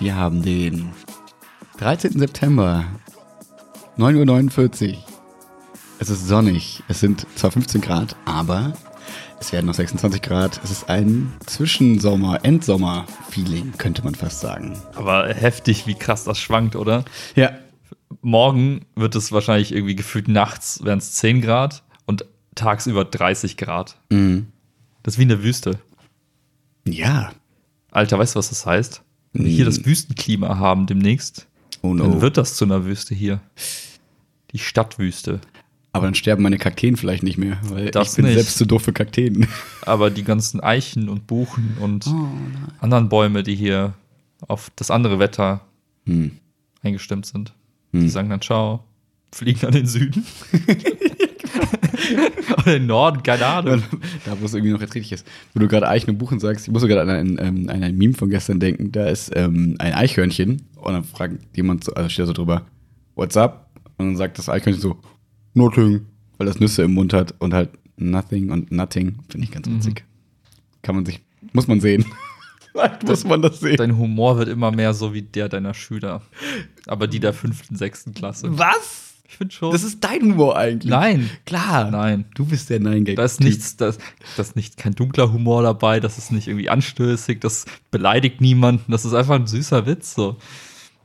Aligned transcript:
Wir 0.00 0.14
haben 0.14 0.42
den 0.42 0.92
13. 1.78 2.18
September, 2.18 2.84
9.49 3.98 4.92
Uhr. 4.92 4.98
Es 5.98 6.08
ist 6.08 6.26
sonnig. 6.28 6.82
Es 6.86 7.00
sind 7.00 7.26
zwar 7.34 7.50
15 7.50 7.80
Grad, 7.80 8.14
aber 8.24 8.72
es 9.40 9.52
werden 9.52 9.66
noch 9.66 9.74
26 9.74 10.22
Grad. 10.22 10.60
Es 10.62 10.70
ist 10.70 10.88
ein 10.88 11.32
Zwischensommer, 11.46 12.44
Endsommer-Feeling, 12.44 13.72
könnte 13.76 14.04
man 14.04 14.14
fast 14.14 14.40
sagen. 14.40 14.78
Aber 14.94 15.28
heftig, 15.34 15.88
wie 15.88 15.94
krass 15.96 16.22
das 16.24 16.38
schwankt, 16.38 16.76
oder? 16.76 17.04
Ja. 17.34 17.50
Morgen 18.22 18.86
wird 18.94 19.16
es 19.16 19.32
wahrscheinlich 19.32 19.72
irgendwie 19.72 19.96
gefühlt 19.96 20.28
nachts 20.28 20.82
wären 20.84 20.98
es 20.98 21.12
10 21.14 21.40
Grad 21.42 21.82
und 22.06 22.24
tagsüber 22.54 23.04
30 23.04 23.56
Grad. 23.56 23.96
Mhm. 24.10 24.46
Das 25.02 25.14
ist 25.14 25.18
wie 25.18 25.24
in 25.24 25.28
der 25.28 25.42
Wüste. 25.42 25.78
Ja. 26.86 27.32
Alter, 27.90 28.18
weißt 28.18 28.34
du, 28.34 28.38
was 28.38 28.48
das 28.50 28.64
heißt? 28.64 29.02
Wenn 29.32 29.44
wir 29.44 29.52
hier 29.52 29.64
das 29.64 29.84
Wüstenklima 29.84 30.56
haben 30.58 30.86
demnächst, 30.86 31.46
Oh 31.82 31.94
no. 31.94 32.04
dann 32.04 32.20
wird 32.20 32.36
das 32.36 32.54
zu 32.54 32.64
einer 32.64 32.84
Wüste 32.84 33.14
hier. 33.14 33.40
Die 34.52 34.58
Stadtwüste. 34.58 35.40
Aber 35.92 36.06
dann 36.06 36.14
sterben 36.14 36.42
meine 36.42 36.58
Kakteen 36.58 36.96
vielleicht 36.96 37.22
nicht 37.22 37.38
mehr, 37.38 37.58
weil 37.64 37.90
Das 37.90 38.10
ich 38.10 38.16
bin 38.16 38.26
nicht. 38.26 38.34
selbst 38.34 38.58
zu 38.58 38.66
doof 38.66 38.82
für 38.82 38.92
Kakteen. 38.92 39.48
Aber 39.82 40.10
die 40.10 40.22
ganzen 40.22 40.60
Eichen 40.60 41.08
und 41.08 41.26
Buchen 41.26 41.76
und 41.80 42.06
Oh, 42.06 42.28
anderen 42.80 43.08
Bäume, 43.08 43.42
die 43.42 43.54
hier 43.54 43.94
auf 44.46 44.70
das 44.76 44.90
andere 44.90 45.18
Wetter 45.18 45.62
Hm. 46.06 46.32
eingestimmt 46.82 47.26
sind, 47.26 47.52
die 47.92 48.08
sagen 48.08 48.28
dann 48.30 48.40
Ciao, 48.42 48.84
fliegen 49.34 49.66
an 49.66 49.72
den 49.72 49.86
Süden. 49.86 50.24
Oder 52.58 52.72
den 52.78 52.86
Norden, 52.86 53.22
keine 53.22 53.46
Ahnung. 53.46 53.82
da, 54.24 54.40
wo 54.40 54.44
es 54.46 54.54
irgendwie 54.54 54.72
noch 54.72 54.80
erträglich 54.80 55.12
ist. 55.12 55.26
Wo 55.54 55.60
du 55.60 55.68
gerade 55.68 55.88
Eichen 55.88 56.10
und 56.10 56.18
Buchen 56.18 56.38
sagst, 56.40 56.66
ich 56.66 56.72
muss 56.72 56.82
sogar 56.82 57.00
an 57.00 57.10
ein, 57.10 57.38
ähm, 57.40 57.68
an 57.68 57.82
ein 57.82 57.96
Meme 57.96 58.14
von 58.14 58.30
gestern 58.30 58.60
denken. 58.60 58.92
Da 58.92 59.06
ist 59.06 59.30
ähm, 59.34 59.76
ein 59.78 59.92
Eichhörnchen 59.92 60.62
und 60.76 60.92
dann 60.92 61.04
fragt 61.04 61.34
jemand 61.56 61.84
so, 61.84 61.92
also 61.94 62.08
steht 62.08 62.22
da 62.22 62.26
so 62.26 62.32
drüber, 62.32 62.62
what's 63.16 63.36
up? 63.36 63.67
Und 63.98 64.06
dann 64.06 64.16
sagt 64.16 64.38
das 64.38 64.48
Eichhörnchen 64.48 64.80
so, 64.80 65.00
nothing, 65.54 66.06
weil 66.36 66.46
das 66.46 66.60
Nüsse 66.60 66.82
im 66.82 66.94
Mund 66.94 67.12
hat 67.12 67.34
und 67.40 67.52
halt 67.52 67.70
nothing 67.96 68.50
und 68.50 68.70
nothing. 68.70 69.18
Finde 69.28 69.44
ich 69.44 69.50
ganz 69.50 69.68
witzig. 69.68 70.04
Kann 70.82 70.94
man 70.94 71.04
sich, 71.04 71.20
muss 71.52 71.66
man 71.66 71.80
sehen. 71.80 72.04
Vielleicht 72.72 73.02
muss 73.06 73.24
man 73.24 73.42
das 73.42 73.60
sehen. 73.60 73.76
Dein 73.76 73.98
Humor 73.98 74.38
wird 74.38 74.48
immer 74.48 74.70
mehr 74.70 74.94
so 74.94 75.12
wie 75.12 75.22
der 75.22 75.48
deiner 75.48 75.74
Schüler. 75.74 76.22
Aber 76.86 77.08
die 77.08 77.18
der 77.18 77.32
fünften, 77.32 77.76
sechsten 77.76 78.14
Klasse. 78.14 78.56
Was? 78.56 79.14
Ich 79.28 79.36
finde 79.36 79.52
schon. 79.52 79.72
Das 79.72 79.82
ist 79.82 80.02
dein 80.04 80.22
Humor 80.22 80.56
eigentlich. 80.56 80.90
Nein. 80.90 81.28
Klar. 81.44 81.90
Nein. 81.90 82.26
Du 82.34 82.46
bist 82.46 82.70
der 82.70 82.80
Nein-Gag. 82.80 83.16
Da 83.16 83.24
ist 83.24 83.40
nichts, 83.40 83.76
da 83.76 83.88
ist, 83.88 84.00
da 84.36 84.42
ist 84.42 84.56
nicht 84.56 84.76
kein 84.76 84.94
dunkler 84.94 85.32
Humor 85.32 85.62
dabei, 85.62 86.00
das 86.00 86.18
ist 86.18 86.32
nicht 86.32 86.48
irgendwie 86.48 86.70
anstößig, 86.70 87.40
das 87.40 87.66
beleidigt 87.90 88.40
niemanden, 88.40 88.90
das 88.90 89.04
ist 89.04 89.12
einfach 89.12 89.34
ein 89.34 89.46
süßer 89.46 89.84
Witz. 89.86 90.14
So. 90.14 90.38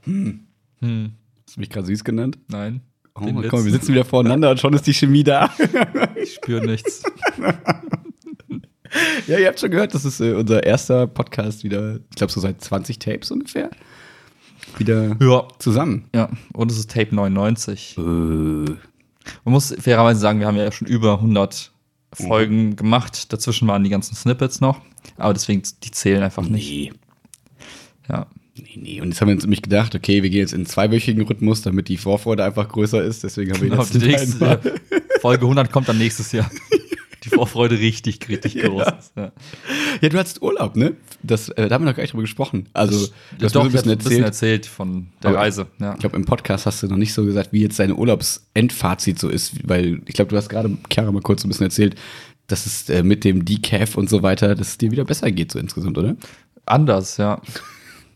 Hm. 0.04 0.46
Hast 1.54 1.58
du 1.58 1.62
mich 1.62 1.70
gerade 1.70 1.86
süß 1.86 2.04
genannt? 2.04 2.40
Nein. 2.48 2.82
Oh, 3.14 3.20
komm, 3.26 3.44
Witz. 3.44 3.52
wir 3.66 3.72
sitzen 3.74 3.94
wieder 3.94 4.06
voreinander 4.06 4.50
und 4.50 4.60
schon 4.60 4.74
ist 4.74 4.88
die 4.88 4.94
Chemie 4.96 5.24
da. 5.24 5.52
Ich 6.16 6.34
spüre 6.34 6.66
nichts. 6.66 7.04
ja, 9.28 9.38
ihr 9.38 9.48
habt 9.48 9.60
schon 9.60 9.70
gehört, 9.70 9.94
das 9.94 10.04
ist 10.04 10.20
äh, 10.20 10.34
unser 10.34 10.64
erster 10.64 11.06
Podcast 11.06 11.64
wieder, 11.64 11.98
ich 12.10 12.16
glaube 12.16 12.34
so 12.34 12.40
seit 12.40 12.60
20 12.60 12.98
Tapes 12.98 13.30
ungefähr. 13.30 13.70
Wieder 14.80 15.16
Ja. 15.22 15.48
zusammen. 15.60 16.06
Ja, 16.16 16.32
und 16.54 16.72
es 16.72 16.80
ist 16.80 16.90
Tape 16.90 17.14
99. 17.14 17.98
Äh, 18.00 18.02
Man 18.02 18.76
muss 19.46 19.76
fairerweise 19.80 20.20
sagen, 20.20 20.40
wir 20.40 20.48
haben 20.48 20.58
ja 20.58 20.72
schon 20.72 20.88
über 20.88 21.14
100 21.20 21.72
Folgen 22.14 22.76
gemacht. 22.76 23.32
Dazwischen 23.32 23.68
waren 23.68 23.84
die 23.84 23.92
ganzen 23.92 24.16
Snippets 24.16 24.60
noch. 24.60 24.82
Aber 25.18 25.34
deswegen, 25.34 25.62
die 25.84 25.92
zählen 25.92 26.24
einfach 26.24 26.48
nicht. 26.48 26.68
nee. 26.68 26.94
Ja. 28.10 28.26
Nee, 28.56 28.78
nee. 28.80 29.02
Und 29.02 29.10
jetzt 29.10 29.20
haben 29.22 29.30
wir 29.30 29.36
uns 29.36 29.44
nämlich 29.44 29.64
gedacht, 29.64 29.96
okay, 29.96 30.22
wir 30.22 30.30
gehen 30.30 30.42
jetzt 30.42 30.54
in 30.54 30.60
einen 30.60 30.66
zweiwöchigen 30.68 31.24
Rhythmus, 31.24 31.64
damit 31.64 31.88
die 31.88 31.98
Vorfreude 31.98 32.44
einfach 32.44 32.70
größer 32.70 33.04
ist. 33.04 33.24
Deswegen 33.24 33.52
haben 33.52 33.62
wir 33.62 33.70
Genau, 33.70 33.82
jetzt 33.82 33.96
die 33.96 34.00
nächste, 34.00 34.60
Folge 35.22 35.46
100 35.46 35.72
kommt 35.72 35.90
dann 35.90 35.98
nächstes 35.98 36.32
Jahr. 36.32 36.50
Die 37.24 37.30
Vorfreude 37.30 37.80
richtig, 37.80 38.28
richtig 38.28 38.60
groß. 38.60 38.86
ist, 38.86 39.14
Ja. 39.16 39.32
Ja, 40.02 40.10
du 40.10 40.18
hattest 40.18 40.42
Urlaub, 40.42 40.76
ne? 40.76 40.98
Das, 41.22 41.48
äh, 41.48 41.70
da 41.70 41.76
haben 41.76 41.86
wir 41.86 41.92
noch 41.92 41.96
gar 41.96 42.04
nicht 42.04 42.12
drüber 42.12 42.24
gesprochen. 42.24 42.68
Also, 42.74 43.08
du 43.38 43.46
hast 43.46 43.56
Doch, 43.56 43.64
mir 43.64 43.70
so 43.70 43.78
ich 43.78 43.86
hab 43.86 43.92
ein 43.92 43.98
bisschen 43.98 44.24
erzählt 44.26 44.66
von 44.66 45.08
der 45.24 45.30
Aber 45.30 45.40
Reise. 45.40 45.68
Ja. 45.80 45.94
Ich 45.94 46.00
glaube, 46.02 46.18
im 46.18 46.26
Podcast 46.26 46.66
hast 46.66 46.84
du 46.84 46.88
noch 46.88 46.98
nicht 46.98 47.14
so 47.14 47.24
gesagt, 47.24 47.54
wie 47.54 47.62
jetzt 47.62 47.80
deine 47.80 47.96
Urlaubsendfazit 47.96 49.20
so 49.20 49.30
ist, 49.30 49.54
weil 49.66 50.02
ich 50.06 50.16
glaube, 50.16 50.32
du 50.32 50.36
hast 50.36 50.50
gerade 50.50 50.78
Chiara 50.92 51.14
mal 51.14 51.22
kurz 51.22 51.46
ein 51.46 51.48
bisschen 51.48 51.68
erzählt, 51.68 51.96
dass 52.48 52.66
es 52.66 52.90
äh, 52.90 53.04
mit 53.04 53.24
dem 53.24 53.46
Decaf 53.46 53.96
und 53.96 54.10
so 54.10 54.22
weiter, 54.22 54.54
dass 54.56 54.68
es 54.70 54.78
dir 54.78 54.92
wieder 54.92 55.06
besser 55.06 55.32
geht, 55.32 55.54
so 55.54 55.60
insgesamt, 55.60 55.98
oder? 55.98 56.18
Anders, 56.66 57.16
ja. 57.16 57.42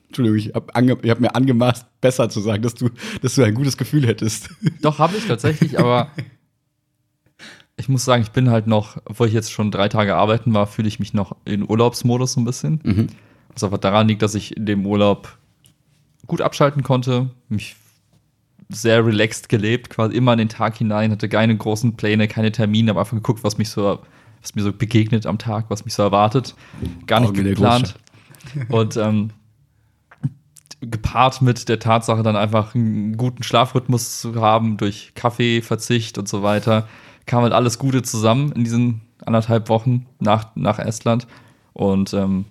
Entschuldigung, 0.07 0.37
ich 0.37 0.53
habe 0.53 1.09
hab 1.09 1.19
mir 1.19 1.35
angemaßt, 1.35 1.85
besser 2.01 2.29
zu 2.29 2.39
sagen, 2.39 2.63
dass 2.63 2.75
du, 2.75 2.89
dass 3.21 3.35
du 3.35 3.43
ein 3.43 3.53
gutes 3.53 3.77
Gefühl 3.77 4.07
hättest. 4.07 4.49
Doch, 4.81 4.99
habe 4.99 5.17
ich 5.17 5.27
tatsächlich, 5.27 5.79
aber 5.79 6.11
ich 7.77 7.89
muss 7.89 8.05
sagen, 8.05 8.23
ich 8.23 8.31
bin 8.31 8.49
halt 8.49 8.67
noch, 8.67 8.97
obwohl 9.05 9.27
ich 9.27 9.33
jetzt 9.33 9.51
schon 9.51 9.69
drei 9.69 9.89
Tage 9.89 10.15
arbeiten 10.15 10.53
war, 10.53 10.65
fühle 10.65 10.87
ich 10.87 10.99
mich 10.99 11.13
noch 11.13 11.35
in 11.45 11.69
Urlaubsmodus 11.69 12.33
so 12.33 12.41
ein 12.41 12.45
bisschen. 12.45 12.79
Mhm. 12.83 13.07
Was 13.53 13.63
einfach 13.63 13.77
daran 13.77 14.07
liegt, 14.07 14.21
dass 14.21 14.35
ich 14.35 14.55
in 14.55 14.65
dem 14.65 14.85
Urlaub 14.85 15.37
gut 16.25 16.41
abschalten 16.41 16.83
konnte, 16.83 17.29
mich 17.49 17.75
sehr 18.69 19.05
relaxed 19.05 19.49
gelebt, 19.49 19.89
quasi 19.89 20.15
immer 20.15 20.33
in 20.33 20.39
den 20.39 20.49
Tag 20.49 20.77
hinein, 20.77 21.11
hatte 21.11 21.29
keine 21.29 21.55
großen 21.55 21.95
Pläne, 21.95 22.27
keine 22.27 22.51
Termine, 22.51 22.89
habe 22.91 22.99
einfach 22.99 23.15
geguckt, 23.15 23.43
was 23.43 23.57
mich 23.57 23.69
so, 23.69 23.99
was 24.41 24.55
mir 24.55 24.63
so 24.63 24.73
begegnet 24.73 25.25
am 25.25 25.37
Tag, 25.37 25.65
was 25.69 25.85
mich 25.85 25.93
so 25.93 26.03
erwartet. 26.03 26.55
Gar 27.05 27.21
nicht 27.21 27.29
Augen 27.29 27.43
geplant. 27.43 27.95
Und 28.69 28.97
ähm, 28.97 29.31
gepaart 30.89 31.41
mit 31.41 31.69
der 31.69 31.79
Tatsache, 31.79 32.23
dann 32.23 32.35
einfach 32.35 32.75
einen 32.75 33.17
guten 33.17 33.43
Schlafrhythmus 33.43 34.19
zu 34.21 34.35
haben 34.41 34.77
durch 34.77 35.11
Kaffeeverzicht 35.15 36.17
und 36.17 36.27
so 36.27 36.43
weiter, 36.43 36.87
kam 37.25 37.43
halt 37.43 37.53
alles 37.53 37.77
Gute 37.79 38.01
zusammen 38.03 38.51
in 38.53 38.63
diesen 38.63 39.01
anderthalb 39.25 39.69
Wochen 39.69 40.05
nach, 40.19 40.55
nach 40.55 40.79
Estland. 40.79 41.27
Und 41.73 42.13
ähm, 42.13 42.45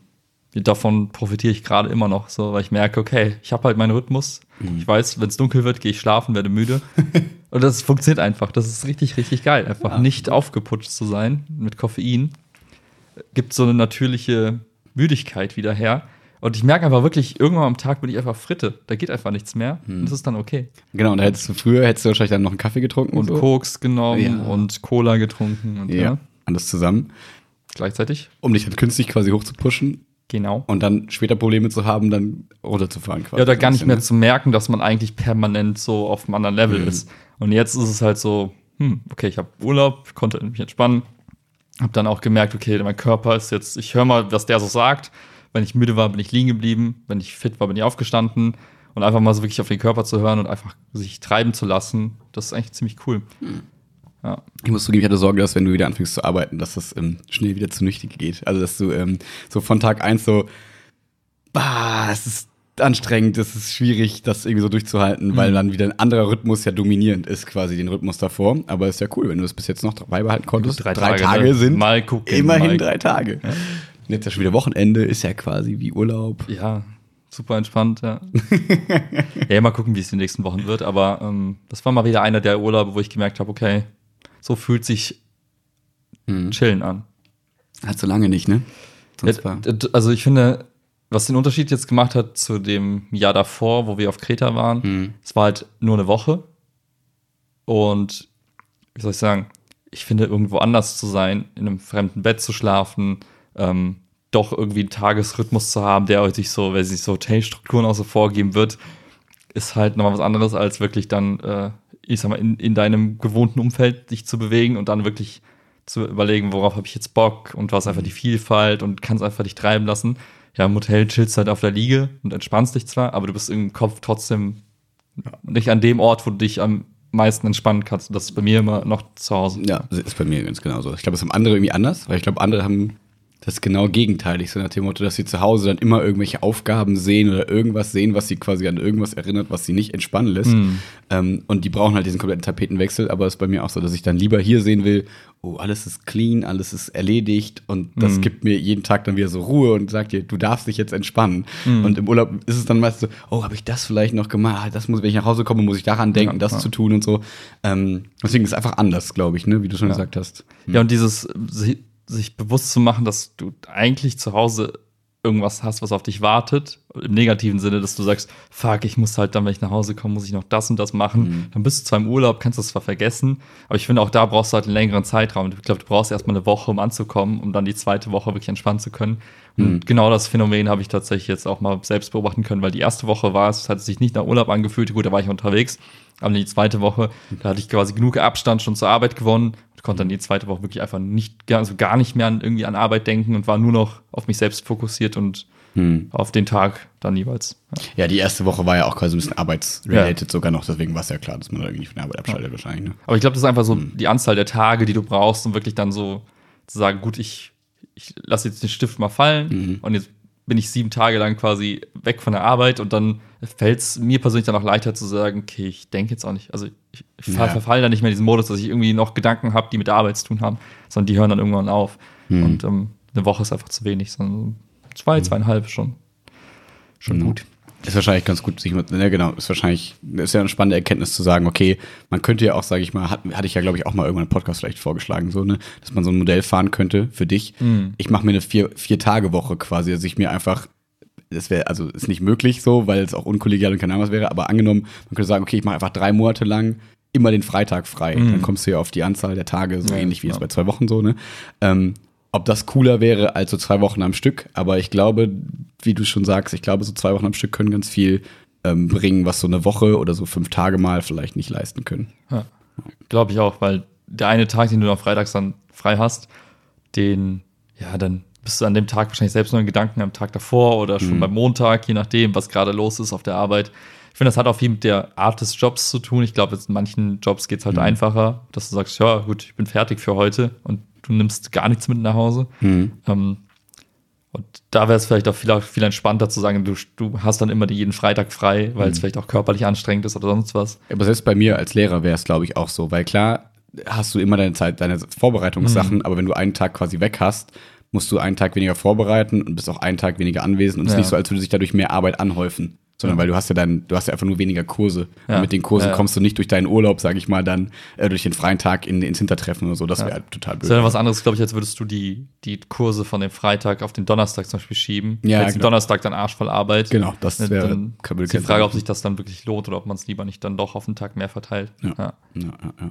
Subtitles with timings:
[0.54, 3.90] davon profitiere ich gerade immer noch so, weil ich merke, okay, ich habe halt meinen
[3.92, 4.40] Rhythmus.
[4.78, 6.80] Ich weiß, wenn es dunkel wird, gehe ich schlafen, werde müde.
[7.50, 8.50] und das funktioniert einfach.
[8.52, 9.66] Das ist richtig, richtig geil.
[9.66, 9.98] Einfach Ja.
[9.98, 12.30] nicht aufgeputscht zu sein mit Koffein.
[13.34, 14.60] Gibt so eine natürliche
[14.94, 16.02] Müdigkeit wieder her.
[16.40, 18.78] Und ich merke einfach wirklich, irgendwann am Tag bin ich einfach Fritte.
[18.86, 19.78] Da geht einfach nichts mehr.
[19.88, 20.68] Und das ist dann okay.
[20.92, 23.26] Genau, und da hättest du früher, hättest du wahrscheinlich dann noch einen Kaffee getrunken Und
[23.28, 23.34] so.
[23.38, 24.42] Koks genommen Ja.
[24.44, 26.02] und Cola getrunken und ja.
[26.02, 27.12] Ja, alles zusammen,
[27.74, 28.28] gleichzeitig.
[28.40, 30.64] um dich dann künstlich quasi hochzupushen Genau.
[30.66, 33.36] und dann später Probleme zu haben, dann runterzufahren quasi.
[33.36, 36.56] Ja, oder gar nicht mehr zu merken, dass man eigentlich permanent so auf einem anderen
[36.56, 36.88] Level Mhm.
[36.88, 37.08] ist.
[37.38, 41.02] Und jetzt ist es halt so, hm, okay, ich habe Urlaub, konnte mich entspannen,
[41.80, 44.66] habe dann auch gemerkt, okay, mein Körper ist jetzt, ich höre mal, was der so
[44.66, 45.12] sagt.
[45.56, 47.02] Wenn ich müde war, bin ich liegen geblieben.
[47.08, 48.54] Wenn ich fit war, bin ich aufgestanden.
[48.94, 51.66] Und einfach mal so wirklich auf den Körper zu hören und einfach sich treiben zu
[51.66, 53.20] lassen, das ist eigentlich ziemlich cool.
[54.22, 54.42] Ja.
[54.64, 56.96] Ich muss zugeben, ich hatte Sorge, dass wenn du wieder anfängst zu arbeiten, dass das
[56.96, 58.46] ähm, schnell wieder zunichte geht.
[58.46, 59.18] Also, dass du ähm,
[59.50, 60.46] so von Tag eins so,
[61.52, 62.48] bah, es ist
[62.78, 65.36] anstrengend, es ist schwierig, das irgendwie so durchzuhalten, Mhm.
[65.36, 68.58] weil dann wieder ein anderer Rhythmus ja dominierend ist, quasi den Rhythmus davor.
[68.66, 70.78] Aber ist ja cool, wenn du das bis jetzt noch beibehalten konntest.
[70.78, 71.54] Gut, drei Tage, ne?
[71.54, 73.40] sind Mal gucken, immerhin mal- drei Tage.
[74.06, 76.48] Und jetzt ja schon wieder Wochenende, ist ja quasi wie Urlaub.
[76.48, 76.82] Ja,
[77.28, 78.20] super entspannt, ja.
[79.48, 80.82] ja, mal gucken, wie es in den nächsten Wochen wird.
[80.82, 83.84] Aber ähm, das war mal wieder einer der Urlaube, wo ich gemerkt habe, okay,
[84.40, 85.22] so fühlt sich
[86.28, 86.50] Mhm.
[86.50, 87.04] Chillen an.
[87.86, 88.62] Hat so lange nicht, ne?
[89.24, 89.32] Ja,
[89.92, 90.64] Also ich finde,
[91.08, 94.80] was den Unterschied jetzt gemacht hat zu dem Jahr davor, wo wir auf Kreta waren,
[94.82, 95.14] Mhm.
[95.22, 96.42] es war halt nur eine Woche.
[97.64, 98.28] Und
[98.94, 99.46] wie soll ich sagen,
[99.90, 103.20] ich finde, irgendwo anders zu sein, in einem fremden Bett zu schlafen,
[103.56, 103.96] ähm,
[104.30, 108.04] doch irgendwie einen Tagesrhythmus zu haben, der sich so, weil sich so Hotelstrukturen auch so
[108.04, 108.78] vorgeben wird,
[109.54, 111.70] ist halt nochmal was anderes, als wirklich dann, äh,
[112.02, 115.42] ich sag mal, in, in deinem gewohnten Umfeld dich zu bewegen und dann wirklich
[115.86, 119.44] zu überlegen, worauf habe ich jetzt Bock und was einfach die Vielfalt und kannst einfach
[119.44, 120.18] dich treiben lassen.
[120.56, 123.50] Ja, im Hotel chillst halt auf der Liege und entspannst dich zwar, aber du bist
[123.50, 124.62] im Kopf trotzdem
[125.42, 128.14] nicht an dem Ort, wo du dich am meisten entspannen kannst.
[128.14, 129.62] Das ist bei mir immer noch zu Hause.
[129.64, 130.92] Ja, ist bei mir ganz genauso.
[130.92, 132.96] Ich glaube, das haben andere irgendwie anders, weil ich glaube, andere haben
[133.40, 136.96] das genau gegenteilig, so nach dem Motto, dass sie zu Hause dann immer irgendwelche Aufgaben
[136.96, 140.52] sehen oder irgendwas sehen, was sie quasi an irgendwas erinnert, was sie nicht entspannen lässt.
[140.54, 140.78] Mhm.
[141.10, 143.80] Ähm, und die brauchen halt diesen kompletten Tapetenwechsel, aber es ist bei mir auch so,
[143.80, 145.04] dass ich dann lieber hier sehen will,
[145.42, 148.20] oh, alles ist clean, alles ist erledigt und das Mhm.
[148.22, 150.92] gibt mir jeden Tag dann wieder so Ruhe und sagt dir, du darfst dich jetzt
[150.92, 151.44] entspannen.
[151.66, 151.84] Mhm.
[151.84, 154.74] Und im Urlaub ist es dann meist so, oh, habe ich das vielleicht noch gemacht?
[154.74, 156.58] Das muss, wenn ich nach Hause komme, muss ich daran denken, Ja, das ja.
[156.58, 157.20] zu tun und so.
[157.62, 159.94] Ähm, deswegen ist es einfach anders, glaube ich, ne, wie du schon Ja.
[159.94, 160.44] gesagt hast.
[160.66, 161.28] Ja, und dieses
[162.06, 164.74] sich bewusst zu machen, dass du eigentlich zu Hause
[165.22, 169.18] irgendwas hast, was auf dich wartet, im negativen Sinne, dass du sagst, fuck, ich muss
[169.18, 171.22] halt dann, wenn ich nach Hause komme, muss ich noch das und das machen.
[171.22, 171.46] Mhm.
[171.52, 174.26] Dann bist du zwar im Urlaub, kannst das zwar vergessen, aber ich finde auch da
[174.26, 175.50] brauchst du halt einen längeren Zeitraum.
[175.50, 178.48] Ich glaube, du brauchst erstmal eine Woche, um anzukommen, um dann die zweite Woche wirklich
[178.48, 179.18] entspannen zu können.
[179.58, 179.80] Und Mhm.
[179.80, 183.08] genau das Phänomen habe ich tatsächlich jetzt auch mal selbst beobachten können, weil die erste
[183.08, 185.78] Woche war es, hat sich nicht nach Urlaub angefühlt, gut, da war ich unterwegs,
[186.20, 187.10] aber die zweite Woche,
[187.42, 189.56] da hatte ich quasi genug Abstand schon zur Arbeit gewonnen
[189.86, 192.74] konnte dann die zweite Woche wirklich einfach nicht, also gar nicht mehr an, irgendwie an
[192.74, 196.08] Arbeit denken und war nur noch auf mich selbst fokussiert und Hm.
[196.10, 197.60] auf den Tag dann jeweils.
[197.76, 197.82] Ja.
[197.96, 201.02] Ja, die erste Woche war ja auch quasi ein bisschen arbeitsrelated sogar noch, deswegen war
[201.02, 202.88] es ja klar, dass man da irgendwie von der Arbeit abschaltet wahrscheinlich.
[202.88, 202.94] Ne?
[203.06, 205.52] Aber ich glaube, das ist einfach so die Anzahl der Tage, die du brauchst, um
[205.52, 206.22] wirklich dann so
[206.66, 207.52] zu sagen, gut, ich,
[207.94, 210.08] ich lasse jetzt den Stift mal fallen und jetzt
[210.46, 214.20] bin ich sieben Tage lang quasi weg von der Arbeit und dann fällt es mir
[214.20, 217.26] persönlich dann auch leichter zu sagen, okay, ich denke jetzt auch nicht, also ich, ich
[217.26, 217.48] Ja.
[217.48, 219.88] verfalle dann nicht mehr in diesen Modus, dass ich irgendwie noch Gedanken habe, die mit
[219.88, 220.58] der Arbeit zu tun haben,
[220.88, 221.98] sondern die hören dann irgendwann auf.
[222.28, 224.56] Und ähm, eine Woche ist einfach zu wenig, sondern
[224.94, 225.94] zwei, zweieinhalb schon.
[226.98, 227.26] Schon Genau.
[227.28, 227.44] gut.
[227.84, 231.14] Ist wahrscheinlich ganz gut, sich mit, ne, genau, ist wahrscheinlich, ist ja eine spannende Erkenntnis
[231.14, 231.78] zu sagen, okay,
[232.10, 234.04] man könnte ja auch, sage ich mal, hat, hatte ich ja, glaube ich, auch mal
[234.04, 237.26] irgendwann im Podcast vielleicht vorgeschlagen, so, ne, dass man so ein Modell fahren könnte für
[237.26, 237.54] dich.
[237.96, 240.66] Ich mache mir eine vier, vier Tage Woche quasi, dass ich mir einfach,
[241.30, 244.12] das wäre, also ist nicht möglich so, weil es auch unkollegial und keine Ahnung was
[244.12, 246.76] wäre, aber angenommen, man könnte sagen, okay, ich mache einfach drei Monate lang
[247.12, 248.14] immer den Freitag frei.
[248.14, 250.40] Dann kommst du ja auf die Anzahl der Tage, so Ja, ähnlich wie es ja.
[250.40, 251.14] bei zwei Wochen so, ne?
[251.62, 251.94] Ähm,
[252.32, 255.30] ob das cooler wäre als so zwei Wochen am Stück, aber ich glaube,
[255.82, 258.22] wie du schon sagst, ich glaube, so zwei Wochen am Stück können ganz viel
[258.64, 262.12] ähm, bringen, was so eine Woche oder so fünf Tage mal vielleicht nicht leisten können.
[262.30, 262.44] Ja,
[263.08, 266.28] glaube ich auch, weil der eine Tag, den du am Freitags dann frei hast,
[266.96, 267.42] den,
[267.78, 270.78] ja, dann bist du an dem Tag wahrscheinlich selbst nur in Gedanken am Tag davor
[270.78, 271.20] oder schon Mhm.
[271.20, 273.70] beim Montag, je nachdem, was gerade los ist auf der Arbeit.
[274.12, 276.22] Ich finde, das hat auch viel mit der Art des Jobs zu tun.
[276.22, 277.82] Ich glaube, in manchen Jobs geht es halt Mhm.
[277.82, 281.68] einfacher, dass du sagst, ja, gut, ich bin fertig für heute und du nimmst gar
[281.68, 282.46] nichts mit nach Hause.
[282.60, 282.92] Mhm.
[283.06, 283.36] Ähm,
[284.32, 287.48] und da wäre es vielleicht auch viel, viel entspannter zu sagen, du, du hast dann
[287.48, 288.92] immer jeden Freitag frei, weil Mhm.
[288.92, 290.78] es vielleicht auch körperlich anstrengend ist oder sonst was.
[290.92, 293.50] Aber selbst bei mir als Lehrer wäre es, glaube ich, auch so, weil klar
[293.86, 297.52] hast du immer deine Zeit, deine Vorbereitungssachen, aber wenn du einen Tag quasi weg hast,
[297.92, 300.92] musst du einen Tag weniger vorbereiten und bist auch einen Tag weniger anwesend und es
[300.92, 301.00] ist Ja.
[301.00, 302.78] nicht so, als würde sich dadurch mehr Arbeit anhäufen.
[302.98, 305.08] Sondern weil du hast ja dann, du hast ja einfach nur weniger Kurse.
[305.28, 305.36] Ja.
[305.36, 305.96] Und mit den Kursen Ja, ja.
[305.96, 308.86] kommst du nicht durch deinen Urlaub, sage ich mal, dann äh, durch den freien Tag
[308.86, 309.84] in, ins Hintertreffen oder so.
[309.84, 310.70] Das wäre halt total Das blöd.
[310.70, 313.92] wäre was anderes, glaube ich, als würdest du die, die Kurse von dem Freitag auf
[313.92, 315.18] den Donnerstag zum Beispiel schieben.
[315.22, 315.64] Ja, Jetzt genau.
[315.64, 316.88] Donnerstag dann arschvoll Arbeit.
[316.88, 319.68] Genau, das Ne, wäre- dann kann- ist die Frage, ob sich das dann wirklich lohnt
[319.68, 321.72] oder ob man es lieber nicht dann doch auf den Tag mehr verteilt.
[321.82, 321.92] Ja.
[321.98, 322.50] Ja, ja,
[322.80, 322.90] ja.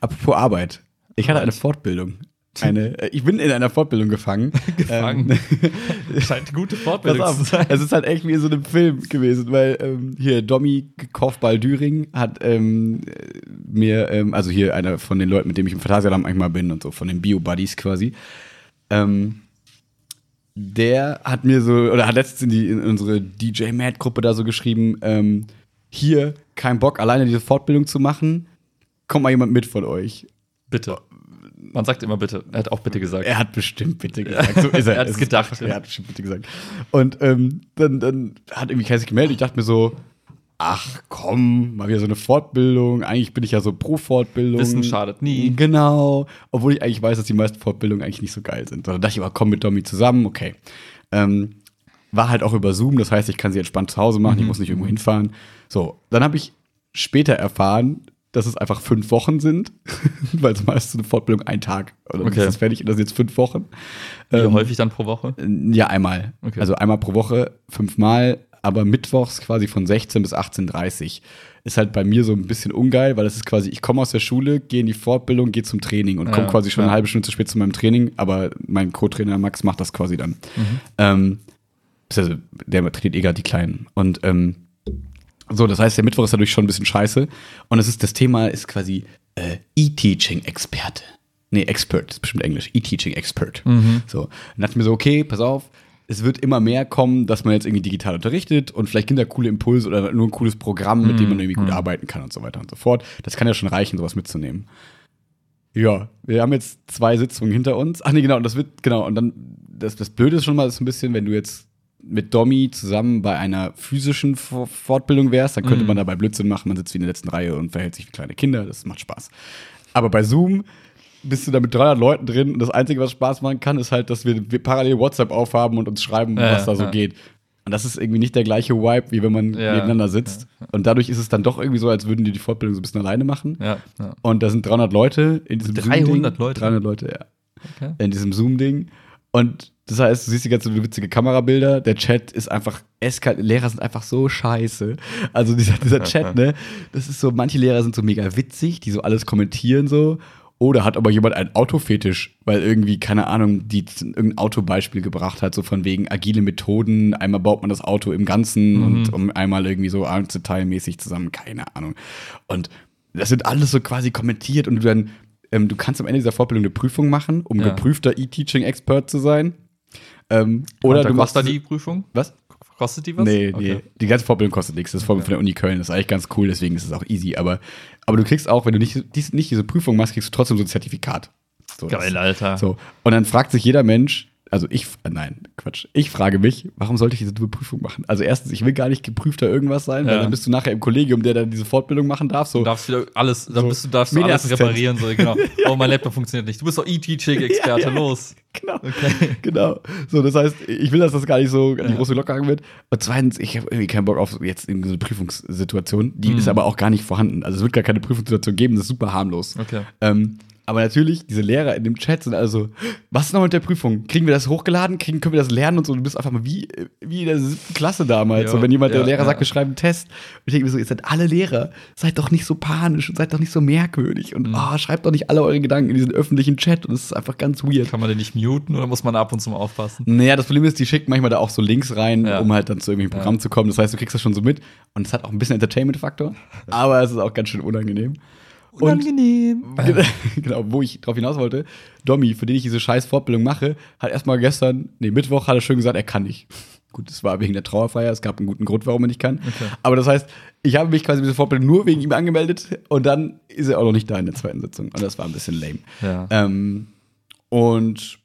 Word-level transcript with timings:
Apropos 0.00 0.34
Arbeit. 0.34 0.80
Ich 1.14 1.28
hatte 1.30 1.40
eine 1.40 1.52
Fortbildung. 1.52 2.14
Eine, 2.62 2.98
äh, 2.98 3.08
ich 3.12 3.24
bin 3.24 3.38
in 3.38 3.50
einer 3.50 3.70
Fortbildung 3.70 4.08
gefangen. 4.08 4.52
Gefangen. 4.76 5.30
Ähm, 5.30 6.20
Scheint 6.20 6.48
eine 6.48 6.56
gute 6.56 6.76
Fortbildung 6.76 7.26
zu 7.36 7.44
sein. 7.44 7.66
es 7.68 7.80
ist 7.80 7.92
halt 7.92 8.04
echt 8.04 8.26
wie 8.26 8.32
in 8.32 8.40
so 8.40 8.48
einem 8.48 8.64
Film 8.64 9.00
gewesen, 9.00 9.50
weil 9.50 9.76
ähm, 9.80 10.16
hier 10.18 10.42
Domi 10.42 10.88
Kaufball 11.12 11.58
Düring 11.58 12.08
hat 12.12 12.38
ähm, 12.42 13.00
äh, 13.06 13.40
mir, 13.66 14.10
ähm, 14.10 14.34
also 14.34 14.50
hier 14.50 14.74
einer 14.74 14.98
von 14.98 15.18
den 15.18 15.28
Leuten, 15.28 15.48
mit 15.48 15.58
dem 15.58 15.66
ich 15.66 15.72
im 15.72 15.80
Phantasialand 15.80 16.22
manchmal 16.22 16.50
bin 16.50 16.70
und 16.70 16.82
so, 16.82 16.90
von 16.90 17.08
den 17.08 17.20
Bio-Buddies 17.20 17.76
quasi, 17.76 18.12
ähm, 18.90 19.42
der 20.54 21.20
hat 21.24 21.44
mir 21.44 21.60
so, 21.60 21.72
oder 21.72 22.06
hat 22.06 22.14
letztens 22.14 22.42
in, 22.42 22.48
die, 22.50 22.68
in 22.68 22.82
unsere 22.82 23.20
DJ-Mad-Gruppe 23.20 24.20
da 24.20 24.34
so 24.34 24.44
geschrieben, 24.44 24.98
ähm, 25.02 25.46
hier, 25.90 26.34
kein 26.54 26.78
Bock, 26.78 27.00
alleine 27.00 27.24
diese 27.24 27.40
Fortbildung 27.40 27.86
zu 27.86 28.00
machen, 28.00 28.48
kommt 29.06 29.22
mal 29.22 29.30
jemand 29.30 29.52
mit 29.52 29.66
von 29.66 29.84
euch. 29.84 30.26
Bitte. 30.70 30.98
Man 31.72 31.84
sagt 31.84 32.02
immer 32.02 32.16
bitte. 32.16 32.44
Er 32.52 32.58
hat 32.60 32.72
auch 32.72 32.80
bitte 32.80 33.00
gesagt. 33.00 33.24
Er 33.26 33.38
hat 33.38 33.52
bestimmt 33.52 33.98
bitte 33.98 34.24
gesagt. 34.24 34.60
So 34.60 34.68
ist 34.68 34.86
er. 34.86 34.94
Er 34.94 35.00
hat's 35.00 35.10
Es 35.12 35.18
gedacht. 35.18 35.60
Er 35.60 35.74
hat 35.74 35.82
bestimmt 35.84 36.08
bitte 36.08 36.22
gesagt. 36.22 36.46
Und 36.90 37.18
ähm, 37.20 37.60
dann, 37.74 38.00
dann 38.00 38.34
hat 38.52 38.70
irgendwie 38.70 38.86
keiner 38.86 38.98
sich 39.00 39.08
gemeldet. 39.08 39.32
Ich 39.32 39.38
dachte 39.38 39.56
mir 39.56 39.62
so, 39.62 39.94
ach 40.58 41.02
komm, 41.08 41.76
mal 41.76 41.88
wieder 41.88 42.00
so 42.00 42.04
eine 42.04 42.16
Fortbildung. 42.16 43.02
Eigentlich 43.04 43.32
bin 43.34 43.44
ich 43.44 43.52
ja 43.52 43.60
so 43.60 43.72
pro 43.72 43.96
Fortbildung. 43.96 44.60
Wissen 44.60 44.82
schadet 44.82 45.22
nie. 45.22 45.50
Genau. 45.54 46.26
Obwohl 46.50 46.72
ich 46.74 46.82
eigentlich 46.82 47.00
weiß, 47.02 47.16
dass 47.18 47.26
die 47.26 47.32
meisten 47.34 47.58
Fortbildungen 47.60 48.02
eigentlich 48.02 48.22
nicht 48.22 48.32
so 48.32 48.40
geil 48.42 48.66
sind. 48.68 48.88
Da 48.88 48.98
dachte 48.98 49.12
ich 49.14 49.20
aber, 49.20 49.30
komm 49.30 49.50
mit 49.50 49.62
Domi 49.62 49.82
zusammen, 49.84 50.26
okay. 50.26 50.54
Ähm, 51.12 51.50
war 52.10 52.28
halt 52.30 52.42
auch 52.42 52.54
über 52.54 52.72
Zoom, 52.72 52.96
das 52.98 53.12
heißt, 53.12 53.28
ich 53.28 53.36
kann 53.36 53.52
sie 53.52 53.58
entspannt 53.58 53.90
zu 53.90 53.98
Hause 53.98 54.18
machen, 54.18 54.36
ich 54.38 54.42
Mhm. 54.42 54.48
muss 54.48 54.58
nicht 54.58 54.70
irgendwo 54.70 54.86
hinfahren. 54.86 55.32
So, 55.68 56.00
dann 56.10 56.24
habe 56.24 56.36
ich 56.38 56.52
später 56.94 57.34
erfahren, 57.34 58.00
dass 58.32 58.46
es 58.46 58.56
einfach 58.56 58.80
fünf 58.80 59.10
Wochen 59.10 59.40
sind, 59.40 59.72
weil 60.32 60.52
es 60.52 60.64
meist 60.66 60.92
so 60.92 60.98
eine 60.98 61.04
Fortbildung 61.08 61.46
ein 61.46 61.60
Tag 61.60 61.94
oder 62.12 62.24
Okay. 62.26 62.40
ist 62.40 62.46
es 62.48 62.56
fertig 62.56 62.80
und 62.80 62.88
das 62.88 62.96
sind 62.96 63.08
jetzt 63.08 63.16
fünf 63.16 63.36
Wochen. 63.36 63.64
Wie 64.30 64.36
Ähm, 64.36 64.52
häufig 64.52 64.76
dann 64.76 64.90
pro 64.90 65.06
Woche? 65.06 65.34
Ja, 65.72 65.86
einmal. 65.86 66.32
Okay. 66.42 66.60
Also 66.60 66.74
einmal 66.74 66.98
pro 66.98 67.14
Woche, 67.14 67.52
fünfmal, 67.70 68.38
aber 68.62 68.84
mittwochs 68.84 69.40
quasi 69.40 69.66
von 69.66 69.86
16 69.86 70.20
bis 70.22 70.34
18.30 70.34 71.20
Ist 71.64 71.76
halt 71.78 71.92
bei 71.92 72.04
mir 72.04 72.22
so 72.24 72.32
ein 72.32 72.46
bisschen 72.46 72.72
ungeil, 72.72 73.16
weil 73.16 73.24
das 73.24 73.36
ist 73.36 73.46
quasi, 73.46 73.70
ich 73.70 73.80
komme 73.82 74.00
aus 74.02 74.10
der 74.10 74.20
Schule, 74.20 74.60
gehe 74.60 74.80
in 74.80 74.86
die 74.86 74.92
Fortbildung, 74.94 75.52
gehe 75.52 75.62
zum 75.62 75.80
Training 75.80 76.18
und 76.18 76.26
Ja, 76.26 76.32
komme 76.32 76.48
quasi 76.48 76.70
schon 76.70 76.82
ja. 76.82 76.88
eine 76.88 76.94
halbe 76.94 77.08
Stunde 77.08 77.24
zu 77.26 77.32
spät 77.32 77.48
zu 77.48 77.56
meinem 77.58 77.72
Training, 77.72 78.12
aber 78.16 78.50
mein 78.66 78.92
Co-Trainer 78.92 79.38
Max 79.38 79.64
macht 79.64 79.80
das 79.80 79.92
quasi 79.92 80.16
dann. 80.16 80.30
Mhm. 80.56 80.80
Ähm, 80.98 81.38
also 82.14 82.34
der 82.66 82.90
trainiert 82.92 83.16
eh 83.16 83.20
gerade 83.20 83.34
die 83.34 83.42
Kleinen. 83.42 83.86
Und 83.94 84.20
ähm, 84.22 84.56
so, 85.50 85.66
das 85.66 85.78
heißt, 85.78 85.96
der 85.96 86.04
Mittwoch 86.04 86.24
ist 86.24 86.32
dadurch 86.32 86.50
schon 86.50 86.64
ein 86.64 86.66
bisschen 86.66 86.86
scheiße. 86.86 87.28
Und 87.68 87.78
es 87.78 87.88
ist, 87.88 88.02
das 88.02 88.12
Thema 88.12 88.48
ist 88.48 88.68
quasi 88.68 89.04
äh, 89.34 89.58
E-Teaching-Experte. 89.76 91.02
Nee, 91.50 91.62
Expert, 91.62 92.10
das 92.10 92.16
ist 92.16 92.20
bestimmt 92.20 92.44
Englisch. 92.44 92.70
E-Teaching-Expert. 92.74 93.62
So, 94.06 94.24
dann 94.24 94.60
dachte 94.60 94.72
ich 94.72 94.76
mir 94.76 94.84
so, 94.84 94.92
okay, 94.92 95.24
pass 95.24 95.40
auf, 95.40 95.70
es 96.06 96.24
wird 96.24 96.38
immer 96.38 96.58
mehr 96.58 96.84
kommen, 96.84 97.26
dass 97.26 97.44
man 97.44 97.52
jetzt 97.52 97.66
irgendwie 97.66 97.82
digital 97.82 98.14
unterrichtet 98.14 98.70
und 98.70 98.88
vielleicht 98.88 99.08
gibt 99.08 99.20
da 99.20 99.26
coole 99.26 99.48
Impulse 99.48 99.88
oder 99.88 100.12
nur 100.12 100.26
ein 100.26 100.30
cooles 100.30 100.56
Programm, 100.56 101.06
mit 101.06 101.20
dem 101.20 101.28
man 101.28 101.38
irgendwie 101.38 101.54
gut 101.54 101.70
arbeiten 101.70 102.06
kann 102.06 102.22
und 102.22 102.32
so 102.32 102.42
weiter 102.42 102.60
und 102.60 102.70
so 102.70 102.76
fort. 102.76 103.04
Das 103.22 103.36
kann 103.36 103.46
ja 103.46 103.52
schon 103.52 103.68
reichen, 103.68 103.98
sowas 103.98 104.16
mitzunehmen. 104.16 104.66
Ja, 105.74 106.08
wir 106.22 106.40
haben 106.40 106.52
jetzt 106.52 106.80
zwei 106.86 107.16
Sitzungen 107.18 107.52
hinter 107.52 107.76
uns. 107.76 108.02
Ach 108.02 108.12
nee, 108.12 108.22
genau, 108.22 108.38
und 108.38 108.42
das 108.42 108.56
wird, 108.56 108.82
genau, 108.82 109.06
und 109.06 109.14
dann, 109.14 109.32
das, 109.68 109.96
das 109.96 110.08
Blöde 110.08 110.36
ist 110.36 110.44
schon 110.44 110.56
mal 110.56 110.70
so 110.70 110.82
ein 110.82 110.86
bisschen, 110.86 111.12
wenn 111.12 111.26
du 111.26 111.32
jetzt 111.32 111.67
mit 112.00 112.32
Domi 112.32 112.70
zusammen 112.70 113.22
bei 113.22 113.36
einer 113.36 113.72
physischen 113.74 114.36
For- 114.36 114.66
Fortbildung 114.66 115.30
wärst, 115.32 115.56
dann 115.56 115.64
könnte 115.64 115.82
Mhm. 115.84 115.88
man 115.88 115.96
dabei 115.96 116.14
Blödsinn 116.16 116.48
machen, 116.48 116.68
man 116.68 116.76
sitzt 116.76 116.94
wie 116.94 116.98
in 116.98 117.02
der 117.02 117.08
letzten 117.08 117.28
Reihe 117.28 117.56
und 117.56 117.70
verhält 117.72 117.94
sich 117.94 118.06
wie 118.06 118.12
kleine 118.12 118.34
Kinder, 118.34 118.64
das 118.64 118.86
macht 118.86 119.00
Spaß. 119.00 119.30
Aber 119.94 120.08
bei 120.08 120.22
Zoom 120.22 120.64
bist 121.24 121.46
du 121.46 121.50
da 121.50 121.58
mit 121.60 121.74
300 121.74 121.98
Leuten 121.98 122.26
drin 122.26 122.52
und 122.52 122.60
das 122.60 122.70
Einzige, 122.70 123.00
was 123.00 123.10
Spaß 123.10 123.42
machen 123.42 123.58
kann, 123.60 123.78
ist 123.78 123.90
halt, 123.90 124.10
dass 124.10 124.24
wir, 124.24 124.50
wir 124.50 124.62
parallel 124.62 124.98
WhatsApp 124.98 125.30
aufhaben 125.32 125.76
und 125.78 125.88
uns 125.88 126.02
schreiben, 126.02 126.36
Ja, 126.36 126.52
was 126.52 126.66
da 126.66 126.76
so 126.76 126.84
ja. 126.84 126.90
geht. 126.90 127.14
Und 127.64 127.72
das 127.72 127.84
ist 127.84 127.98
irgendwie 127.98 128.18
nicht 128.20 128.34
der 128.34 128.44
gleiche 128.44 128.74
Vibe, 128.76 129.10
wie 129.10 129.22
wenn 129.22 129.32
man 129.32 129.52
Ja, 129.52 129.74
nebeneinander 129.74 130.08
sitzt. 130.08 130.46
Und 130.72 130.86
dadlich 130.86 131.10
ist 131.10 131.18
es 131.18 131.28
dann 131.28 131.42
doch 131.42 131.58
irgendwie 131.58 131.78
so, 131.78 131.90
als 131.90 132.06
würden 132.06 132.24
die 132.24 132.32
die 132.32 132.38
Fortbildung 132.38 132.74
so 132.74 132.78
ein 132.78 132.82
bisschen 132.82 133.00
alleine 133.02 133.24
machen. 133.24 133.58
Und 134.22 134.42
da 134.42 134.48
sind 134.48 134.64
300 134.64 134.92
Leute 134.92 135.42
in 135.46 135.58
diesem 135.58 135.74
300 135.74 136.06
Zoom-Ding. 136.06 136.32
Leute? 136.38 136.60
300 136.60 136.82
Leute, 136.84 137.06
ja. 137.08 137.26
Okay. 137.76 137.92
In 137.98 138.10
diesem 138.10 138.32
Zoom-Ding. 138.32 138.86
Und 139.32 139.72
das 139.88 139.98
heißt, 139.98 140.26
du 140.26 140.30
siehst 140.30 140.44
die 140.44 140.48
ganzen 140.48 140.82
witzige 140.82 141.08
Kamerabilder. 141.08 141.80
Der 141.80 141.94
Chat 141.94 142.30
ist 142.32 142.50
einfach 142.50 142.82
eskal 143.00 143.36
Lehrer 143.40 143.68
sind 143.68 143.80
einfach 143.80 144.02
so 144.02 144.28
scheiße. 144.28 144.96
Also 145.32 145.54
dieser, 145.54 145.74
dieser 145.78 146.02
Chat, 146.04 146.34
ne? 146.36 146.54
Das 146.92 147.08
ist 147.08 147.20
so, 147.20 147.30
manche 147.30 147.58
Lehrer 147.58 147.82
sind 147.82 147.94
so 147.94 148.02
mega 148.02 148.36
witzig, 148.36 148.80
die 148.80 148.90
so 148.90 149.02
alles 149.02 149.26
kommentieren 149.26 149.88
so. 149.88 150.18
Oder 150.60 150.84
hat 150.84 150.96
aber 150.96 151.10
jemand 151.12 151.36
einen 151.36 151.54
Autofetisch, 151.54 152.36
weil 152.44 152.60
irgendwie, 152.62 152.98
keine 152.98 153.28
Ahnung, 153.28 153.68
die 153.68 153.84
irgendein 154.00 154.38
Autobeispiel 154.38 155.02
gebracht 155.02 155.40
hat, 155.40 155.54
so 155.54 155.62
von 155.62 155.84
wegen 155.84 156.10
agile 156.10 156.42
Methoden. 156.42 157.14
Einmal 157.14 157.38
baut 157.40 157.62
man 157.62 157.68
das 157.68 157.80
Auto 157.80 158.10
im 158.10 158.24
Ganzen 158.24 158.82
und 158.82 159.12
um 159.12 159.30
einmal 159.30 159.66
irgendwie 159.66 159.88
so 159.88 160.04
detailmäßig 160.04 160.98
zusammen, 160.98 161.30
keine 161.30 161.76
Ahnung. 161.76 161.94
Und 162.48 162.70
das 163.12 163.30
wird 163.30 163.46
alles 163.46 163.70
so 163.70 163.78
quasi 163.80 164.10
kommentiert 164.10 164.66
und 164.66 164.76
du 164.76 164.80
dann, 164.82 165.10
ähm, 165.52 165.68
du 165.68 165.76
kannst 165.76 166.00
am 166.00 166.08
Ende 166.08 166.18
dieser 166.18 166.32
Fortbildung 166.32 166.64
eine 166.64 166.70
Prüfung 166.70 167.08
machen, 167.08 167.42
um 167.44 167.60
Ja. 167.60 167.68
geprüfter 167.68 168.18
E-Teaching-Expert 168.18 169.08
zu 169.08 169.18
sein. 169.18 169.54
Ähm, 170.30 170.64
oder 170.82 171.04
du 171.04 171.14
machst 171.14 171.34
kostet 171.34 171.52
die 171.52 171.60
Prüfung? 171.60 172.04
Was? 172.12 172.34
Kostet 172.76 173.06
die 173.06 173.16
was? 173.16 173.24
Nee, 173.24 173.52
Okay. 173.52 173.74
nee. 173.74 173.82
Die 174.00 174.06
ganze 174.06 174.24
Fortbildung 174.24 174.52
kostet 174.52 174.76
nichts. 174.76 174.92
Das 174.92 175.02
ist 175.02 175.06
von, 175.06 175.20
von 175.20 175.30
der 175.30 175.38
Uni 175.38 175.52
Köln. 175.52 175.78
Das 175.78 175.88
ist 175.88 175.94
eigentlich 175.94 176.06
ganz 176.06 176.28
cool, 176.36 176.48
deswegen 176.48 176.76
ist 176.76 176.84
es 176.84 176.92
auch 176.92 177.04
easy. 177.08 177.36
Aber, 177.36 177.60
aber 178.06 178.16
du 178.16 178.24
kriegst 178.24 178.48
auch, 178.48 178.66
wenn 178.66 178.72
du 178.72 178.78
nicht, 178.78 179.04
dies, 179.16 179.32
nicht 179.32 179.50
diese 179.50 179.64
Prüfung 179.64 179.96
machst, 179.96 180.12
kriegst 180.14 180.28
du 180.28 180.32
trotzdem 180.32 180.56
so 180.58 180.62
ein 180.64 180.68
Zertifikat. 180.68 181.30
So, 181.80 181.86
Geil, 181.88 182.16
Alter. 182.16 182.56
So. 182.58 182.76
Und 183.02 183.12
dann 183.12 183.24
fragt 183.24 183.50
sich 183.52 183.64
jeder 183.64 183.82
Mensch, 183.82 184.28
also 184.50 184.66
ich, 184.70 184.86
äh, 185.04 185.10
nein, 185.10 185.42
Quatsch. 185.56 185.86
Ich 185.92 186.10
frage 186.10 186.38
mich, 186.38 186.68
warum 186.76 186.96
sollte 186.96 187.14
ich 187.14 187.18
diese 187.20 187.32
dumme 187.32 187.48
Prüfung 187.48 187.82
machen? 187.82 188.04
Also 188.08 188.24
erstens, 188.24 188.52
ich 188.52 188.64
will 188.64 188.72
gar 188.72 188.88
nicht 188.88 189.02
geprüfter 189.02 189.48
irgendwas 189.48 189.84
sein, 189.84 190.06
weil 190.06 190.14
Ja. 190.16 190.22
dann 190.22 190.30
bist 190.30 190.46
du 190.46 190.50
nachher 190.50 190.72
im 190.72 190.80
Kollegium, 190.80 191.22
der 191.22 191.34
dann 191.34 191.50
diese 191.50 191.64
Fortbildung 191.64 192.06
machen 192.06 192.28
darf. 192.28 192.48
So, 192.48 192.60
Du 192.60 192.64
darfst 192.64 192.88
wieder 192.88 193.06
alles, 193.14 193.46
dann 193.46 193.54
So, 193.62 193.68
bist 193.68 193.84
du, 193.84 193.88
darfst 193.88 194.14
du 194.16 194.22
alles 194.22 194.50
reparieren. 194.50 194.96
So, 194.96 195.06
genau. 195.16 195.36
Oh, 195.66 195.76
mein 195.76 195.90
Laptop 195.90 196.14
funktioniert 196.14 196.46
nicht. 196.46 196.60
Du 196.60 196.64
bist 196.64 196.78
doch 196.78 196.86
E-Teaching-Experte, 196.86 197.80
Ja, 197.82 197.88
ja. 197.88 197.94
los. 197.94 198.34
Genau. 198.60 198.76
Okay. 198.76 199.36
Genau. 199.42 199.80
So, 200.08 200.22
das 200.22 200.34
heißt, 200.34 200.56
ich 200.66 200.90
will, 200.92 201.00
dass 201.00 201.12
das 201.12 201.26
gar 201.26 201.38
nicht 201.38 201.50
so 201.50 201.70
an 201.72 201.76
die 201.76 201.82
Ja. 201.84 201.94
große 201.96 202.14
Glocke 202.14 202.32
gehangen 202.32 202.48
wird. 202.48 202.62
Und 202.90 203.02
zweitens, 203.02 203.38
ich 203.38 203.56
habe 203.56 203.66
irgendwie 203.70 203.86
keinen 203.86 204.04
Bock 204.06 204.16
auf 204.16 204.40
jetzt 204.42 204.68
irgendeine 204.68 204.98
Prüfungssituation. 204.98 206.12
Die 206.16 206.30
Mhm. 206.30 206.38
ist 206.38 206.48
aber 206.48 206.64
auch 206.64 206.76
gar 206.76 206.90
nicht 206.90 207.04
vorhanden. 207.04 207.42
Also 207.44 207.56
es 207.58 207.62
wird 207.62 207.72
gar 207.72 207.84
keine 207.84 208.00
Prüfungssituation 208.00 208.56
geben, 208.56 208.74
das 208.74 208.82
ist 208.84 208.88
super 208.88 209.12
harmlos. 209.12 209.56
Okay. 209.58 209.82
Ähm, 210.00 210.38
aber 210.68 210.82
natürlich, 210.82 211.24
diese 211.24 211.40
Lehrer 211.40 211.76
in 211.76 211.84
dem 211.84 211.96
Chat 211.96 212.24
sind 212.24 212.34
also, 212.34 212.68
was 213.10 213.28
ist 213.28 213.32
noch 213.32 213.40
mit 213.40 213.54
der 213.54 213.60
Prüfung? 213.60 214.06
Kriegen 214.06 214.26
wir 214.26 214.34
das 214.34 214.48
hochgeladen? 214.48 214.98
Kriegen, 214.98 215.18
können 215.18 215.32
wir 215.32 215.40
das 215.40 215.50
lernen 215.50 215.78
und 215.78 215.86
so? 215.86 215.94
Du 215.94 216.02
bist 216.02 216.14
einfach 216.14 216.30
mal 216.30 216.44
wie, 216.44 216.68
wie 217.00 217.20
in 217.20 217.26
der 217.26 217.38
siebten 217.38 217.72
Klasse 217.72 218.04
damals. 218.04 218.44
Ja, 218.44 218.50
so, 218.50 218.60
wenn 218.60 218.70
jemand, 218.70 218.92
der 218.92 219.00
ja, 219.00 219.06
Lehrer 219.06 219.20
ja. 219.20 219.24
sagt, 219.24 219.40
wir 219.40 219.46
schreiben 219.46 219.70
einen 219.70 219.76
Test. 219.76 220.08
Und 220.08 220.42
ich 220.44 220.52
denke 220.52 220.66
mir 220.66 220.70
so, 220.70 220.76
ihr 220.76 220.84
seid 220.84 221.06
alle 221.06 221.24
Lehrer. 221.24 221.70
Seid 221.96 222.18
doch 222.18 222.30
nicht 222.30 222.44
so 222.44 222.54
panisch 222.54 223.08
und 223.08 223.16
seid 223.16 223.32
doch 223.32 223.38
nicht 223.38 223.50
so 223.50 223.62
merkwürdig. 223.62 224.32
Mhm. 224.32 224.44
Und 224.44 224.54
ah, 224.54 224.76
schreibt 224.76 225.06
doch 225.06 225.10
nicht 225.10 225.30
alle 225.30 225.42
eure 225.42 225.58
Gedanken 225.58 225.88
in 225.88 225.96
diesen 225.96 226.12
öffentlichen 226.12 226.58
Chat. 226.58 226.84
Und 226.84 226.92
es 226.94 227.04
ist 227.04 227.12
einfach 227.16 227.38
ganz 227.38 227.64
weird. 227.64 227.90
Kann 227.90 228.00
man 228.00 228.10
den 228.10 228.18
nicht 228.18 228.34
muten 228.34 228.76
oder 228.76 228.86
muss 228.86 229.02
man 229.04 229.16
ab 229.16 229.32
und 229.32 229.40
zu 229.40 229.48
mal 229.48 229.56
aufpassen? 229.56 230.04
Naja, 230.06 230.36
das 230.36 230.44
Problem 230.44 230.64
ist, 230.64 230.78
die 230.78 230.84
schicken 230.84 231.08
manchmal 231.08 231.30
da 231.30 231.38
auch 231.38 231.48
so 231.48 231.62
Links 231.62 231.96
rein, 231.96 232.26
um 232.26 232.52
halt 232.52 232.68
dann 232.68 232.82
zu 232.82 232.90
irgendwelchen 232.90 233.16
Programmen 233.16 233.40
zu 233.40 233.48
kommen. 233.48 233.70
Das 233.70 233.78
heißt, 233.78 233.94
du 233.94 233.96
kriegst 233.96 234.14
das 234.14 234.20
schon 234.20 234.34
so 234.34 234.42
mit. 234.42 234.60
Und 234.92 235.06
es 235.06 235.14
hat 235.14 235.24
auch 235.24 235.30
ein 235.30 235.38
bisschen 235.38 235.54
Entertainment-Faktor. 235.54 236.34
aber 236.66 237.02
es 237.02 237.10
ist 237.10 237.16
auch 237.16 237.32
ganz 237.32 237.48
schön 237.48 237.62
unangenehm. 237.62 238.16
Unangenehm. 238.82 239.62
Und, 239.76 240.04
genau, 240.42 240.64
wo 240.68 240.82
ich 240.82 241.00
drauf 241.00 241.16
hinaus 241.16 241.36
wollte, 241.36 241.64
Domi, 242.04 242.34
für 242.34 242.46
den 242.46 242.56
ich 242.56 242.62
diese 242.62 242.80
scheiß 242.80 243.06
Fortbildung 243.06 243.42
mache, 243.42 243.76
hat 243.98 244.10
erstmal 244.10 244.38
gestern, 244.38 244.90
nee, 244.98 245.10
Mittwoch 245.10 245.46
hat 245.46 245.54
er 245.56 245.60
schön 245.60 245.76
gesagt, 245.76 245.96
er 245.96 246.02
kann 246.02 246.22
nicht. 246.24 246.46
Gut, 246.92 247.10
das 247.10 247.22
war 247.22 247.38
wegen 247.40 247.52
der 247.52 247.62
Trauerfeier, 247.62 248.10
es 248.10 248.22
gab 248.22 248.38
einen 248.38 248.46
guten 248.46 248.64
Grund, 248.64 248.86
warum 248.86 249.04
er 249.04 249.08
nicht 249.08 249.20
kann. 249.20 249.40
Okay. 249.46 249.70
Aber 249.82 249.94
das 249.96 250.06
heißt, 250.06 250.26
ich 250.62 250.76
habe 250.76 250.90
mich 250.90 251.04
quasi 251.04 251.18
für 251.18 251.24
diese 251.24 251.34
Fortbildung 251.34 251.66
nur 251.66 251.84
wegen 251.86 252.00
ihm 252.00 252.12
angemeldet 252.12 252.80
und 252.88 253.04
dann 253.04 253.40
ist 253.48 253.68
er 253.68 253.78
auch 253.78 253.84
noch 253.84 253.92
nicht 253.92 254.10
da 254.10 254.18
in 254.18 254.24
der 254.26 254.34
zweiten 254.34 254.60
Sitzung. 254.60 254.86
Und 254.86 255.02
das 255.02 255.18
war 255.18 255.26
ein 255.26 255.32
bisschen 255.32 255.60
lame. 255.60 255.78
Ja. 256.00 256.26
Ähm, 256.30 256.86
und 257.50 258.18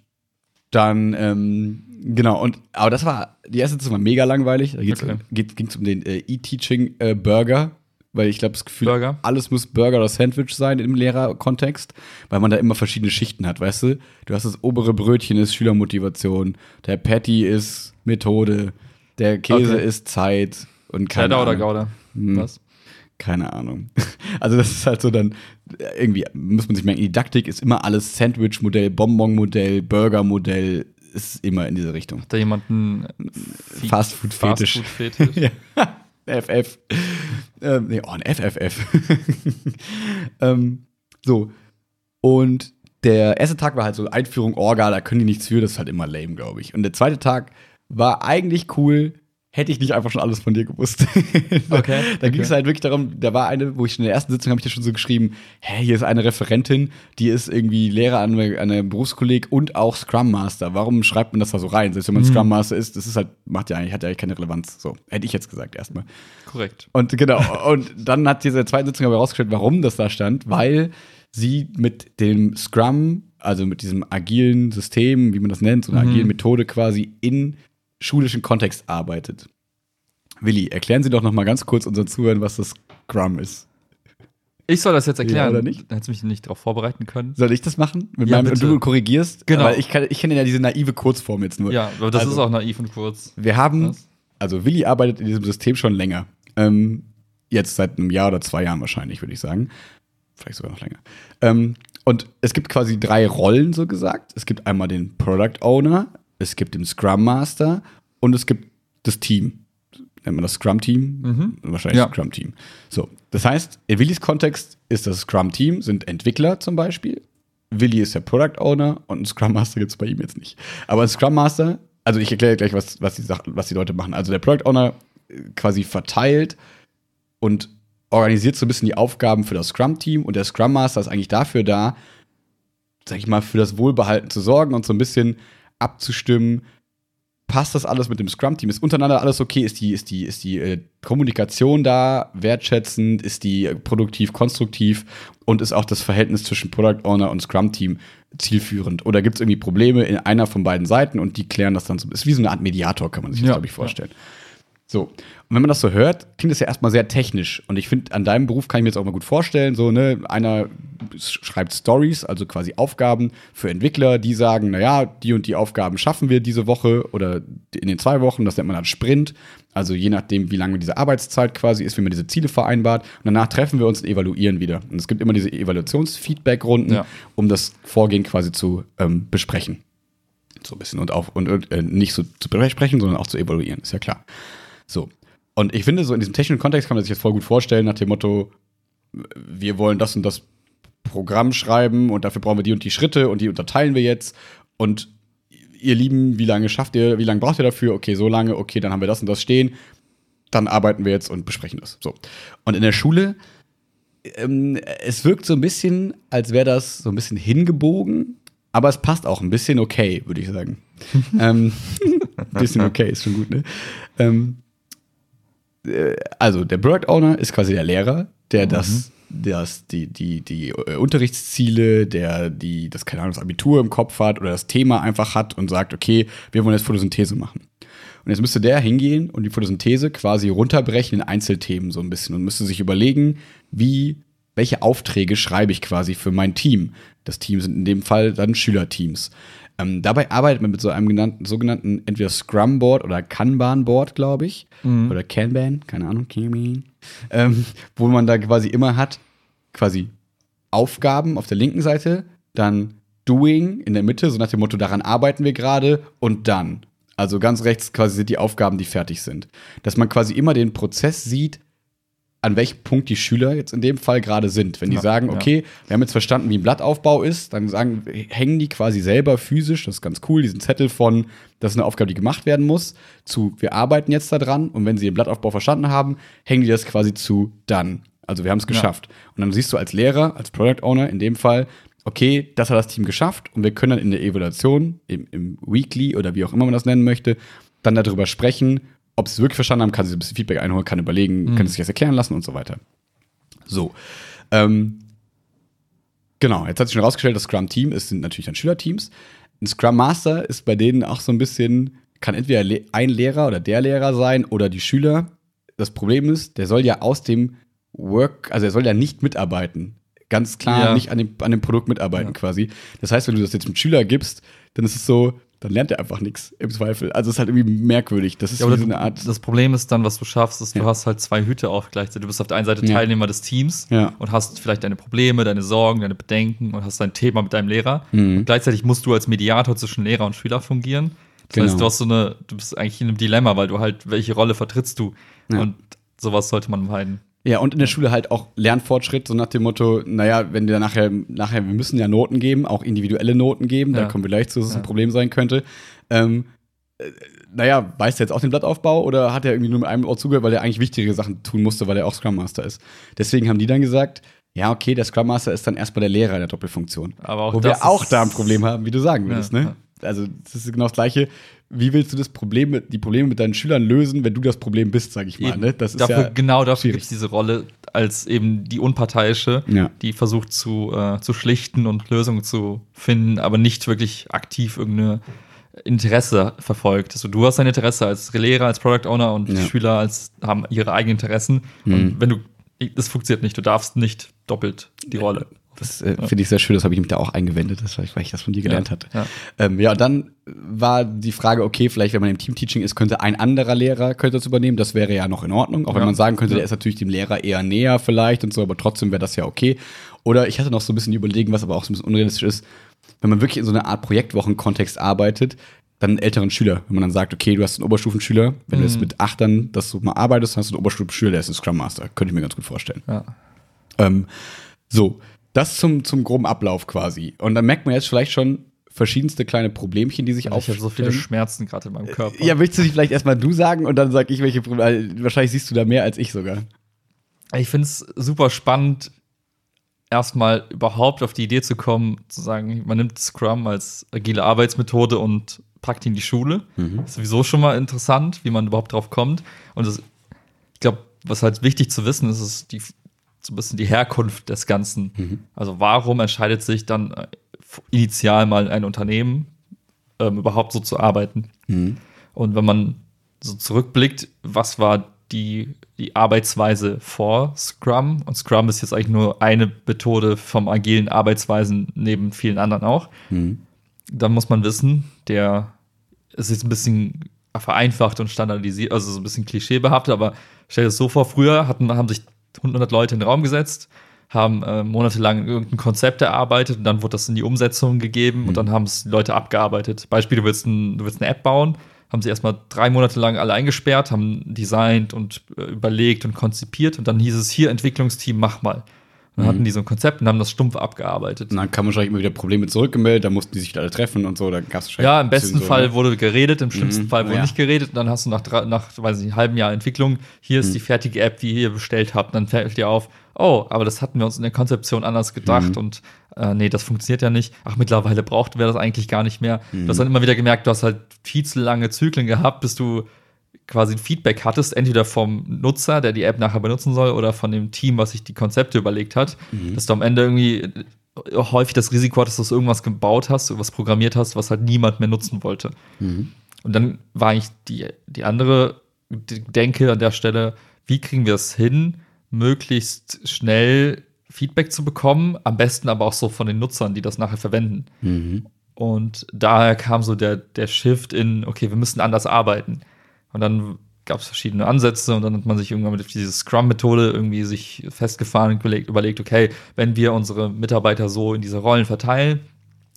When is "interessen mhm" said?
381.18-381.94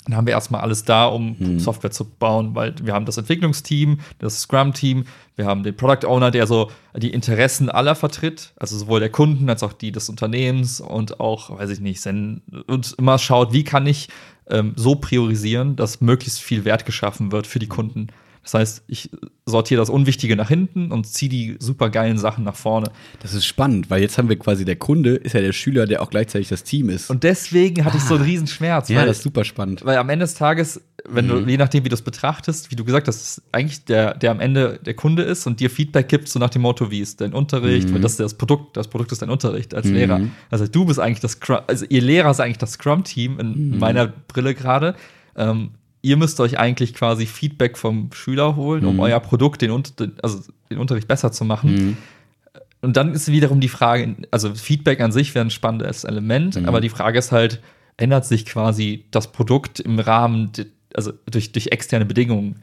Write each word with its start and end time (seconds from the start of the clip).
dann 0.06 0.16
haben 0.16 0.26
wir 0.26 0.34
erstmal 0.34 0.60
alles 0.60 0.84
da, 0.84 1.06
um 1.06 1.36
Software 1.58 1.90
zu 1.90 2.04
bauen, 2.04 2.54
weil 2.54 2.74
wir 2.80 2.94
haben 2.94 3.06
das 3.06 3.18
Entwicklungsteam, 3.18 3.98
das 4.18 4.42
Scrum-Team, 4.42 5.04
wir 5.34 5.46
haben 5.46 5.64
den 5.64 5.76
Product 5.76 6.06
Owner, 6.06 6.30
der 6.30 6.46
so 6.46 6.70
die 6.96 7.10
Interessen 7.10 7.68
aller 7.68 7.96
vertritt, 7.96 8.52
also 8.56 8.78
sowohl 8.78 9.00
der 9.00 9.10
Kunden 9.10 9.50
als 9.50 9.64
auch 9.64 9.72
die 9.72 9.90
des 9.90 10.08
Unternehmens 10.08 10.80
und 10.80 11.18
auch, 11.18 11.50
weiß 11.50 11.70
ich 11.70 11.80
nicht, 11.80 12.06
und 12.06 12.94
immer 12.98 13.18
schaut, 13.18 13.52
wie 13.52 13.64
kann 13.64 13.86
ich 13.86 14.08
ähm, 14.48 14.74
so 14.76 14.94
priorisieren, 14.94 15.74
dass 15.74 16.00
möglichst 16.00 16.40
viel 16.40 16.64
Wert 16.64 16.86
geschaffen 16.86 17.32
wird 17.32 17.48
für 17.48 17.58
die 17.58 17.66
Kunden. 17.66 18.08
Das 18.46 18.54
heißt, 18.54 18.84
ich 18.86 19.10
sortiere 19.44 19.80
das 19.80 19.90
Unwichtige 19.90 20.36
nach 20.36 20.46
hinten 20.48 20.92
und 20.92 21.04
ziehe 21.04 21.28
die 21.28 21.56
super 21.58 21.90
geilen 21.90 22.16
Sachen 22.16 22.44
nach 22.44 22.54
vorne. 22.54 22.92
Das 23.20 23.34
ist 23.34 23.44
spannend, 23.44 23.90
weil 23.90 24.00
jetzt 24.00 24.18
haben 24.18 24.28
wir 24.28 24.38
quasi 24.38 24.64
der 24.64 24.76
Kunde, 24.76 25.16
ist 25.16 25.32
ja 25.32 25.40
der 25.40 25.52
Schüler, 25.52 25.86
der 25.86 26.00
auch 26.00 26.10
gleichzeitig 26.10 26.48
das 26.48 26.62
Team 26.62 26.88
ist. 26.88 27.10
Und 27.10 27.24
deswegen 27.24 27.84
hatte 27.84 27.96
ich 27.96 28.04
so 28.04 28.14
einen 28.14 28.22
Riesenschmerz. 28.22 28.88
ja, 28.88 28.98
weil- 29.00 29.06
das 29.08 29.16
ist 29.16 29.24
super 29.24 29.42
spannend. 29.44 29.84
Weil 29.84 29.96
am 29.98 30.08
Ende 30.10 30.24
des 30.26 30.34
Tages, 30.34 30.80
wenn 31.08 31.26
du, 31.26 31.38
je 31.40 31.56
nachdem, 31.56 31.84
wie 31.84 31.88
du 31.88 31.94
es 31.94 32.02
betrachtest, 32.02 32.70
wie 32.70 32.76
du 32.76 32.84
gesagt 32.84 33.08
hast, 33.08 33.20
ist 33.38 33.42
eigentlich 33.50 33.84
der, 33.84 34.14
der 34.14 34.30
am 34.30 34.38
Ende 34.38 34.78
der 34.86 34.94
Kunde 34.94 35.24
ist 35.24 35.44
und 35.48 35.58
dir 35.58 35.68
Feedback 35.68 36.08
gibt, 36.08 36.28
so 36.28 36.38
nach 36.38 36.50
dem 36.50 36.62
Motto, 36.62 36.92
wie 36.92 37.00
ist 37.00 37.20
dein 37.20 37.32
Unterricht, 37.32 37.92
weil 37.92 38.00
das 38.00 38.12
ist 38.12 38.20
das 38.20 38.34
Produkt, 38.34 38.76
das 38.76 38.86
Produkt 38.86 39.10
ist 39.10 39.22
dein 39.22 39.30
Unterricht 39.30 39.74
als 39.74 39.86
Lehrer. 39.88 40.20
Also 40.50 40.68
du 40.68 40.84
bist 40.84 41.00
eigentlich 41.00 41.20
das 41.20 41.32
Scrum, 41.32 41.58
also 41.66 41.84
ihr 41.88 42.00
Lehrer 42.00 42.30
ist 42.30 42.38
eigentlich 42.40 42.58
das 42.58 42.72
Scrum-Team 42.74 43.40
in 43.40 43.78
meiner 43.80 44.06
Brille 44.06 44.54
gerade. 44.54 44.94
Ähm, 45.36 45.70
ihr 46.06 46.16
müsst 46.16 46.38
euch 46.38 46.56
eigentlich 46.56 46.94
quasi 46.94 47.26
Feedback 47.26 47.76
vom 47.76 48.10
Schüler 48.12 48.54
holen, 48.54 48.84
um 48.84 49.00
euer 49.00 49.18
Produkt, 49.18 49.60
den, 49.60 49.72
also 50.22 50.40
den 50.70 50.78
Unterricht 50.78 51.08
besser 51.08 51.32
zu 51.32 51.44
machen. 51.44 51.98
Und 52.80 52.96
dann 52.96 53.12
ist 53.12 53.30
wiederum 53.32 53.60
die 53.60 53.68
Frage, 53.68 54.14
also 54.30 54.54
Feedback 54.54 55.00
an 55.00 55.10
sich 55.10 55.34
wäre 55.34 55.44
ein 55.44 55.50
spannendes 55.50 56.04
Element, 56.04 56.56
aber 56.68 56.80
die 56.80 56.90
Frage 56.90 57.18
ist 57.18 57.32
halt, 57.32 57.60
ändert 57.96 58.24
sich 58.24 58.46
quasi 58.46 59.06
das 59.10 59.32
Produkt 59.32 59.80
im 59.80 59.98
Rahmen, 59.98 60.52
also 60.94 61.12
durch, 61.28 61.50
durch 61.50 61.68
externe 61.68 62.04
Bedingungen? 62.04 62.60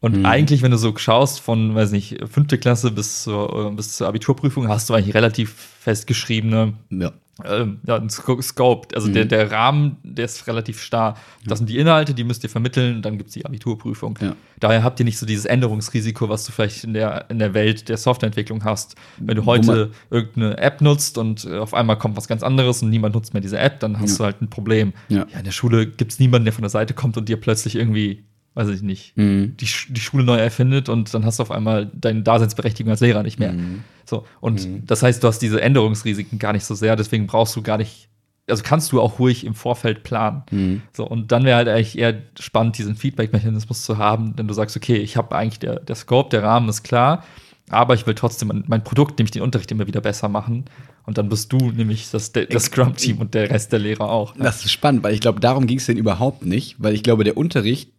Und 0.00 0.24
eigentlich, 0.24 0.62
wenn 0.62 0.70
du 0.70 0.78
so 0.78 0.96
schaust, 0.96 1.40
von, 1.40 1.74
weiß 1.74 1.90
nicht, 1.90 2.18
fünfte 2.30 2.56
Klasse 2.58 2.92
bis 2.92 3.24
zur, 3.24 3.72
bis 3.76 3.96
zur 3.96 4.06
Abiturprüfung, 4.08 4.68
hast 4.68 4.88
du 4.88 4.94
eigentlich 4.94 5.14
relativ 5.14 5.52
festgeschriebene 5.80 6.74
Ja. 6.90 7.12
Ähm, 7.44 7.80
ja, 7.86 7.96
ein 7.96 8.08
Sco- 8.08 8.40
Scope. 8.40 8.94
Also 8.94 9.08
der, 9.12 9.26
der 9.26 9.50
Rahmen, 9.52 9.98
der 10.02 10.24
ist 10.24 10.46
relativ 10.46 10.80
starr. 10.80 11.16
Das 11.44 11.58
sind 11.58 11.68
die 11.68 11.76
Inhalte, 11.78 12.14
die 12.14 12.24
müsst 12.24 12.42
ihr 12.44 12.48
vermitteln, 12.50 13.02
dann 13.02 13.18
gibt 13.18 13.28
es 13.28 13.34
die 13.34 13.44
Abiturprüfung. 13.44 14.18
Ja. 14.22 14.34
Daher 14.58 14.82
habt 14.82 14.98
ihr 15.00 15.04
nicht 15.04 15.18
so 15.18 15.26
dieses 15.26 15.44
Änderungsrisiko, 15.44 16.28
was 16.30 16.46
du 16.46 16.52
vielleicht 16.52 16.84
in 16.84 16.94
der, 16.94 17.28
in 17.28 17.38
der 17.38 17.52
Welt 17.52 17.90
der 17.90 17.98
Softwareentwicklung 17.98 18.64
hast. 18.64 18.94
Wenn 19.18 19.36
du 19.36 19.44
heute 19.44 19.90
irgendeine 20.10 20.56
App 20.56 20.80
nutzt 20.80 21.18
und 21.18 21.44
äh, 21.44 21.58
auf 21.58 21.74
einmal 21.74 21.98
kommt 21.98 22.16
was 22.16 22.26
ganz 22.26 22.42
anderes 22.42 22.82
und 22.82 22.88
niemand 22.88 23.14
nutzt 23.14 23.34
mehr 23.34 23.42
diese 23.42 23.58
App, 23.58 23.80
dann 23.80 24.00
hast 24.00 24.12
Ja. 24.12 24.16
du 24.18 24.24
halt 24.24 24.40
ein 24.40 24.48
Problem. 24.48 24.94
Ja. 25.08 25.26
in 25.36 25.44
der 25.44 25.52
Schule 25.52 25.86
gibt 25.86 26.12
es 26.12 26.18
niemanden, 26.18 26.46
der 26.46 26.54
von 26.54 26.62
der 26.62 26.70
Seite 26.70 26.94
kommt 26.94 27.16
und 27.18 27.28
dir 27.28 27.38
plötzlich 27.38 27.76
irgendwie, 27.76 28.24
weiß 28.56 28.68
ich 28.70 28.82
nicht, 28.82 29.16
Mhm. 29.16 29.56
die, 29.58 29.68
die 29.90 30.00
Schule 30.00 30.24
neu 30.24 30.38
erfindet 30.38 30.88
und 30.88 31.12
dann 31.14 31.24
hast 31.24 31.38
du 31.38 31.42
auf 31.42 31.50
einmal 31.52 31.90
deine 31.94 32.22
Daseinsberechtigung 32.22 32.90
als 32.90 33.00
Lehrer 33.00 33.22
nicht 33.22 33.38
mehr. 33.38 33.52
Mhm. 33.52 33.84
So, 34.04 34.24
und 34.40 34.66
das 34.90 35.02
heißt, 35.02 35.22
du 35.22 35.28
hast 35.28 35.38
diese 35.40 35.60
Änderungsrisiken 35.60 36.38
gar 36.38 36.52
nicht 36.52 36.64
so 36.64 36.74
sehr, 36.74 36.96
deswegen 36.96 37.26
brauchst 37.26 37.54
du 37.54 37.62
gar 37.62 37.76
nicht, 37.78 38.08
also 38.48 38.62
kannst 38.64 38.92
du 38.92 39.00
auch 39.00 39.18
ruhig 39.18 39.44
im 39.44 39.54
Vorfeld 39.54 40.02
planen. 40.04 40.42
Mhm. 40.50 40.82
So, 40.92 41.06
und 41.06 41.32
dann 41.32 41.44
wäre 41.44 41.56
halt 41.58 41.68
eigentlich 41.68 41.98
eher 41.98 42.14
spannend, 42.40 42.78
diesen 42.78 42.96
Feedback-Mechanismus 42.96 43.82
zu 43.84 43.98
haben, 43.98 44.34
denn 44.36 44.48
du 44.48 44.54
sagst, 44.54 44.76
okay, 44.76 44.96
ich 44.96 45.16
habe 45.16 45.36
eigentlich 45.36 45.58
der, 45.58 45.80
der 45.80 45.94
Scope, 45.96 46.30
der 46.30 46.42
Rahmen 46.42 46.68
ist 46.68 46.82
klar, 46.82 47.24
aber 47.68 47.94
ich 47.94 48.06
will 48.06 48.14
trotzdem 48.14 48.48
mein, 48.48 48.64
mein 48.68 48.84
Produkt, 48.84 49.18
nämlich 49.18 49.32
den 49.32 49.42
Unterricht 49.42 49.70
immer 49.72 49.86
wieder 49.86 50.00
besser 50.00 50.28
machen. 50.28 50.64
Und 51.04 51.18
dann 51.18 51.28
bist 51.28 51.52
du 51.52 51.58
nämlich 51.72 52.10
das, 52.10 52.32
das 52.32 52.64
Scrum-Team 52.64 53.18
und 53.18 53.34
der 53.34 53.50
Rest 53.50 53.70
der 53.72 53.80
Lehrer 53.80 54.08
auch. 54.10 54.34
Das 54.36 54.64
ist 54.64 54.70
spannend, 54.72 55.02
weil 55.04 55.14
ich 55.14 55.20
glaube, 55.20 55.40
darum 55.40 55.66
ging 55.66 55.78
es 55.78 55.86
denn 55.86 55.96
überhaupt 55.98 56.44
nicht, 56.46 56.76
weil 56.78 56.94
ich 56.94 57.02
glaube, 57.02 57.22
der 57.24 57.36
Unterricht 57.36 57.90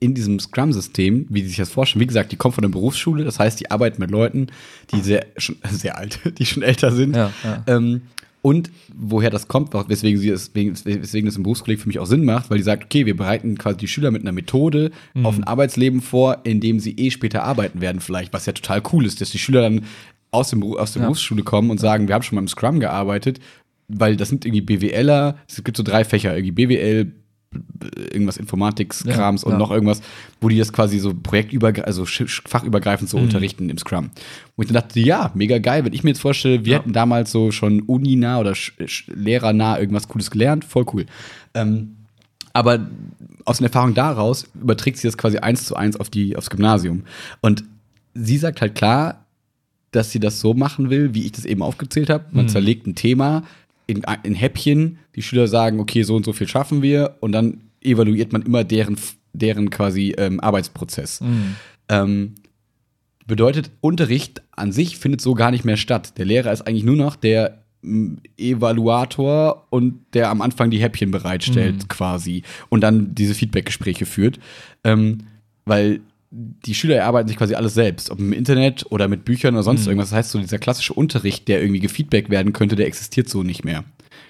in 0.00 0.14
diesem 0.14 0.40
Scrum-System, 0.40 1.26
wie 1.28 1.42
Sie 1.42 1.48
sich 1.48 1.56
das 1.56 1.70
vorstellen, 1.70 2.00
wie 2.00 2.06
gesagt, 2.06 2.32
die 2.32 2.36
kommen 2.36 2.52
von 2.52 2.62
der 2.62 2.68
Berufsschule, 2.68 3.24
das 3.24 3.38
heißt, 3.38 3.60
die 3.60 3.70
arbeiten 3.70 4.00
mit 4.00 4.10
Leuten, 4.10 4.48
die 4.92 5.00
sehr, 5.00 5.26
schon, 5.36 5.56
sehr 5.70 5.98
alt, 5.98 6.20
die 6.38 6.46
schon 6.46 6.62
älter 6.62 6.92
sind. 6.92 7.16
Ja, 7.16 7.32
ja. 7.44 7.64
Ähm, 7.66 8.02
Und 8.42 8.72
woher 8.92 9.30
das 9.30 9.46
kommt, 9.46 9.72
weswegen, 9.72 10.20
sie 10.20 10.28
es, 10.30 10.52
weswegen 10.52 11.26
das 11.26 11.36
im 11.36 11.44
Berufskolleg 11.44 11.80
für 11.80 11.86
mich 11.86 12.00
auch 12.00 12.06
Sinn 12.06 12.24
macht, 12.24 12.50
weil 12.50 12.58
die 12.58 12.64
sagt, 12.64 12.84
okay, 12.84 13.06
wir 13.06 13.16
bereiten 13.16 13.56
quasi 13.56 13.76
die 13.76 13.88
Schüler 13.88 14.10
mit 14.10 14.22
einer 14.22 14.32
Methode 14.32 14.90
mhm. 15.14 15.26
auf 15.26 15.36
ein 15.36 15.44
Arbeitsleben 15.44 16.00
vor, 16.00 16.38
in 16.42 16.60
dem 16.60 16.80
sie 16.80 16.92
eh 16.96 17.12
später 17.12 17.44
arbeiten 17.44 17.80
werden, 17.80 18.00
vielleicht, 18.00 18.32
was 18.32 18.46
ja 18.46 18.52
total 18.52 18.82
cool 18.92 19.06
ist, 19.06 19.20
dass 19.20 19.30
die 19.30 19.38
Schüler 19.38 19.62
dann 19.62 19.84
aus, 20.32 20.50
dem, 20.50 20.62
aus 20.64 20.92
der 20.92 21.02
ja. 21.02 21.06
Berufsschule 21.06 21.44
kommen 21.44 21.70
und 21.70 21.78
sagen, 21.78 22.08
wir 22.08 22.16
haben 22.16 22.22
schon 22.22 22.34
mal 22.34 22.42
im 22.42 22.48
Scrum 22.48 22.80
gearbeitet, 22.80 23.38
weil 23.86 24.16
das 24.16 24.28
sind 24.28 24.44
irgendwie 24.44 24.62
BWLer, 24.62 25.36
es 25.48 25.62
gibt 25.62 25.76
so 25.76 25.84
drei 25.84 26.04
Fächer, 26.04 26.34
irgendwie 26.36 26.66
BWL, 26.66 27.12
irgendwas 27.96 28.36
Informatik-Krams 28.36 29.42
ja, 29.42 29.46
und 29.46 29.52
ja. 29.52 29.58
noch 29.58 29.70
irgendwas, 29.70 30.00
wo 30.40 30.48
die 30.48 30.58
das 30.58 30.72
quasi 30.72 30.98
so 30.98 31.14
projektübergreifend, 31.14 31.86
also 31.86 32.04
fachübergreifend 32.04 33.10
so 33.10 33.18
mhm. 33.18 33.24
unterrichten 33.24 33.68
im 33.70 33.78
Scrum. 33.78 34.10
Wo 34.56 34.62
ich 34.62 34.68
dann 34.68 34.82
dachte, 34.82 35.00
ja, 35.00 35.30
mega 35.34 35.58
geil, 35.58 35.84
wenn 35.84 35.92
ich 35.92 36.04
mir 36.04 36.10
jetzt 36.10 36.20
vorstelle, 36.20 36.64
wir 36.64 36.72
ja. 36.72 36.78
hätten 36.78 36.92
damals 36.92 37.32
so 37.32 37.50
schon 37.50 37.80
uninah 37.82 38.38
oder 38.38 38.54
lehrernah 39.06 39.78
irgendwas 39.78 40.08
Cooles 40.08 40.30
gelernt, 40.30 40.64
voll 40.64 40.84
cool. 40.92 41.06
Ähm, 41.54 41.96
aber 42.52 42.86
aus 43.44 43.58
der 43.58 43.68
Erfahrung 43.68 43.94
daraus 43.94 44.46
überträgt 44.60 44.98
sie 44.98 45.08
das 45.08 45.16
quasi 45.16 45.38
eins 45.38 45.64
zu 45.64 45.74
eins 45.74 45.96
auf 45.96 46.10
die, 46.10 46.36
aufs 46.36 46.50
Gymnasium. 46.50 47.04
Und 47.40 47.64
sie 48.14 48.36
sagt 48.36 48.60
halt 48.60 48.74
klar, 48.74 49.24
dass 49.90 50.10
sie 50.10 50.20
das 50.20 50.40
so 50.40 50.54
machen 50.54 50.90
will, 50.90 51.14
wie 51.14 51.24
ich 51.24 51.32
das 51.32 51.44
eben 51.44 51.62
aufgezählt 51.62 52.10
habe. 52.10 52.24
Man 52.30 52.46
mhm. 52.46 52.50
zerlegt 52.50 52.86
ein 52.86 52.94
Thema, 52.94 53.44
in, 53.86 54.02
in 54.22 54.34
Häppchen. 54.34 54.98
Die 55.14 55.22
Schüler 55.22 55.48
sagen, 55.48 55.80
okay, 55.80 56.02
so 56.02 56.16
und 56.16 56.24
so 56.24 56.32
viel 56.32 56.48
schaffen 56.48 56.82
wir 56.82 57.16
und 57.20 57.32
dann 57.32 57.62
evaluiert 57.80 58.32
man 58.32 58.42
immer 58.42 58.64
deren, 58.64 58.96
deren 59.32 59.70
quasi 59.70 60.14
ähm, 60.16 60.40
Arbeitsprozess. 60.40 61.20
Mhm. 61.20 61.56
Ähm, 61.88 62.34
bedeutet, 63.26 63.70
Unterricht 63.80 64.42
an 64.52 64.72
sich 64.72 64.98
findet 64.98 65.20
so 65.20 65.34
gar 65.34 65.50
nicht 65.50 65.64
mehr 65.64 65.76
statt. 65.76 66.18
Der 66.18 66.24
Lehrer 66.24 66.52
ist 66.52 66.62
eigentlich 66.62 66.84
nur 66.84 66.96
noch 66.96 67.16
der 67.16 67.62
Evaluator 68.36 69.66
und 69.70 70.04
der 70.14 70.30
am 70.30 70.40
Anfang 70.40 70.70
die 70.70 70.80
Häppchen 70.80 71.10
bereitstellt, 71.10 71.82
mhm. 71.82 71.88
quasi, 71.88 72.42
und 72.68 72.80
dann 72.80 73.14
diese 73.14 73.34
Feedbackgespräche 73.34 74.06
führt. 74.06 74.38
Ähm, 74.84 75.18
weil 75.64 76.00
die 76.34 76.74
Schüler 76.74 76.96
erarbeiten 76.96 77.28
sich 77.28 77.36
quasi 77.36 77.54
alles 77.54 77.74
selbst, 77.74 78.10
ob 78.10 78.18
im 78.18 78.32
Internet 78.32 78.86
oder 78.90 79.06
mit 79.06 79.24
Büchern 79.24 79.54
oder 79.54 79.62
sonst 79.62 79.82
mhm. 79.82 79.88
irgendwas. 79.90 80.10
Das 80.10 80.18
heißt, 80.18 80.30
so 80.30 80.38
dieser 80.38 80.58
klassische 80.58 80.94
Unterricht, 80.94 81.46
der 81.46 81.60
irgendwie 81.60 81.80
gefeedback 81.80 82.30
werden 82.30 82.54
könnte, 82.54 82.74
der 82.74 82.86
existiert 82.86 83.28
so 83.28 83.42
nicht 83.42 83.64
mehr, 83.64 83.84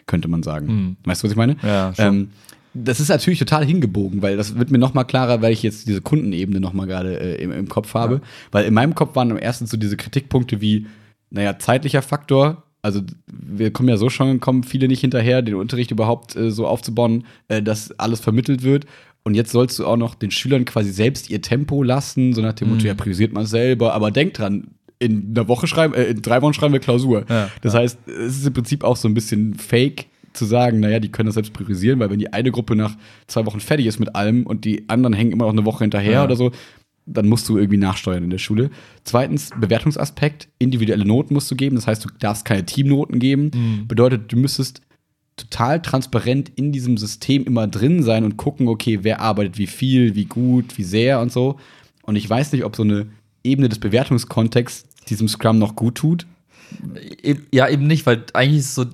könnte 0.06 0.26
man 0.26 0.42
sagen. 0.42 0.66
Mhm. 0.66 0.96
Weißt 1.04 1.22
du, 1.22 1.26
was 1.26 1.32
ich 1.32 1.36
meine? 1.36 1.56
Ja, 1.62 1.94
schon. 1.94 2.04
Ähm, 2.04 2.28
das 2.74 3.00
ist 3.00 3.08
natürlich 3.08 3.38
total 3.38 3.64
hingebogen, 3.64 4.22
weil 4.22 4.36
das 4.36 4.56
wird 4.56 4.70
mir 4.70 4.78
noch 4.78 4.94
mal 4.94 5.04
klarer, 5.04 5.42
weil 5.42 5.52
ich 5.52 5.62
jetzt 5.62 5.86
diese 5.86 6.00
Kundenebene 6.00 6.58
noch 6.58 6.72
mal 6.72 6.86
gerade 6.86 7.20
äh, 7.20 7.42
im, 7.42 7.52
im, 7.52 7.68
Kopf 7.68 7.94
habe. 7.94 8.14
Ja. 8.14 8.20
Weil 8.50 8.64
in 8.64 8.74
meinem 8.74 8.94
Kopf 8.94 9.14
waren 9.14 9.30
am 9.30 9.36
ersten 9.36 9.66
so 9.66 9.76
diese 9.76 9.96
Kritikpunkte 9.96 10.60
wie, 10.60 10.86
naja, 11.30 11.58
zeitlicher 11.58 12.02
Faktor. 12.02 12.64
Also 12.80 13.02
wir 13.26 13.72
kommen 13.72 13.88
ja 13.88 13.96
so 13.96 14.08
schon, 14.08 14.40
kommen 14.40 14.64
viele 14.64 14.88
nicht 14.88 15.02
hinterher, 15.02 15.42
den 15.42 15.54
Unterricht 15.54 15.90
überhaupt 15.90 16.34
äh, 16.34 16.50
so 16.50 16.66
aufzubauen, 16.66 17.26
äh, 17.48 17.62
dass 17.62 17.96
alles 17.98 18.20
vermittelt 18.20 18.62
wird. 18.62 18.86
Und 19.24 19.34
jetzt 19.34 19.52
sollst 19.52 19.78
du 19.78 19.86
auch 19.86 19.96
noch 19.96 20.14
den 20.14 20.30
Schülern 20.30 20.64
quasi 20.64 20.90
selbst 20.90 21.30
ihr 21.30 21.40
Tempo 21.40 21.82
lassen, 21.82 22.32
so 22.32 22.42
nach 22.42 22.54
dem 22.54 22.68
Motto, 22.68 22.82
mhm. 22.82 22.88
ja, 22.88 22.94
priorisiert 22.94 23.32
man 23.32 23.46
selber, 23.46 23.94
aber 23.94 24.10
denk 24.10 24.34
dran, 24.34 24.68
in 24.98 25.32
einer 25.34 25.48
Woche 25.48 25.66
schreiben, 25.66 25.94
äh, 25.94 26.04
in 26.04 26.22
drei 26.22 26.42
Wochen 26.42 26.54
schreiben 26.54 26.72
wir 26.72 26.80
Klausur. 26.80 27.24
Ja, 27.28 27.50
das 27.60 27.74
ja. 27.74 27.80
heißt, 27.80 27.98
es 28.06 28.38
ist 28.38 28.46
im 28.46 28.52
Prinzip 28.52 28.84
auch 28.84 28.96
so 28.96 29.08
ein 29.08 29.14
bisschen 29.14 29.54
fake 29.54 30.06
zu 30.32 30.44
sagen, 30.44 30.80
naja, 30.80 30.98
die 30.98 31.10
können 31.10 31.26
das 31.26 31.34
selbst 31.34 31.52
priorisieren, 31.52 32.00
weil 32.00 32.10
wenn 32.10 32.18
die 32.18 32.32
eine 32.32 32.50
Gruppe 32.50 32.74
nach 32.74 32.96
zwei 33.26 33.44
Wochen 33.46 33.60
fertig 33.60 33.86
ist 33.86 33.98
mit 33.98 34.14
allem 34.14 34.46
und 34.46 34.64
die 34.64 34.88
anderen 34.88 35.12
hängen 35.12 35.32
immer 35.32 35.44
noch 35.44 35.52
eine 35.52 35.64
Woche 35.64 35.84
hinterher 35.84 36.12
ja. 36.12 36.24
oder 36.24 36.36
so, 36.36 36.52
dann 37.04 37.28
musst 37.28 37.48
du 37.48 37.58
irgendwie 37.58 37.78
nachsteuern 37.78 38.24
in 38.24 38.30
der 38.30 38.38
Schule. 38.38 38.70
Zweitens, 39.04 39.50
Bewertungsaspekt, 39.58 40.48
individuelle 40.58 41.04
Noten 41.04 41.34
musst 41.34 41.50
du 41.50 41.56
geben, 41.56 41.76
das 41.76 41.86
heißt, 41.86 42.04
du 42.04 42.08
darfst 42.18 42.44
keine 42.44 42.64
Teamnoten 42.64 43.18
geben. 43.18 43.50
Mhm. 43.54 43.88
Bedeutet, 43.88 44.32
du 44.32 44.36
müsstest 44.36 44.80
total 45.36 45.80
transparent 45.80 46.50
in 46.56 46.72
diesem 46.72 46.96
System 46.96 47.44
immer 47.44 47.66
drin 47.66 48.02
sein 48.02 48.24
und 48.24 48.36
gucken, 48.36 48.68
okay, 48.68 49.00
wer 49.02 49.20
arbeitet 49.20 49.58
wie 49.58 49.66
viel, 49.66 50.14
wie 50.14 50.26
gut, 50.26 50.76
wie 50.78 50.84
sehr 50.84 51.20
und 51.20 51.32
so. 51.32 51.58
Und 52.02 52.16
ich 52.16 52.28
weiß 52.28 52.52
nicht, 52.52 52.64
ob 52.64 52.76
so 52.76 52.82
eine 52.82 53.06
Ebene 53.44 53.68
des 53.68 53.78
Bewertungskontexts 53.78 54.84
diesem 55.08 55.28
Scrum 55.28 55.58
noch 55.58 55.74
gut 55.74 55.96
tut. 55.96 56.26
Ja, 57.52 57.68
eben 57.68 57.86
nicht, 57.86 58.06
weil 58.06 58.24
eigentlich 58.32 58.60
ist 58.60 58.74
so 58.74 58.84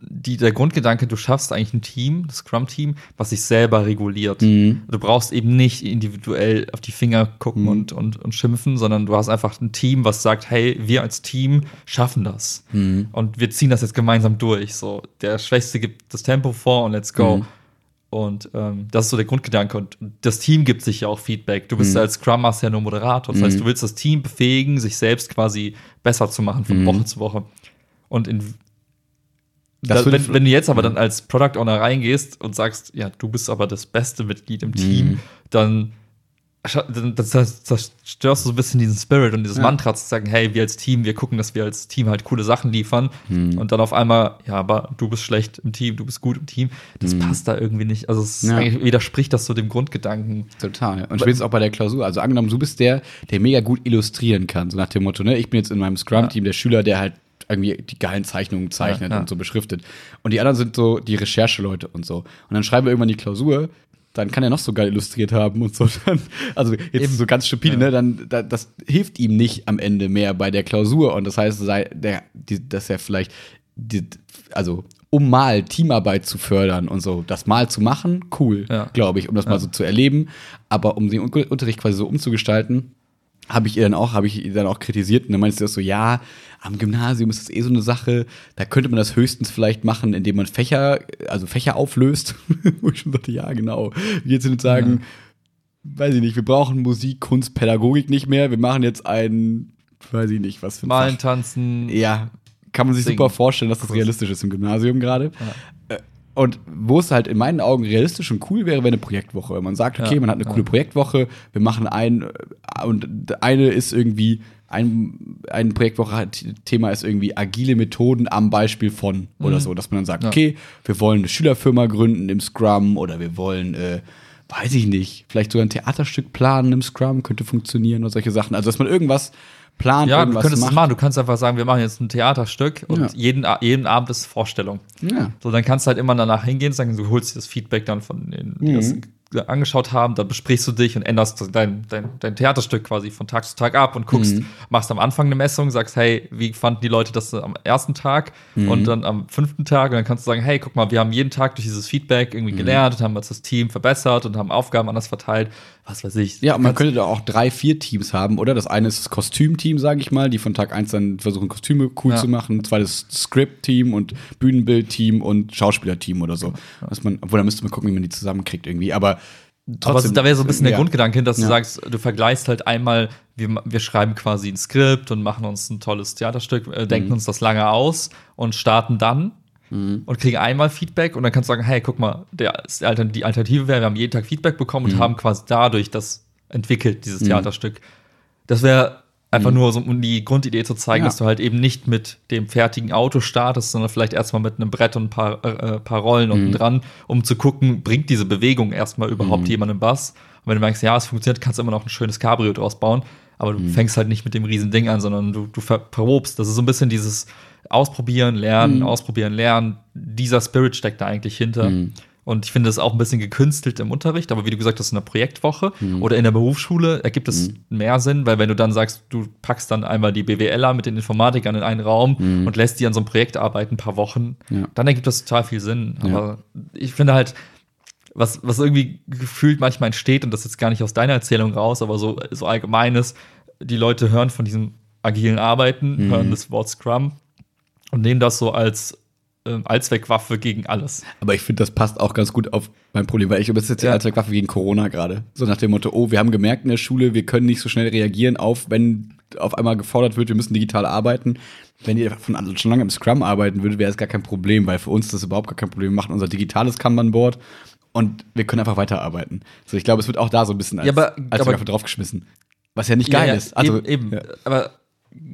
die, 0.00 0.36
der 0.36 0.52
Grundgedanke, 0.52 1.06
du 1.06 1.16
schaffst 1.16 1.52
eigentlich 1.52 1.74
ein 1.74 1.82
Team, 1.82 2.26
das 2.26 2.36
Scrum-Team, 2.36 2.96
was 3.16 3.30
sich 3.30 3.42
selber 3.42 3.86
reguliert. 3.86 4.42
Mhm. 4.42 4.82
Du 4.88 4.98
brauchst 4.98 5.32
eben 5.32 5.56
nicht 5.56 5.84
individuell 5.84 6.66
auf 6.72 6.80
die 6.80 6.92
Finger 6.92 7.26
gucken 7.38 7.62
mhm. 7.62 7.68
und, 7.68 7.92
und, 7.92 8.16
und 8.22 8.34
schimpfen, 8.34 8.76
sondern 8.76 9.06
du 9.06 9.16
hast 9.16 9.28
einfach 9.28 9.60
ein 9.60 9.72
Team, 9.72 10.04
was 10.04 10.22
sagt, 10.22 10.50
hey, 10.50 10.78
wir 10.80 11.02
als 11.02 11.22
Team 11.22 11.62
schaffen 11.86 12.24
das. 12.24 12.64
Mhm. 12.72 13.08
Und 13.12 13.40
wir 13.40 13.50
ziehen 13.50 13.70
das 13.70 13.80
jetzt 13.80 13.94
gemeinsam 13.94 14.38
durch. 14.38 14.74
So, 14.74 15.02
der 15.20 15.38
Schwächste 15.38 15.80
gibt 15.80 16.12
das 16.12 16.22
Tempo 16.22 16.52
vor 16.52 16.84
und 16.84 16.92
let's 16.92 17.12
go. 17.12 17.44
Und 18.12 18.50
ähm, 18.52 18.88
das 18.90 19.06
ist 19.06 19.10
so 19.10 19.16
der 19.16 19.24
Grundgedanke. 19.24 19.78
Und 19.78 19.96
das 20.20 20.38
Team 20.38 20.66
gibt 20.66 20.82
sich 20.82 21.00
ja 21.00 21.08
auch 21.08 21.18
Feedback. 21.18 21.70
Du 21.70 21.78
bist 21.78 21.94
mhm. 21.94 22.00
als 22.00 22.14
Scrum 22.14 22.42
Master 22.42 22.66
ja 22.66 22.70
nur 22.70 22.82
Moderator. 22.82 23.32
Das 23.32 23.40
mhm. 23.40 23.46
heißt, 23.46 23.60
du 23.60 23.64
willst 23.64 23.82
das 23.82 23.94
Team 23.94 24.20
befähigen, 24.20 24.78
sich 24.78 24.98
selbst 24.98 25.30
quasi 25.30 25.76
besser 26.02 26.28
zu 26.28 26.42
machen 26.42 26.66
von 26.66 26.82
mhm. 26.82 26.86
Woche 26.86 27.04
zu 27.06 27.20
Woche. 27.20 27.44
Und 28.10 28.28
in, 28.28 28.52
da, 29.80 30.04
wenn, 30.04 30.34
wenn, 30.34 30.44
du 30.44 30.50
jetzt 30.50 30.68
aber 30.68 30.82
mhm. 30.82 30.94
dann 30.94 30.98
als 30.98 31.22
Product 31.22 31.58
Owner 31.58 31.80
reingehst 31.80 32.38
und 32.38 32.54
sagst, 32.54 32.92
ja, 32.94 33.08
du 33.08 33.28
bist 33.28 33.48
aber 33.48 33.66
das 33.66 33.86
beste 33.86 34.24
Mitglied 34.24 34.62
im 34.62 34.74
Team, 34.74 35.06
mhm. 35.06 35.20
dann 35.48 35.92
das, 36.62 37.30
das, 37.30 37.62
das 37.64 37.92
störst 38.04 38.44
du 38.44 38.48
so 38.48 38.52
ein 38.52 38.56
bisschen 38.56 38.78
diesen 38.78 38.96
Spirit 38.96 39.34
und 39.34 39.42
dieses 39.42 39.56
ja. 39.56 39.64
Mantra 39.64 39.94
zu 39.94 40.06
sagen, 40.06 40.26
hey, 40.26 40.54
wir 40.54 40.62
als 40.62 40.76
Team, 40.76 41.04
wir 41.04 41.12
gucken, 41.12 41.36
dass 41.36 41.56
wir 41.56 41.64
als 41.64 41.88
Team 41.88 42.08
halt 42.08 42.22
coole 42.22 42.44
Sachen 42.44 42.72
liefern 42.72 43.10
hm. 43.26 43.58
und 43.58 43.72
dann 43.72 43.80
auf 43.80 43.92
einmal, 43.92 44.36
ja, 44.46 44.54
aber 44.54 44.90
du 44.96 45.08
bist 45.08 45.24
schlecht 45.24 45.58
im 45.58 45.72
Team, 45.72 45.96
du 45.96 46.04
bist 46.04 46.20
gut 46.20 46.36
im 46.36 46.46
Team, 46.46 46.70
das 47.00 47.12
hm. 47.12 47.18
passt 47.18 47.48
da 47.48 47.58
irgendwie 47.58 47.84
nicht. 47.84 48.08
Also 48.08 48.22
es 48.22 48.42
ja. 48.42 48.60
widerspricht 48.60 49.32
das 49.32 49.44
so 49.44 49.54
dem 49.54 49.68
Grundgedanken. 49.68 50.46
Total. 50.60 51.04
Und 51.06 51.18
spätestens 51.18 51.42
auch 51.42 51.50
bei 51.50 51.58
der 51.58 51.70
Klausur. 51.70 52.04
Also 52.04 52.20
angenommen, 52.20 52.48
du 52.48 52.58
bist 52.58 52.78
der, 52.78 53.02
der 53.30 53.40
mega 53.40 53.58
gut 53.58 53.80
illustrieren 53.82 54.46
kann, 54.46 54.70
so 54.70 54.76
nach 54.76 54.88
dem 54.88 55.02
Motto, 55.02 55.24
ne, 55.24 55.36
ich 55.36 55.50
bin 55.50 55.58
jetzt 55.58 55.72
in 55.72 55.78
meinem 55.78 55.96
Scrum-Team 55.96 56.44
ja. 56.44 56.50
der 56.50 56.52
Schüler, 56.52 56.82
der 56.84 57.00
halt 57.00 57.14
irgendwie 57.48 57.76
die 57.76 57.98
geilen 57.98 58.22
Zeichnungen 58.22 58.70
zeichnet 58.70 59.10
ja, 59.10 59.16
ja. 59.16 59.20
und 59.20 59.28
so 59.28 59.34
beschriftet. 59.34 59.82
Und 60.22 60.32
die 60.32 60.38
anderen 60.38 60.56
sind 60.56 60.76
so 60.76 61.00
die 61.00 61.16
Rechercheleute 61.16 61.88
und 61.88 62.06
so. 62.06 62.18
Und 62.18 62.26
dann 62.50 62.62
schreiben 62.62 62.86
wir 62.86 62.92
irgendwann 62.92 63.08
die 63.08 63.16
Klausur 63.16 63.68
dann 64.12 64.30
kann 64.30 64.42
er 64.42 64.50
noch 64.50 64.58
so 64.58 64.72
geil 64.72 64.88
illustriert 64.88 65.32
haben 65.32 65.62
und 65.62 65.74
so. 65.74 65.88
also 66.54 66.74
jetzt 66.74 66.94
Eben. 66.94 67.14
so 67.14 67.26
ganz 67.26 67.46
stupide, 67.46 67.74
ja. 67.74 67.78
ne? 67.78 67.90
Dann 67.90 68.26
da, 68.28 68.42
das 68.42 68.72
hilft 68.86 69.18
ihm 69.18 69.36
nicht 69.36 69.68
am 69.68 69.78
Ende 69.78 70.08
mehr 70.08 70.34
bei 70.34 70.50
der 70.50 70.62
Klausur 70.62 71.14
und 71.14 71.24
das 71.24 71.38
heißt, 71.38 71.58
sei 71.58 71.84
der, 71.94 72.22
die, 72.34 72.68
dass 72.68 72.90
er 72.90 72.98
vielleicht, 72.98 73.32
die, 73.74 74.04
also 74.52 74.84
um 75.14 75.28
mal 75.28 75.62
Teamarbeit 75.62 76.24
zu 76.24 76.38
fördern 76.38 76.88
und 76.88 77.00
so, 77.00 77.22
das 77.26 77.46
mal 77.46 77.68
zu 77.68 77.82
machen, 77.82 78.24
cool, 78.40 78.64
ja. 78.70 78.88
glaube 78.94 79.18
ich, 79.18 79.28
um 79.28 79.34
das 79.34 79.44
ja. 79.44 79.50
mal 79.50 79.60
so 79.60 79.66
zu 79.66 79.82
erleben. 79.84 80.28
Aber 80.70 80.96
um 80.96 81.10
den 81.10 81.20
Unterricht 81.20 81.78
quasi 81.78 81.98
so 81.98 82.06
umzugestalten, 82.06 82.94
habe 83.48 83.68
ich 83.68 83.76
ihr 83.76 83.82
dann 83.82 83.94
auch, 83.94 84.12
habe 84.12 84.26
ich 84.26 84.44
ihr 84.44 84.54
dann 84.54 84.66
auch 84.66 84.78
kritisiert 84.78 85.26
und 85.26 85.32
dann 85.32 85.40
meinte 85.40 85.56
sie 85.56 85.68
so, 85.68 85.80
ja, 85.80 86.20
am 86.60 86.78
Gymnasium 86.78 87.28
ist 87.28 87.40
das 87.40 87.50
eh 87.50 87.60
so 87.60 87.70
eine 87.70 87.82
Sache, 87.82 88.26
da 88.56 88.64
könnte 88.64 88.88
man 88.88 88.96
das 88.96 89.16
höchstens 89.16 89.50
vielleicht 89.50 89.84
machen, 89.84 90.14
indem 90.14 90.36
man 90.36 90.46
Fächer, 90.46 91.00
also 91.28 91.46
Fächer 91.46 91.76
auflöst. 91.76 92.36
Wo 92.80 92.90
ich 92.90 93.00
schon 93.00 93.12
sagte, 93.12 93.32
ja, 93.32 93.52
genau. 93.52 93.92
Wie 94.24 94.32
jetzt 94.32 94.46
nicht 94.46 94.60
sagen, 94.60 95.00
ja. 95.84 95.98
weiß 95.98 96.14
ich 96.14 96.20
nicht, 96.20 96.36
wir 96.36 96.44
brauchen 96.44 96.82
Musik, 96.82 97.20
Kunst, 97.20 97.54
Pädagogik 97.54 98.08
nicht 98.08 98.28
mehr, 98.28 98.50
wir 98.50 98.58
machen 98.58 98.84
jetzt 98.84 99.06
ein, 99.06 99.72
weiß 100.12 100.30
ich 100.30 100.40
nicht, 100.40 100.62
was 100.62 100.78
für 100.78 100.86
ein 100.86 100.88
Malen, 100.88 101.14
Fach. 101.14 101.22
tanzen. 101.22 101.88
Ja, 101.88 102.30
kann 102.72 102.86
man 102.86 102.94
sich 102.94 103.04
singen. 103.04 103.18
super 103.18 103.30
vorstellen, 103.30 103.68
dass 103.68 103.80
das 103.80 103.92
realistisch 103.92 104.30
ist 104.30 104.42
im 104.44 104.50
Gymnasium 104.50 104.98
gerade. 104.98 105.26
Ja. 105.38 105.54
Und 106.34 106.58
wo 106.66 106.98
es 106.98 107.10
halt 107.10 107.26
in 107.26 107.36
meinen 107.36 107.60
Augen 107.60 107.84
realistisch 107.84 108.30
und 108.30 108.50
cool 108.50 108.64
wäre, 108.64 108.78
wäre 108.78 108.88
eine 108.88 108.98
Projektwoche. 108.98 109.60
Man 109.60 109.76
sagt, 109.76 110.00
okay, 110.00 110.14
ja, 110.14 110.20
man 110.20 110.30
hat 110.30 110.36
eine 110.36 110.44
ja. 110.44 110.50
coole 110.50 110.64
Projektwoche, 110.64 111.28
wir 111.52 111.60
machen 111.60 111.86
ein, 111.86 112.26
und 112.84 113.42
eine 113.42 113.68
ist 113.68 113.92
irgendwie, 113.92 114.40
ein, 114.72 115.38
ein 115.50 115.74
Projektwoche-Thema 115.74 116.90
ist 116.90 117.04
irgendwie 117.04 117.36
agile 117.36 117.76
Methoden 117.76 118.26
am 118.30 118.48
Beispiel 118.48 118.90
von 118.90 119.28
mhm. 119.38 119.46
oder 119.46 119.60
so, 119.60 119.74
dass 119.74 119.90
man 119.90 119.98
dann 119.98 120.06
sagt, 120.06 120.24
ja. 120.24 120.30
okay, 120.30 120.56
wir 120.84 120.98
wollen 121.00 121.20
eine 121.20 121.28
Schülerfirma 121.28 121.86
gründen 121.86 122.30
im 122.30 122.40
Scrum 122.40 122.96
oder 122.96 123.20
wir 123.20 123.36
wollen, 123.36 123.74
äh, 123.74 124.00
weiß 124.48 124.72
ich 124.74 124.86
nicht, 124.86 125.26
vielleicht 125.28 125.52
sogar 125.52 125.66
ein 125.66 125.70
Theaterstück 125.70 126.32
planen 126.32 126.72
im 126.72 126.82
Scrum, 126.82 127.22
könnte 127.22 127.44
funktionieren 127.44 128.02
oder 128.02 128.10
solche 128.10 128.30
Sachen. 128.30 128.54
Also, 128.54 128.68
dass 128.70 128.78
man 128.78 128.88
irgendwas 128.88 129.32
plant, 129.78 130.10
ja, 130.10 130.20
irgendwas 130.20 130.42
du 130.42 130.48
könntest 130.48 130.68
es 130.68 130.74
machen. 130.74 130.90
Du 130.90 130.96
kannst 130.96 131.18
einfach 131.18 131.36
sagen, 131.36 131.56
wir 131.56 131.64
machen 131.64 131.80
jetzt 131.80 132.00
ein 132.00 132.08
Theaterstück 132.08 132.84
und 132.88 133.00
ja. 133.00 133.08
jeden, 133.14 133.46
jeden 133.60 133.86
Abend 133.86 134.10
ist 134.10 134.26
Vorstellung. 134.26 134.80
Ja. 135.00 135.30
So, 135.42 135.50
dann 135.50 135.64
kannst 135.64 135.86
du 135.86 135.88
halt 135.88 135.98
immer 135.98 136.14
danach 136.14 136.44
hingehen 136.44 136.70
und 136.70 136.76
sagen, 136.76 136.96
du 136.96 137.08
holst 137.08 137.34
dir 137.34 137.38
das 137.38 137.46
Feedback 137.46 137.86
dann 137.86 138.00
von 138.00 138.30
den, 138.30 138.56
die 138.60 138.72
mhm. 138.72 138.76
das 138.76 138.94
angeschaut 139.40 139.92
haben, 139.92 140.14
dann 140.14 140.28
besprichst 140.28 140.66
du 140.68 140.72
dich 140.72 140.96
und 140.96 141.02
änderst 141.02 141.48
dein, 141.52 141.86
dein, 141.88 142.10
dein 142.20 142.36
Theaterstück 142.36 142.84
quasi 142.84 143.10
von 143.10 143.26
Tag 143.26 143.44
zu 143.44 143.56
Tag 143.56 143.74
ab 143.74 143.96
und 143.96 144.06
guckst, 144.06 144.36
mhm. 144.36 144.46
machst 144.68 144.90
am 144.90 144.98
Anfang 144.98 145.26
eine 145.26 145.34
Messung, 145.34 145.70
sagst, 145.70 145.96
hey, 145.96 146.28
wie 146.30 146.52
fanden 146.52 146.80
die 146.82 146.88
Leute 146.88 147.12
das 147.12 147.32
am 147.34 147.54
ersten 147.64 147.94
Tag 147.94 148.32
mhm. 148.54 148.68
und 148.68 148.84
dann 148.84 149.04
am 149.04 149.28
fünften 149.28 149.64
Tag 149.64 149.90
und 149.90 149.96
dann 149.96 150.04
kannst 150.04 150.26
du 150.26 150.30
sagen, 150.30 150.42
hey, 150.42 150.58
guck 150.58 150.76
mal, 150.76 150.90
wir 150.90 151.00
haben 151.00 151.12
jeden 151.12 151.30
Tag 151.30 151.54
durch 151.54 151.64
dieses 151.64 151.88
Feedback 151.88 152.34
irgendwie 152.34 152.52
mhm. 152.52 152.58
gelernt 152.58 152.96
und 152.96 153.00
haben 153.02 153.16
uns 153.16 153.28
das 153.28 153.42
Team 153.42 153.70
verbessert 153.70 154.26
und 154.26 154.36
haben 154.36 154.50
Aufgaben 154.50 154.88
anders 154.88 155.06
verteilt. 155.06 155.50
Was 155.84 156.04
weiß 156.04 156.14
ich. 156.16 156.40
Ja, 156.42 156.54
und 156.54 156.62
man 156.62 156.74
könnte 156.76 156.92
da 156.94 157.04
auch 157.04 157.20
drei, 157.20 157.50
vier 157.50 157.78
Teams 157.78 158.12
haben, 158.14 158.38
oder? 158.38 158.54
Das 158.54 158.66
eine 158.68 158.86
ist 158.88 159.00
das 159.00 159.10
Kostümteam, 159.10 159.78
sage 159.78 160.00
ich 160.00 160.12
mal, 160.12 160.30
die 160.30 160.38
von 160.38 160.54
Tag 160.54 160.72
eins 160.72 160.92
dann 160.92 161.18
versuchen, 161.18 161.48
Kostüme 161.48 161.90
cool 162.04 162.12
Ja. 162.12 162.18
zu 162.18 162.28
machen. 162.28 162.62
Zweites 162.62 163.06
Script-Team 163.10 163.92
und 163.92 164.14
Bühnenbild-Team 164.38 165.22
und 165.22 165.54
Schauspieler-Team 165.54 166.22
oder 166.22 166.36
so. 166.36 166.52
Dass 166.88 167.02
man, 167.02 167.18
obwohl, 167.20 167.38
da 167.38 167.44
müsste 167.44 167.62
man 167.62 167.70
gucken, 167.72 167.88
wie 167.90 167.94
man 167.94 168.02
die 168.02 168.08
zusammenkriegt 168.10 168.66
irgendwie. 168.66 168.92
Aber 168.92 169.18
Aber 169.84 170.00
so, 170.00 170.10
da 170.12 170.24
wäre 170.24 170.34
so 170.36 170.42
ein 170.42 170.46
bisschen 170.48 170.64
der 170.64 170.72
ja. 170.72 170.76
Grundgedanke 170.76 171.18
hin, 171.18 171.24
dass 171.24 171.36
du 171.36 171.42
Ja. 171.42 171.48
sagst, 171.48 171.80
du 171.88 171.98
vergleichst 171.98 172.48
halt 172.48 172.66
einmal, 172.66 173.08
wir, 173.36 173.48
wir 173.64 173.80
schreiben 173.80 174.14
quasi 174.14 174.48
ein 174.48 174.56
Skript 174.56 175.10
und 175.10 175.22
machen 175.22 175.44
uns 175.44 175.70
ein 175.70 175.78
tolles 175.80 176.14
Theaterstück, 176.16 176.66
äh, 176.68 176.86
denken 176.86 177.08
Mhm. 177.08 177.14
uns 177.14 177.24
das 177.24 177.40
lange 177.40 177.68
aus 177.68 178.10
und 178.36 178.54
starten 178.54 178.98
dann 178.98 179.32
und 179.72 180.18
kriegen 180.18 180.36
einmal 180.36 180.68
Feedback 180.68 181.16
und 181.16 181.22
dann 181.22 181.32
kannst 181.32 181.48
du 181.48 181.52
sagen, 181.52 181.62
hey, 181.62 181.80
guck 181.80 181.98
mal, 181.98 182.26
der, 182.30 182.62
die 182.80 182.84
Altern- 182.86 183.10
die 183.12 183.24
Alternative 183.24 183.68
wäre, 183.68 183.80
wir 183.80 183.86
haben 183.86 183.96
jeden 183.96 184.10
Tag 184.10 184.26
Feedback 184.26 184.58
bekommen 184.58 184.86
Mhm. 184.86 184.92
und 184.92 184.98
haben 184.98 185.16
quasi 185.16 185.42
dadurch 185.46 185.90
das 185.90 186.24
entwickelt, 186.50 187.06
dieses 187.06 187.22
Theaterstück. 187.22 187.80
Das 188.46 188.62
wäre 188.62 189.02
einfach 189.30 189.50
nur 189.50 189.72
so, 189.72 189.80
um 189.80 190.02
die 190.02 190.24
Grundidee 190.26 190.62
zu 190.62 190.74
zeigen, 190.74 191.02
Mhm. 191.02 191.06
Ja. 191.06 191.08
dass 191.08 191.16
du 191.16 191.24
halt 191.24 191.40
eben 191.40 191.58
nicht 191.58 191.88
mit 191.88 192.18
dem 192.30 192.48
fertigen 192.48 192.92
Auto 192.92 193.20
startest, 193.20 193.72
sondern 193.72 193.88
vielleicht 193.88 194.12
erstmal 194.12 194.42
mit 194.42 194.58
einem 194.60 194.70
Brett 194.70 194.94
und 194.94 195.04
ein 195.04 195.10
paar, 195.10 195.42
äh, 195.44 195.80
paar 195.80 196.00
Rollen 196.00 196.28
Mhm. 196.28 196.32
unten 196.34 196.52
dran, 196.52 196.80
um 197.06 197.24
zu 197.24 197.36
gucken, 197.36 197.82
bringt 197.82 198.10
diese 198.10 198.26
Bewegung 198.26 198.72
erstmal 198.72 199.08
überhaupt 199.10 199.48
jemandem 199.48 199.80
was? 199.80 200.10
Und 200.44 200.50
wenn 200.50 200.56
du 200.56 200.60
merkst, 200.60 200.82
ja, 200.82 200.94
es 200.96 201.06
funktioniert, 201.06 201.40
kannst 201.40 201.58
du 201.58 201.62
immer 201.62 201.70
noch 201.70 201.86
ein 201.86 201.88
schönes 201.88 202.20
Cabrio 202.20 202.52
draus 202.52 202.78
bauen, 202.78 203.04
aber 203.38 203.52
du 203.54 203.58
Mhm. 203.60 203.70
fängst 203.70 203.96
halt 203.96 204.08
nicht 204.08 204.24
mit 204.24 204.34
dem 204.34 204.44
riesen 204.44 204.70
Ding 204.70 204.88
an, 204.88 205.00
sondern 205.00 205.32
du, 205.32 205.46
du 205.46 205.60
verprobst. 205.60 206.38
Das 206.38 206.48
ist 206.48 206.54
so 206.54 206.62
ein 206.62 206.66
bisschen 206.66 206.88
dieses 206.90 207.26
Ausprobieren, 207.68 208.34
Lernen, 208.36 208.78
Mhm. 208.78 208.82
Ausprobieren, 208.86 209.32
Lernen. 209.32 209.76
Dieser 209.94 210.40
Spirit 210.40 210.76
steckt 210.76 211.00
da 211.00 211.06
eigentlich 211.06 211.36
hinter. 211.36 211.70
Mhm. 211.70 211.92
Und 212.24 212.44
ich 212.44 212.52
finde 212.52 212.68
das 212.68 212.78
auch 212.78 212.92
ein 212.92 212.98
bisschen 212.98 213.18
gekünstelt 213.18 213.80
im 213.80 213.90
Unterricht, 213.90 214.30
aber 214.30 214.46
wie 214.46 214.50
du 214.50 214.56
gesagt 214.56 214.78
hast, 214.78 214.92
in 214.92 214.96
der 214.96 215.00
Projektwoche 215.02 215.72
Mhm. 215.80 216.02
oder 216.02 216.16
in 216.16 216.22
der 216.22 216.30
Berufsschule 216.30 217.02
ergibt 217.02 217.26
es 217.26 217.50
mehr 217.68 217.98
Sinn, 217.98 218.26
weil 218.26 218.38
wenn 218.38 218.48
du 218.48 218.54
dann 218.54 218.70
sagst, 218.70 219.02
du 219.08 219.26
packst 219.42 219.72
dann 219.72 219.82
einmal 219.82 220.12
die 220.12 220.22
BWLer 220.22 220.72
mit 220.72 220.86
den 220.86 220.94
Informatikern 220.96 221.56
in 221.56 221.64
einen 221.64 221.80
Raum 221.80 222.14
und 222.46 222.54
lässt 222.56 222.78
die 222.78 222.86
an 222.86 222.92
so 222.92 223.00
einem 223.00 223.06
Projekt 223.06 223.36
arbeiten, 223.36 223.74
ein 223.74 223.78
paar 223.78 223.96
Wochen, 223.96 224.36
Mhm. 224.50 224.60
Ja. 224.60 224.68
dann 224.74 224.86
ergibt 224.86 225.06
das 225.08 225.24
total 225.24 225.42
viel 225.42 225.58
Sinn. 225.58 225.96
Ja. 226.04 226.16
Aber 226.16 226.38
ich 226.74 226.92
finde 226.94 227.12
halt, 227.14 227.34
was, 228.14 228.40
was 228.42 228.58
irgendwie 228.58 229.00
gefühlt 229.08 229.60
manchmal 229.60 229.88
entsteht, 229.88 230.24
und 230.24 230.30
das 230.32 230.40
ist 230.40 230.52
jetzt 230.52 230.58
gar 230.58 230.70
nicht 230.70 230.82
aus 230.82 230.92
deiner 230.94 231.14
Erzählung 231.14 231.54
raus, 231.54 231.82
aber 231.82 231.98
so, 231.98 232.18
so 232.30 232.46
allgemeines, 232.46 233.14
die 233.62 233.76
Leute 233.76 234.10
hören 234.10 234.30
von 234.30 234.44
diesem 234.44 234.74
agilen 235.02 235.38
Arbeiten, 235.38 236.06
Mhm. 236.06 236.10
hören 236.10 236.30
das 236.30 236.50
Wort 236.50 236.68
Scrum 236.68 237.12
und 237.90 238.02
nehmen 238.02 238.20
das 238.20 238.38
so 238.38 238.52
als 238.52 238.98
ähm, 239.44 239.62
Allzweckwaffe 239.64 240.38
gegen 240.38 240.66
alles. 240.66 241.02
Aber 241.20 241.34
ich 241.34 241.40
finde, 241.40 241.62
das 241.62 241.72
passt 241.72 241.98
auch 241.98 242.14
ganz 242.14 242.32
gut 242.32 242.52
auf 242.52 242.70
mein 242.92 243.06
Problem, 243.06 243.28
weil 243.28 243.40
ich 243.40 243.46
glaube, 243.46 243.56
das 243.58 243.64
ist 243.64 243.70
jetzt 243.70 243.82
die 243.82 243.86
Ja. 243.86 243.92
Allzweckwaffe 243.92 244.30
gegen 244.30 244.46
Corona 244.46 244.86
gerade. 244.86 245.24
So 245.34 245.46
nach 245.46 245.56
dem 245.56 245.72
Motto, 245.72 245.90
oh, 245.92 246.12
wir 246.12 246.20
haben 246.20 246.30
gemerkt 246.30 246.62
in 246.62 246.70
der 246.70 246.76
Schule, 246.76 247.12
wir 247.12 247.26
können 247.26 247.46
nicht 247.46 247.60
so 247.60 247.68
schnell 247.68 247.88
reagieren 247.88 248.36
auf, 248.36 248.66
wenn 248.70 249.14
auf 249.38 249.54
einmal 249.58 249.76
gefordert 249.76 250.16
wird, 250.16 250.28
wir 250.28 250.36
müssen 250.36 250.54
digital 250.54 250.86
arbeiten. 250.86 251.38
Wenn 251.84 251.96
ihr 251.98 252.12
von 252.12 252.36
schon 252.56 252.70
lange 252.70 252.82
im 252.82 252.90
Scrum 252.90 253.24
arbeiten 253.24 253.64
würdet, 253.64 253.80
wäre 253.80 253.90
es 253.90 253.96
gar 253.96 254.06
kein 254.06 254.22
Problem, 254.22 254.66
weil 254.66 254.78
für 254.78 254.90
uns 254.90 255.08
das 255.08 255.24
überhaupt 255.24 255.48
gar 255.48 255.56
kein 255.56 255.70
Problem. 255.70 255.92
Machen 255.94 256.12
unser 256.12 256.28
digitales 256.28 256.78
Kanban-Board 256.78 257.38
und 257.92 258.24
wir 258.34 258.44
können 258.46 258.60
einfach 258.60 258.76
weiterarbeiten. 258.76 259.40
So, 259.66 259.76
ich 259.76 259.84
glaube, 259.84 260.00
es 260.00 260.06
wird 260.06 260.18
auch 260.18 260.30
da 260.30 260.44
so 260.46 260.52
ein 260.52 260.58
bisschen 260.58 260.78
als, 260.78 260.86
Ja, 260.86 260.92
aber- 260.92 261.14
als 261.30 261.40
aber- 261.46 261.56
draufgeschmissen. 261.56 262.26
Was 262.74 262.88
ja 262.88 262.96
nicht 262.96 263.10
geil 263.10 263.28
Ja, 263.28 263.34
ist. 263.34 263.54
Also, 263.56 263.78
eben, 263.78 263.86
eben. 263.86 264.12
Ja. 264.12 264.20
aber 264.44 264.70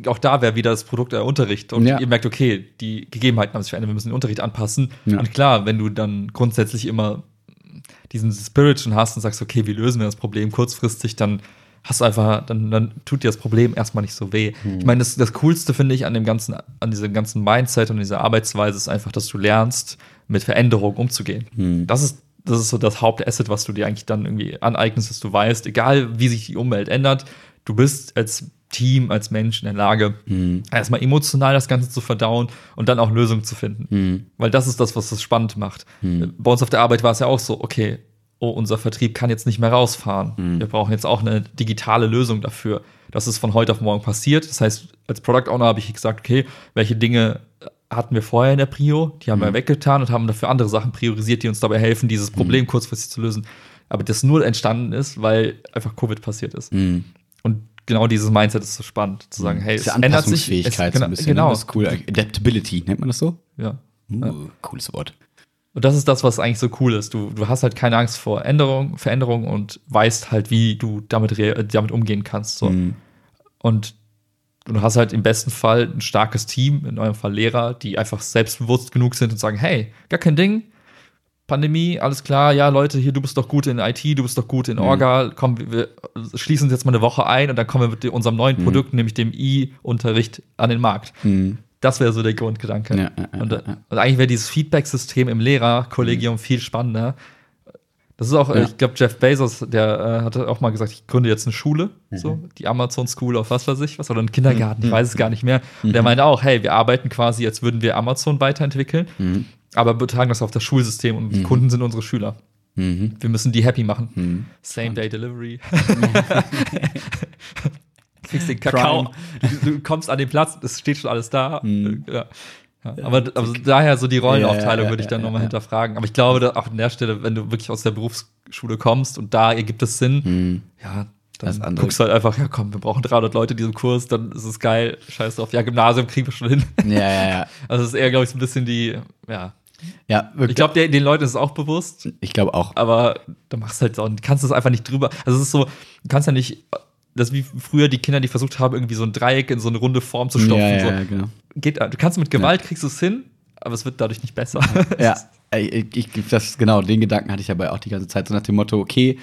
auch 0.07 0.19
da 0.19 0.43
wäre 0.43 0.57
wieder 0.57 0.71
das 0.73 0.83
Produkt 0.83 1.13
der 1.13 1.25
Unterricht. 1.25 1.73
Und 1.73 1.87
Ja. 1.87 2.01
ihr 2.01 2.07
merkt, 2.09 2.27
okay, 2.27 2.65
die 2.81 3.09
Gegebenheiten 3.09 3.55
haben 3.55 3.63
sich 3.63 3.71
verändert, 3.71 3.91
wir 3.91 3.95
müssen 3.95 4.09
den 4.09 4.15
Unterricht 4.15 4.41
anpassen. 4.41 4.91
Ja. 5.07 5.21
Und 5.21 5.33
klar, 5.33 5.67
wenn 5.67 5.79
du 5.79 5.89
dann 5.89 6.33
grundsätzlich 6.33 6.87
immer 6.87 7.23
diesen 8.11 8.33
Spirit 8.33 8.81
schon 8.81 8.95
hast 8.97 9.15
und 9.17 9.23
sagst, 9.23 9.41
okay, 9.41 9.67
wie 9.67 9.73
lösen 9.73 10.01
wir 10.01 10.07
das 10.07 10.17
Problem 10.17 10.51
kurzfristig, 10.51 11.15
dann 11.15 11.41
hast 11.85 12.01
du 12.01 12.05
einfach, 12.05 12.45
dann, 12.45 12.71
dann 12.73 12.93
tut 13.05 13.23
dir 13.23 13.29
das 13.29 13.37
Problem 13.37 13.73
erstmal 13.77 14.03
nicht 14.03 14.15
so 14.15 14.33
weh. 14.33 14.53
Hm. 14.63 14.81
Ich 14.81 14.85
meine, 14.85 14.99
das, 14.99 15.15
das 15.15 15.33
Coolste 15.33 15.75
finde 15.75 15.95
ich 15.95 16.07
an 16.07 16.15
dem 16.15 16.25
ganzen, 16.25 16.57
an 16.81 16.91
diesem 16.91 17.13
ganzen 17.13 17.45
Mindset 17.45 17.91
und 17.91 17.99
dieser 17.99 18.21
Arbeitsweise 18.21 18.77
ist 18.77 18.89
einfach, 18.89 19.13
dass 19.13 19.27
du 19.29 19.39
lernst, 19.39 19.97
mit 20.27 20.43
Veränderung 20.43 20.97
umzugehen. 20.97 21.47
Hm. 21.55 21.87
Das 21.87 22.03
ist 22.03 22.19
das 22.49 22.61
ist 22.61 22.71
so 22.71 22.79
das 22.79 23.01
Hauptasset, 23.01 23.49
was 23.49 23.65
du 23.65 23.73
dir 23.73 23.87
eigentlich 23.87 24.07
dann 24.07 24.25
irgendwie 24.25 24.61
aneignest, 24.61 25.11
dass 25.11 25.21
du 25.21 25.33
weißt, 25.33 25.67
egal 25.67 26.19
wie 26.19 26.29
sich 26.29 26.47
die 26.47 26.57
Umwelt 26.57 26.89
ändert, 26.89 27.25
du 27.65 27.75
bist 27.75 28.17
als 28.17 28.51
Team, 28.71 29.11
als 29.11 29.31
Mensch 29.31 29.63
in 29.63 29.67
der 29.67 29.75
Lage, 29.75 30.15
Hm. 30.27 30.63
erstmal 30.71 31.03
emotional 31.03 31.55
das 31.55 31.69
Ganze 31.69 31.89
zu 31.89 32.01
verdauen 32.01 32.49
und 32.77 32.89
dann 32.89 32.99
auch 32.99 33.11
Lösungen 33.11 33.45
zu 33.45 33.55
finden. 33.55 33.87
Hm. 33.91 34.27
Weil 34.37 34.51
das 34.51 34.67
ist 34.67 34.79
das, 34.79 34.95
was 34.95 35.11
das 35.11 35.23
spannend 35.23 35.57
macht. 35.57 35.87
Bei 36.03 36.51
uns 36.51 36.63
auf 36.63 36.71
der 36.71 36.81
Arbeit 36.81 37.03
war 37.03 37.13
es 37.13 37.19
ja 37.19 37.27
auch 37.27 37.39
so, 37.39 37.61
okay, 37.63 37.99
oh, 38.41 38.51
unser 38.51 38.79
Vertrieb 38.79 39.15
kann 39.15 39.31
jetzt 39.31 39.47
nicht 39.47 39.59
mehr 39.59 39.73
rausfahren. 39.73 40.37
Hm. 40.37 40.61
Wir 40.61 40.67
brauchen 40.67 40.93
jetzt 40.93 41.07
auch 41.07 41.23
eine 41.23 41.41
digitale 41.41 42.07
Lösung 42.07 42.41
dafür. 42.41 42.83
Das 43.11 43.27
ist 43.27 43.39
von 43.39 43.55
heute 43.55 43.73
auf 43.73 43.81
morgen 43.81 44.03
passiert. 44.03 44.49
Das 44.49 44.61
heißt, 44.61 44.89
als 45.07 45.21
Product 45.21 45.51
Owner 45.51 45.65
habe 45.65 45.79
ich 45.79 45.93
gesagt, 45.93 46.21
okay, 46.21 46.45
welche 46.75 46.95
Dinge 46.95 47.41
hatten 47.91 48.15
wir 48.15 48.23
vorher 48.23 48.53
in 48.53 48.59
der 48.59 48.67
Prio, 48.67 49.19
die 49.23 49.31
haben 49.31 49.41
wir 49.41 49.55
weggetan 49.55 50.03
und 50.03 50.11
haben 50.11 50.27
dafür 50.27 50.51
andere 50.51 50.69
Sachen 50.69 50.93
priorisiert, 50.93 51.43
die 51.43 51.49
uns 51.49 51.61
dabei 51.61 51.79
helfen, 51.79 52.09
dieses 52.09 52.31
Problem 52.31 52.67
kurzfristig 52.67 53.11
zu 53.11 53.23
lösen. 53.23 53.47
Aber 53.89 54.05
das 54.05 54.23
nur 54.23 54.45
entstanden 54.45 54.93
ist, 54.93 55.21
weil 55.23 55.63
einfach 55.73 55.97
Covid 55.97 56.21
passiert 56.21 56.55
ist. 56.55 56.71
Hm. 56.71 57.05
Und 57.43 57.63
genau 57.87 58.07
dieses 58.07 58.31
Mindset 58.31 58.63
ist 58.63 58.75
so 58.75 58.83
spannend, 58.83 59.27
zu 59.33 59.41
sagen, 59.41 59.61
hey, 59.61 59.77
Das 59.77 59.81
ist 59.81 59.87
ja 59.87 59.97
es 59.97 60.03
ändert 60.03 60.25
sich. 60.27 60.67
Es, 60.67 60.77
so 60.77 60.83
ein 60.83 61.11
bisschen. 61.11 61.27
Genau. 61.27 61.51
Das 61.51 61.61
ist 61.61 61.75
cool. 61.75 61.87
Adaptability, 61.87 62.85
nennt 62.87 63.01
man 63.01 63.09
das 63.09 63.19
so? 63.19 63.39
Ja. 63.57 63.79
Uh, 64.13 64.49
Cooles 64.61 64.93
Wort. 64.93 65.15
Und 65.75 65.85
das 65.85 65.95
ist 65.95 66.09
das, 66.09 66.25
was 66.25 66.39
eigentlich 66.39 66.59
so 66.59 66.69
cool 66.81 66.95
ist. 66.95 67.15
Du, 67.15 67.31
du 67.31 67.49
hast 67.49 67.63
halt 67.63 67.77
keine 67.77 67.97
Angst 67.97 68.19
vor 68.19 68.45
Änderung, 68.45 68.99
Veränderung 68.99 69.47
und 69.47 69.81
weißt 69.89 70.31
halt, 70.31 70.51
wie 70.51 70.77
du 70.77 71.01
damit, 71.09 71.39
damit 71.73 71.93
umgehen 71.93 72.25
kannst. 72.25 72.59
So. 72.59 72.71
Mhm. 72.71 72.95
Und 73.59 73.95
du 74.75 74.83
hast 74.83 74.97
halt 74.97 75.13
im 75.13 75.23
besten 75.23 75.51
Fall 75.51 75.91
ein 75.95 76.01
starkes 76.01 76.47
Team, 76.47 76.85
in 76.89 76.99
eurem 76.99 77.15
Fall 77.15 77.33
Lehrer, 77.33 77.75
die 77.75 77.99
einfach 77.99 78.21
selbstbewusst 78.21 78.93
genug 78.93 79.15
sind 79.15 79.33
und 79.33 79.39
sagen, 79.39 79.57
hey, 79.57 79.93
gar 80.09 80.19
kein 80.19 80.37
Ding, 80.37 80.65
Pandemie, 81.47 81.99
alles 81.99 82.25
klar, 82.25 82.53
ja, 82.53 82.69
Leute, 82.69 82.99
hier, 82.99 83.13
du 83.13 83.23
bist 83.23 83.39
doch 83.39 83.49
gut 83.49 83.67
in 83.67 83.79
IT, 83.79 84.05
du 84.19 84.23
bist 84.23 84.37
doch 84.37 84.47
gut 84.47 84.69
Mhm. 84.69 84.73
in 84.73 84.79
Orga, 84.81 85.31
komm, 85.35 85.57
wir- 85.73 85.89
schließen 86.35 86.65
uns 86.67 86.73
jetzt 86.73 86.85
mal 86.85 86.91
eine 86.93 87.01
Woche 87.01 87.27
ein 87.27 87.49
und 87.49 87.57
dann 87.57 87.67
kommen 87.67 87.85
wir 87.85 87.89
mit 87.89 88.05
unserem 88.05 88.35
Mhm. 88.35 88.39
neuen 88.39 88.57
Produkt, 88.65 88.93
nämlich 88.93 89.15
dem 89.15 89.33
I-Unterricht, 89.33 90.43
an 90.59 90.69
den 90.69 90.81
Markt. 90.81 91.13
Mhm. 91.25 91.59
Das 91.81 92.01
wäre 92.01 92.13
so 92.13 92.23
der 92.23 92.35
Grundgedanke. 92.35 92.95
Ja, 92.97 93.03
ja, 93.17 93.29
ja, 93.35 93.41
und, 93.41 93.53
und 93.53 93.99
eigentlich 93.99 94.19
wäre 94.19 94.27
dieses 94.27 94.49
Feedback-System 94.51 95.29
im 95.29 95.41
Lehrerkollegium 95.41 96.37
viel 96.39 96.61
spannender. 96.61 97.15
Das 98.19 98.27
ist 98.27 98.35
auch, 98.35 98.51
äh, 98.51 98.59
Ja. 98.59 98.65
ich 98.67 98.77
glaube, 98.77 98.95
Jeff 98.97 99.17
Bezos, 99.19 99.65
der 99.67 100.21
äh, 100.21 100.25
hatte 100.25 100.49
auch 100.49 100.61
mal 100.61 100.71
gesagt, 100.71 100.91
ich 100.93 101.07
gründe 101.07 101.29
jetzt 101.31 101.47
eine 101.47 101.53
Schule, 101.53 101.91
Mhm. 102.11 102.19
so 102.19 102.39
die 102.59 102.67
Amazon 102.67 103.07
School 103.07 103.37
of 103.37 103.51
was 103.51 103.67
weiß 103.69 103.81
ich 103.81 103.99
was, 103.99 104.11
oder 104.11 104.19
einen 104.19 104.33
Kindergarten, 104.33 104.85
ich 104.85 104.91
weiß 104.91 105.09
es 105.09 105.17
gar 105.17 105.31
nicht 105.31 105.45
mehr. 105.45 105.63
Und 105.85 105.91
Mhm. 105.91 105.93
der 105.95 106.03
meinte 106.03 106.25
auch, 106.25 106.43
hey, 106.43 106.63
wir 106.63 106.75
arbeiten 106.75 107.09
quasi, 107.09 107.47
als 107.47 107.63
würden 107.63 107.81
wir 107.81 107.97
Amazon 107.97 108.41
weiterentwickeln, 108.41 109.07
Mhm. 109.19 109.45
aber 109.75 109.95
betragen 109.95 110.29
das 110.29 110.43
auf 110.43 110.51
das 110.51 110.65
Schulsystem 110.65 111.17
und 111.17 111.31
die 111.31 111.45
Kunden 111.45 111.71
sind 111.71 111.81
unsere 111.81 112.03
Schüler. 112.03 112.37
Mhm. 112.75 113.15
Wir 113.21 113.29
müssen 113.31 113.53
die 113.53 113.65
happy 113.65 113.85
machen. 113.85 114.09
Mhm. 114.15 114.47
Same-Day-Delivery. 114.63 115.61
Kriegst 118.25 118.49
den 118.49 118.61
Kakao, 118.61 119.11
du, 119.63 119.71
du 119.73 119.81
kommst 119.81 120.11
an 120.11 120.19
den 120.19 120.29
Platz, 120.29 120.59
es 120.63 120.79
steht 120.79 120.99
schon 120.99 121.11
alles 121.11 121.31
da. 121.31 121.61
Mhm. 121.63 122.05
Ja. 122.11 122.27
Ja, 122.97 123.05
aber 123.05 123.25
also 123.35 123.53
daher 123.53 123.97
so 123.97 124.07
die 124.07 124.19
Rollenaufteilung 124.19 124.85
Ja, 124.87 124.91
würde 124.91 125.03
ich 125.03 125.09
dann 125.09 125.21
ja, 125.21 125.25
nochmal 125.27 125.41
ja. 125.41 125.45
hinterfragen. 125.45 125.97
Aber 125.97 126.07
ich 126.07 126.13
glaube, 126.13 126.41
da 126.41 126.51
auch 126.51 126.67
an 126.69 126.77
der 126.77 126.91
Stelle, 126.91 127.23
wenn 127.23 127.35
du 127.35 127.51
wirklich 127.51 127.71
aus 127.71 127.83
der 127.83 127.91
Berufsschule 127.91 128.79
kommst 128.79 129.19
und 129.19 129.35
da 129.35 129.53
ergibt 129.53 129.83
es 129.83 129.99
Sinn, 129.99 130.23
Mhm. 130.25 130.63
ja, 130.83 131.07
dann 131.41 131.77
guckst 131.77 132.01
du 132.01 132.05
halt 132.05 132.13
einfach, 132.13 132.37
ja 132.37 132.49
komm, 132.49 132.73
wir 132.73 132.81
brauchen 132.81 133.01
300 133.03 133.33
Leute 133.35 133.53
in 133.55 133.59
diesem 133.59 133.75
Kurs, 133.75 134.07
dann 134.09 134.33
ist 134.33 134.45
es 134.45 134.59
geil, 134.59 134.99
scheiß 135.09 135.37
drauf. 135.37 135.53
Ja, 135.53 135.63
Gymnasium 135.63 136.07
kriegen 136.09 136.27
wir 136.27 136.33
schon 136.33 136.49
hin. 136.49 136.65
Ja, 136.85 136.99
ja, 136.99 137.29
ja. 137.29 137.47
Also 137.69 137.85
es 137.85 137.91
ist 137.91 137.95
eher, 137.95 138.11
glaube 138.11 138.25
ich, 138.25 138.31
so 138.31 138.37
ein 138.37 138.41
bisschen 138.41 138.65
die, 138.65 138.97
ja. 139.29 139.53
Ja, 140.09 140.33
wirklich. 140.35 140.51
Ich 140.51 140.57
glaube, 140.57 140.89
den 140.89 141.03
Leuten 141.05 141.23
ist 141.23 141.31
es 141.31 141.37
auch 141.37 141.53
bewusst, 141.53 142.09
ich 142.21 142.33
glaube 142.33 142.53
auch. 142.55 142.75
aber 142.75 143.21
du 143.51 143.57
machst 143.59 143.81
halt 143.81 143.95
so, 143.95 144.09
du 144.09 144.17
kannst 144.21 144.43
es 144.43 144.51
einfach 144.51 144.71
nicht 144.71 144.83
drüber. 144.91 145.11
Also 145.25 145.37
es 145.39 145.45
ist 145.45 145.51
so, 145.53 145.67
du 145.67 146.09
kannst 146.09 146.27
ja 146.27 146.33
nicht, 146.33 146.65
das 147.19 147.29
ist 147.29 147.35
wie 147.35 147.45
früher 147.59 147.89
die 147.89 147.99
Kinder, 147.99 148.21
die 148.21 148.29
versucht 148.29 148.59
haben, 148.59 148.75
irgendwie 148.75 148.95
so 148.95 149.03
ein 149.03 149.13
Dreieck 149.13 149.51
in 149.51 149.61
so 149.61 149.69
eine 149.69 149.79
runde 149.79 150.01
Form 150.01 150.31
zu 150.31 150.39
stopfen. 150.39 150.61
ja, 150.61 150.81
so. 150.81 150.87
ja, 150.87 151.05
genau. 151.05 151.29
Geht, 151.57 151.81
du 151.81 151.97
kannst 151.97 152.19
mit 152.19 152.31
Gewalt 152.31 152.63
kriegst 152.63 152.83
du 152.83 152.87
es 152.87 153.01
hin, 153.01 153.25
aber 153.57 153.75
es 153.75 153.85
wird 153.85 154.01
dadurch 154.01 154.23
nicht 154.23 154.35
besser. 154.35 154.61
Ja, 154.99 155.17
ich, 155.57 155.97
ich, 155.97 156.29
das, 156.31 156.59
genau, 156.59 156.83
den 156.83 157.01
Gedanken 157.01 157.31
hatte 157.31 157.41
ich 157.41 157.49
dabei 157.49 157.71
auch 157.73 157.79
die 157.79 157.91
ganze 157.91 158.09
Zeit, 158.09 158.29
so 158.29 158.35
nach 158.35 158.43
dem 158.43 158.55
Motto, 158.55 158.79
okay, 158.79 159.19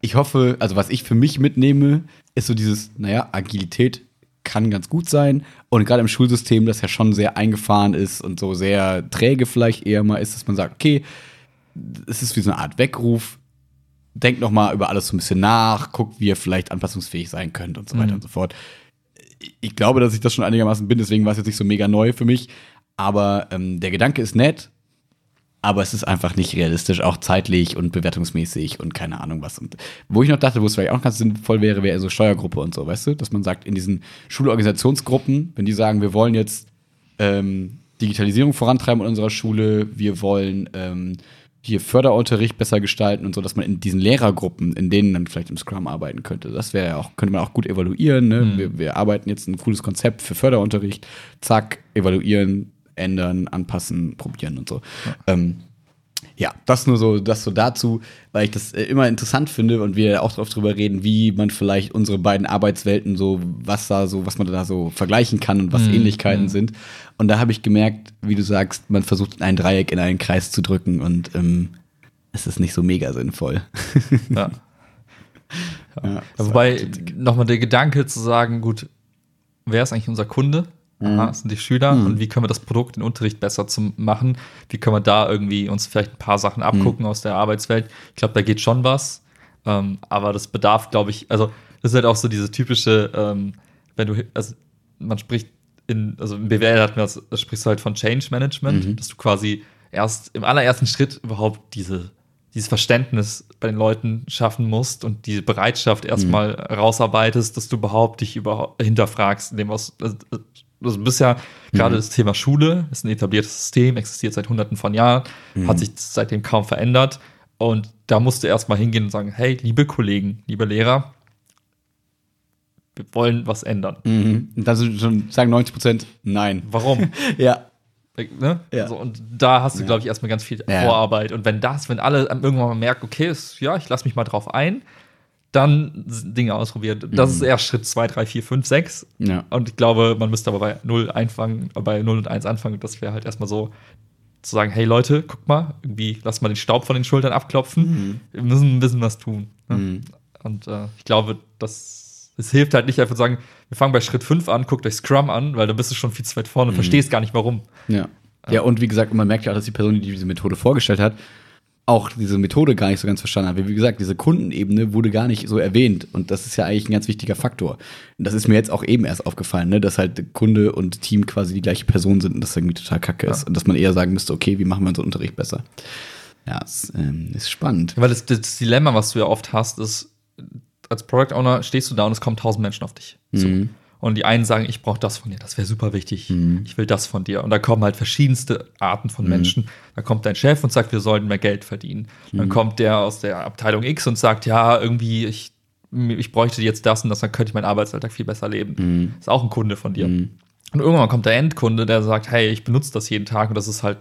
ich 0.00 0.14
hoffe, 0.14 0.56
also 0.60 0.76
was 0.76 0.90
ich 0.90 1.02
für 1.02 1.14
mich 1.14 1.38
mitnehme, 1.38 2.02
ist 2.34 2.46
so 2.46 2.54
dieses, 2.54 2.90
naja, 2.96 3.28
Agilität 3.32 4.02
kann 4.44 4.70
ganz 4.70 4.88
gut 4.88 5.08
sein. 5.08 5.44
Und 5.68 5.84
gerade 5.84 6.00
im 6.00 6.08
Schulsystem, 6.08 6.66
das 6.66 6.80
ja 6.80 6.88
schon 6.88 7.12
sehr 7.12 7.36
eingefahren 7.36 7.94
ist 7.94 8.22
und 8.22 8.40
so 8.40 8.54
sehr 8.54 9.08
träge 9.10 9.46
vielleicht 9.46 9.86
eher 9.86 10.02
mal 10.04 10.16
ist, 10.16 10.34
dass 10.34 10.46
man 10.46 10.56
sagt, 10.56 10.74
okay, 10.74 11.02
es 12.06 12.22
ist 12.22 12.36
wie 12.36 12.40
so 12.40 12.50
eine 12.50 12.60
Art 12.60 12.78
Weckruf. 12.78 13.37
Denkt 14.20 14.40
noch 14.40 14.50
mal 14.50 14.74
über 14.74 14.88
alles 14.88 15.06
so 15.08 15.14
ein 15.16 15.18
bisschen 15.18 15.40
nach, 15.40 15.92
guckt, 15.92 16.18
wie 16.20 16.26
ihr 16.28 16.36
vielleicht 16.36 16.72
anpassungsfähig 16.72 17.28
sein 17.28 17.52
könnt 17.52 17.78
und 17.78 17.88
so 17.88 17.96
weiter 17.96 18.08
Mhm. 18.08 18.14
und 18.14 18.22
so 18.22 18.28
fort. 18.28 18.54
Ich 19.60 19.76
glaube, 19.76 20.00
dass 20.00 20.14
ich 20.14 20.20
das 20.20 20.34
schon 20.34 20.44
einigermaßen 20.44 20.88
bin, 20.88 20.98
deswegen 20.98 21.24
war 21.24 21.32
es 21.32 21.38
jetzt 21.38 21.46
nicht 21.46 21.56
so 21.56 21.64
mega 21.64 21.86
neu 21.88 22.12
für 22.12 22.24
mich. 22.24 22.48
Aber 22.96 23.46
ähm, 23.52 23.78
der 23.80 23.90
Gedanke 23.92 24.20
ist 24.22 24.34
nett. 24.34 24.70
aber 25.60 25.82
es 25.82 25.92
ist 25.92 26.04
einfach 26.04 26.36
nicht 26.36 26.54
realistisch, 26.54 27.00
auch 27.00 27.16
zeitlich 27.16 27.76
und 27.76 27.90
bewertungsmäßig 27.90 28.78
und 28.78 28.94
keine 28.94 29.20
Ahnung 29.20 29.42
was. 29.42 29.58
Und 29.58 29.76
wo 30.08 30.22
ich 30.22 30.28
noch 30.28 30.38
dachte, 30.38 30.62
wo 30.62 30.66
es 30.66 30.76
vielleicht 30.76 30.92
auch 30.92 31.02
ganz 31.02 31.18
sinnvoll 31.18 31.60
wäre, 31.60 31.82
wäre 31.82 31.98
so 31.98 32.08
Steuergruppe 32.08 32.60
und 32.60 32.74
so, 32.74 32.86
weißt 32.86 33.08
du? 33.08 33.14
Dass 33.16 33.32
man 33.32 33.42
sagt, 33.42 33.64
in 33.66 33.74
diesen 33.74 34.04
Schulorganisationsgruppen, 34.28 35.52
wenn 35.56 35.64
die 35.66 35.72
sagen, 35.72 36.00
wir 36.00 36.12
wollen 36.14 36.34
jetzt 36.34 36.68
ähm, 37.18 37.78
Digitalisierung 38.00 38.52
vorantreiben 38.52 39.02
in 39.02 39.08
unserer 39.08 39.30
Schule, 39.30 39.88
wir 39.98 40.20
wollen 40.20 40.70
ähm, 40.74 41.16
hier 41.60 41.80
Förderunterricht 41.80 42.56
besser 42.56 42.80
gestalten 42.80 43.26
und 43.26 43.34
so, 43.34 43.40
dass 43.40 43.56
man 43.56 43.66
in 43.66 43.80
diesen 43.80 44.00
Lehrergruppen, 44.00 44.74
in 44.74 44.90
denen 44.90 45.12
dann 45.12 45.26
vielleicht 45.26 45.50
im 45.50 45.56
Scrum 45.56 45.86
arbeiten 45.86 46.22
könnte. 46.22 46.50
Das 46.50 46.72
wäre 46.72 46.86
ja 46.86 46.96
auch, 46.96 47.16
könnte 47.16 47.32
man 47.32 47.42
auch 47.42 47.52
gut 47.52 47.66
evaluieren. 47.66 48.28
Ne? 48.28 48.42
Mhm. 48.42 48.58
Wir, 48.58 48.78
wir 48.78 48.96
arbeiten 48.96 49.28
jetzt 49.28 49.48
ein 49.48 49.58
cooles 49.58 49.82
Konzept 49.82 50.22
für 50.22 50.34
Förderunterricht, 50.34 51.06
zack, 51.40 51.78
evaluieren, 51.94 52.72
ändern, 52.94 53.48
anpassen, 53.48 54.16
probieren 54.16 54.58
und 54.58 54.68
so. 54.68 54.80
Ja. 55.04 55.34
Ähm, 55.34 55.56
ja, 56.40 56.54
das 56.66 56.86
nur 56.86 56.96
so, 56.96 57.18
das 57.18 57.42
so 57.42 57.50
dazu, 57.50 58.00
weil 58.30 58.44
ich 58.44 58.52
das 58.52 58.72
äh, 58.72 58.84
immer 58.84 59.08
interessant 59.08 59.50
finde 59.50 59.82
und 59.82 59.96
wir 59.96 60.22
auch 60.22 60.32
drauf 60.32 60.48
drüber 60.48 60.76
reden, 60.76 61.02
wie 61.02 61.32
man 61.32 61.50
vielleicht 61.50 61.92
unsere 61.92 62.16
beiden 62.16 62.46
Arbeitswelten 62.46 63.16
so, 63.16 63.40
was 63.42 63.88
da 63.88 64.06
so, 64.06 64.24
was 64.24 64.38
man 64.38 64.46
da 64.46 64.64
so 64.64 64.90
vergleichen 64.90 65.40
kann 65.40 65.60
und 65.60 65.72
was 65.72 65.82
Mhm. 65.88 65.94
Ähnlichkeiten 65.94 66.44
Mhm. 66.44 66.48
sind. 66.48 66.72
Und 67.16 67.26
da 67.26 67.40
habe 67.40 67.50
ich 67.50 67.62
gemerkt, 67.62 68.14
wie 68.22 68.36
du 68.36 68.42
sagst, 68.44 68.88
man 68.88 69.02
versucht 69.02 69.42
ein 69.42 69.56
Dreieck 69.56 69.90
in 69.90 69.98
einen 69.98 70.18
Kreis 70.18 70.52
zu 70.52 70.62
drücken 70.62 71.00
und 71.00 71.34
ähm, 71.34 71.70
es 72.30 72.46
ist 72.46 72.60
nicht 72.60 72.72
so 72.72 72.82
mega 72.84 73.12
sinnvoll. 73.12 73.60
Ja. 74.30 74.50
Ja, 76.02 76.08
Ja, 76.14 76.22
wobei 76.36 76.86
nochmal 77.16 77.46
der 77.46 77.58
Gedanke 77.58 78.06
zu 78.06 78.20
sagen, 78.20 78.60
gut, 78.60 78.88
wer 79.66 79.82
ist 79.82 79.92
eigentlich 79.92 80.08
unser 80.08 80.26
Kunde? 80.26 80.66
Aha, 81.00 81.26
das 81.26 81.40
sind 81.40 81.52
die 81.52 81.56
Schüler 81.56 81.94
Mhm. 81.94 82.06
und 82.06 82.18
wie 82.20 82.28
können 82.28 82.44
wir 82.44 82.48
das 82.48 82.60
Produkt, 82.60 82.96
den 82.96 83.02
Unterricht 83.04 83.38
besser 83.40 83.66
zu 83.66 83.92
machen? 83.96 84.36
Wie 84.68 84.78
können 84.78 84.96
wir 84.96 85.00
da 85.00 85.28
irgendwie 85.28 85.68
uns 85.68 85.86
vielleicht 85.86 86.12
ein 86.14 86.18
paar 86.18 86.38
Sachen 86.38 86.62
abgucken 86.62 87.06
aus 87.06 87.20
der 87.20 87.34
Arbeitswelt? 87.36 87.88
Ich 88.10 88.16
glaube, 88.16 88.34
da 88.34 88.42
geht 88.42 88.60
schon 88.60 88.82
was. 88.84 89.22
Ähm, 89.66 89.98
aber 90.08 90.32
das 90.32 90.46
bedarf, 90.48 90.90
glaube 90.90 91.10
ich, 91.10 91.30
also 91.30 91.52
das 91.82 91.92
ist 91.92 91.94
halt 91.94 92.04
auch 92.06 92.16
so 92.16 92.26
diese 92.28 92.50
typische, 92.50 93.10
ähm, 93.14 93.52
wenn 93.96 94.08
du, 94.08 94.24
also 94.34 94.54
man 94.98 95.18
spricht 95.18 95.48
in, 95.86 96.16
also 96.18 96.36
im 96.36 96.48
BWL 96.48 96.80
hat 96.80 96.96
man 96.96 97.04
das, 97.04 97.22
das 97.30 97.40
sprichst 97.40 97.64
du 97.66 97.70
halt 97.70 97.80
von 97.80 97.94
Change 97.94 98.26
Management, 98.30 98.84
Mhm. 98.86 98.96
dass 98.96 99.08
du 99.08 99.16
quasi 99.16 99.62
erst 99.92 100.30
im 100.34 100.42
allerersten 100.44 100.86
Schritt 100.86 101.20
überhaupt 101.22 101.74
diese, 101.74 102.10
dieses 102.54 102.68
Verständnis 102.68 103.46
bei 103.60 103.68
den 103.68 103.76
Leuten 103.76 104.24
schaffen 104.28 104.68
musst 104.68 105.04
und 105.04 105.26
diese 105.26 105.42
Bereitschaft 105.42 106.04
erstmal 106.04 106.52
rausarbeitest, 106.54 107.56
dass 107.56 107.68
du 107.68 107.76
überhaupt 107.76 108.20
dich 108.20 108.36
überhaupt 108.36 108.82
hinterfragst, 108.82 109.52
in 109.52 109.58
dem 109.58 109.68
was, 109.68 109.92
also, 110.02 110.16
also 110.82 110.98
bisher 110.98 111.36
gerade 111.72 111.96
das 111.96 112.10
Thema 112.10 112.34
Schule 112.34 112.86
ist 112.90 113.04
ein 113.04 113.10
etabliertes 113.10 113.58
System, 113.58 113.96
existiert 113.96 114.34
seit 114.34 114.48
hunderten 114.48 114.76
von 114.76 114.94
Jahren, 114.94 115.24
hat 115.66 115.78
sich 115.78 115.90
seitdem 115.96 116.42
kaum 116.42 116.64
verändert 116.64 117.18
und 117.58 117.90
da 118.06 118.20
musst 118.20 118.42
du 118.42 118.46
erstmal 118.46 118.78
hingehen 118.78 119.04
und 119.04 119.10
sagen, 119.10 119.32
hey, 119.32 119.58
liebe 119.60 119.84
Kollegen, 119.86 120.42
liebe 120.46 120.64
Lehrer, 120.64 121.12
wir 122.96 123.04
wollen 123.12 123.46
was 123.46 123.62
ändern. 123.62 123.96
Mhm. 124.04 124.50
Und 124.56 124.66
dann 124.66 124.76
sind 124.76 125.00
schon 125.00 125.30
sagen 125.30 125.50
90 125.50 125.72
Prozent 125.72 126.06
nein. 126.22 126.62
Warum? 126.70 127.10
Ja. 127.38 127.64
Ne? 128.40 128.58
Ja. 128.72 128.88
So, 128.88 128.96
und 128.96 129.22
da 129.30 129.62
hast 129.62 129.76
du, 129.76 129.80
Ja. 129.82 129.86
glaube 129.86 130.00
ich, 130.00 130.06
erstmal 130.06 130.28
ganz 130.28 130.42
viel 130.42 130.64
Ja. 130.68 130.82
Vorarbeit. 130.82 131.30
Und 131.30 131.44
wenn 131.44 131.60
das, 131.60 131.88
wenn 131.88 132.00
alle 132.00 132.24
irgendwann 132.24 132.56
mal 132.56 132.74
merken, 132.74 133.04
okay, 133.04 133.28
ist, 133.28 133.60
ja, 133.60 133.76
ich 133.76 133.88
lasse 133.88 134.04
mich 134.04 134.16
mal 134.16 134.24
drauf 134.24 134.52
ein, 134.52 134.82
dann 135.52 136.04
Dinge 136.06 136.54
ausprobieren. 136.54 137.00
Das 137.12 137.30
Mhm. 137.30 137.36
ist 137.36 137.42
erst 137.42 137.64
Schritt 137.64 137.86
2, 137.86 138.06
3, 138.08 138.26
4, 138.26 138.42
5, 138.42 138.66
6. 138.66 139.06
Ja. 139.18 139.44
Und 139.50 139.70
ich 139.70 139.76
glaube, 139.76 140.16
man 140.18 140.28
müsste 140.30 140.50
aber 140.50 140.58
bei 140.58 140.76
0 140.82 141.10
einfangen, 141.10 141.70
bei 141.74 142.02
0 142.02 142.18
und 142.18 142.28
1 142.28 142.44
anfangen. 142.46 142.78
Das 142.80 143.00
wäre 143.00 143.12
halt 143.12 143.24
erstmal 143.24 143.48
so 143.48 143.70
zu 144.42 144.54
sagen, 144.54 144.70
hey 144.70 144.84
Leute, 144.84 145.22
guck 145.22 145.48
mal, 145.48 145.74
irgendwie 145.82 146.18
lass 146.22 146.40
mal 146.42 146.48
den 146.48 146.56
Staub 146.56 146.84
von 146.84 146.94
den 146.94 147.04
Schultern 147.04 147.32
abklopfen. 147.32 148.20
Wir 148.32 148.42
müssen 148.42 148.76
ein 148.76 148.80
bisschen 148.80 149.00
was 149.00 149.18
tun. 149.18 149.48
Ne? 149.68 149.76
Mhm. 149.76 150.00
Und 150.44 150.68
äh, 150.68 150.84
ich 150.98 151.04
glaube, 151.04 151.38
das, 151.58 152.30
es 152.36 152.50
hilft 152.50 152.74
halt 152.74 152.86
nicht 152.86 153.00
einfach 153.00 153.14
zu 153.14 153.18
sagen, 153.18 153.38
wir 153.68 153.76
fangen 153.76 153.92
bei 153.92 154.00
Schritt 154.00 154.22
5 154.22 154.48
an, 154.48 154.62
guckt 154.64 154.86
euch 154.86 154.94
Scrum 154.94 155.28
an, 155.30 155.56
weil 155.56 155.66
dann 155.66 155.76
bist 155.76 155.90
du 155.90 155.94
schon 155.94 156.12
viel 156.12 156.24
zu 156.24 156.36
weit 156.36 156.46
vorne 156.46 156.70
und 156.70 156.74
verstehst 156.76 157.10
gar 157.10 157.20
nicht, 157.20 157.34
warum. 157.34 157.62
Ja. 157.88 158.08
Ja, 158.50 158.62
und 158.62 158.80
wie 158.80 158.88
gesagt, 158.88 159.12
man 159.12 159.26
merkt 159.28 159.44
ja 159.44 159.52
auch, 159.52 159.56
dass 159.56 159.64
die 159.66 159.72
Person, 159.72 159.94
die 159.94 160.00
diese 160.12 160.24
Methode 160.24 160.56
vorgestellt 160.56 161.00
hat, 161.00 161.14
auch 161.88 162.10
diese 162.10 162.36
Methode 162.36 162.74
gar 162.74 162.90
nicht 162.90 163.00
so 163.00 163.06
ganz 163.06 163.20
verstanden 163.20 163.48
hat. 163.48 163.66
Wie 163.66 163.74
gesagt, 163.74 163.98
diese 163.98 164.14
Kundenebene 164.14 164.92
wurde 164.92 165.10
gar 165.10 165.26
nicht 165.26 165.48
so 165.48 165.56
erwähnt. 165.56 166.06
Und 166.12 166.30
das 166.30 166.44
ist 166.44 166.56
ja 166.56 166.66
eigentlich 166.66 166.86
ein 166.88 166.92
ganz 166.92 167.08
wichtiger 167.08 167.34
Faktor. 167.34 167.78
Und 168.18 168.26
das 168.26 168.34
ist 168.34 168.46
mir 168.46 168.56
jetzt 168.56 168.70
auch 168.70 168.84
eben 168.84 169.06
erst 169.06 169.24
aufgefallen, 169.24 169.70
ne? 169.70 169.80
dass 169.80 169.96
halt 169.96 170.34
Kunde 170.34 170.72
und 170.72 171.00
Team 171.00 171.24
quasi 171.24 171.54
die 171.54 171.62
gleiche 171.62 171.86
Person 171.86 172.20
sind 172.20 172.34
und 172.34 172.42
das 172.42 172.54
irgendwie 172.54 172.74
total 172.74 173.00
kacke 173.00 173.26
ist. 173.26 173.44
Und 173.44 173.56
dass 173.56 173.66
man 173.66 173.74
eher 173.74 173.94
sagen 173.94 174.12
müsste, 174.12 174.34
okay, 174.34 174.58
wie 174.58 174.66
machen 174.66 174.84
wir 174.84 174.90
unseren 174.90 175.06
Unterricht 175.06 175.34
besser? 175.34 175.64
Ja, 176.46 176.60
es 176.62 176.92
ähm, 176.94 177.30
ist 177.34 177.50
spannend. 177.50 177.94
Weil 177.96 178.10
das, 178.10 178.26
das 178.26 178.58
Dilemma, 178.58 178.92
was 178.92 179.12
du 179.12 179.20
ja 179.20 179.24
oft 179.24 179.54
hast, 179.54 179.78
ist, 179.78 180.10
als 180.90 181.06
Product 181.06 181.34
Owner 181.34 181.62
stehst 181.62 181.90
du 181.90 181.94
da 181.94 182.04
und 182.04 182.12
es 182.12 182.20
kommen 182.20 182.36
tausend 182.36 182.62
Menschen 182.62 182.84
auf 182.84 182.92
dich. 182.92 183.18
Mhm. 183.32 183.70
Und 184.00 184.14
die 184.14 184.24
einen 184.24 184.44
sagen, 184.44 184.64
ich 184.68 184.82
brauche 184.82 185.00
das 185.00 185.18
von 185.18 185.30
dir, 185.32 185.38
das 185.38 185.56
wäre 185.58 185.66
super 185.66 185.92
wichtig. 185.92 186.32
Ich 186.64 186.78
will 186.78 186.86
das 186.86 187.06
von 187.06 187.24
dir. 187.24 187.42
Und 187.42 187.50
da 187.50 187.58
kommen 187.58 187.82
halt 187.82 187.96
verschiedenste 187.96 188.68
Arten 188.78 189.10
von 189.10 189.28
Menschen. 189.28 189.68
Da 189.96 190.02
kommt 190.02 190.24
dein 190.24 190.36
Chef 190.36 190.62
und 190.62 190.72
sagt, 190.72 190.92
wir 190.92 191.00
sollten 191.00 191.26
mehr 191.26 191.38
Geld 191.38 191.64
verdienen. 191.64 192.06
Dann 192.32 192.48
kommt 192.48 192.78
der 192.78 192.98
aus 192.98 193.20
der 193.20 193.44
Abteilung 193.44 193.82
X 193.82 194.06
und 194.06 194.16
sagt, 194.16 194.46
ja, 194.46 194.80
irgendwie, 194.80 195.26
ich, 195.26 195.52
ich 195.90 196.30
bräuchte 196.30 196.62
jetzt 196.62 196.86
das 196.86 197.02
und 197.02 197.10
das, 197.10 197.20
dann 197.20 197.32
könnte 197.32 197.50
ich 197.50 197.54
meinen 197.54 197.64
Arbeitsalltag 197.64 198.12
viel 198.12 198.24
besser 198.26 198.48
leben. 198.48 199.14
Ist 199.18 199.28
auch 199.28 199.42
ein 199.42 199.50
Kunde 199.50 199.76
von 199.76 199.94
dir. 199.94 200.04
Und 200.06 200.80
irgendwann 200.80 201.08
kommt 201.08 201.26
der 201.26 201.34
Endkunde, 201.36 201.84
der 201.86 202.02
sagt, 202.02 202.30
hey, 202.30 202.48
ich 202.50 202.62
benutze 202.62 202.92
das 202.92 203.08
jeden 203.10 203.24
Tag 203.24 203.48
und 203.48 203.56
das 203.56 203.66
ist 203.68 203.82
halt, 203.82 203.98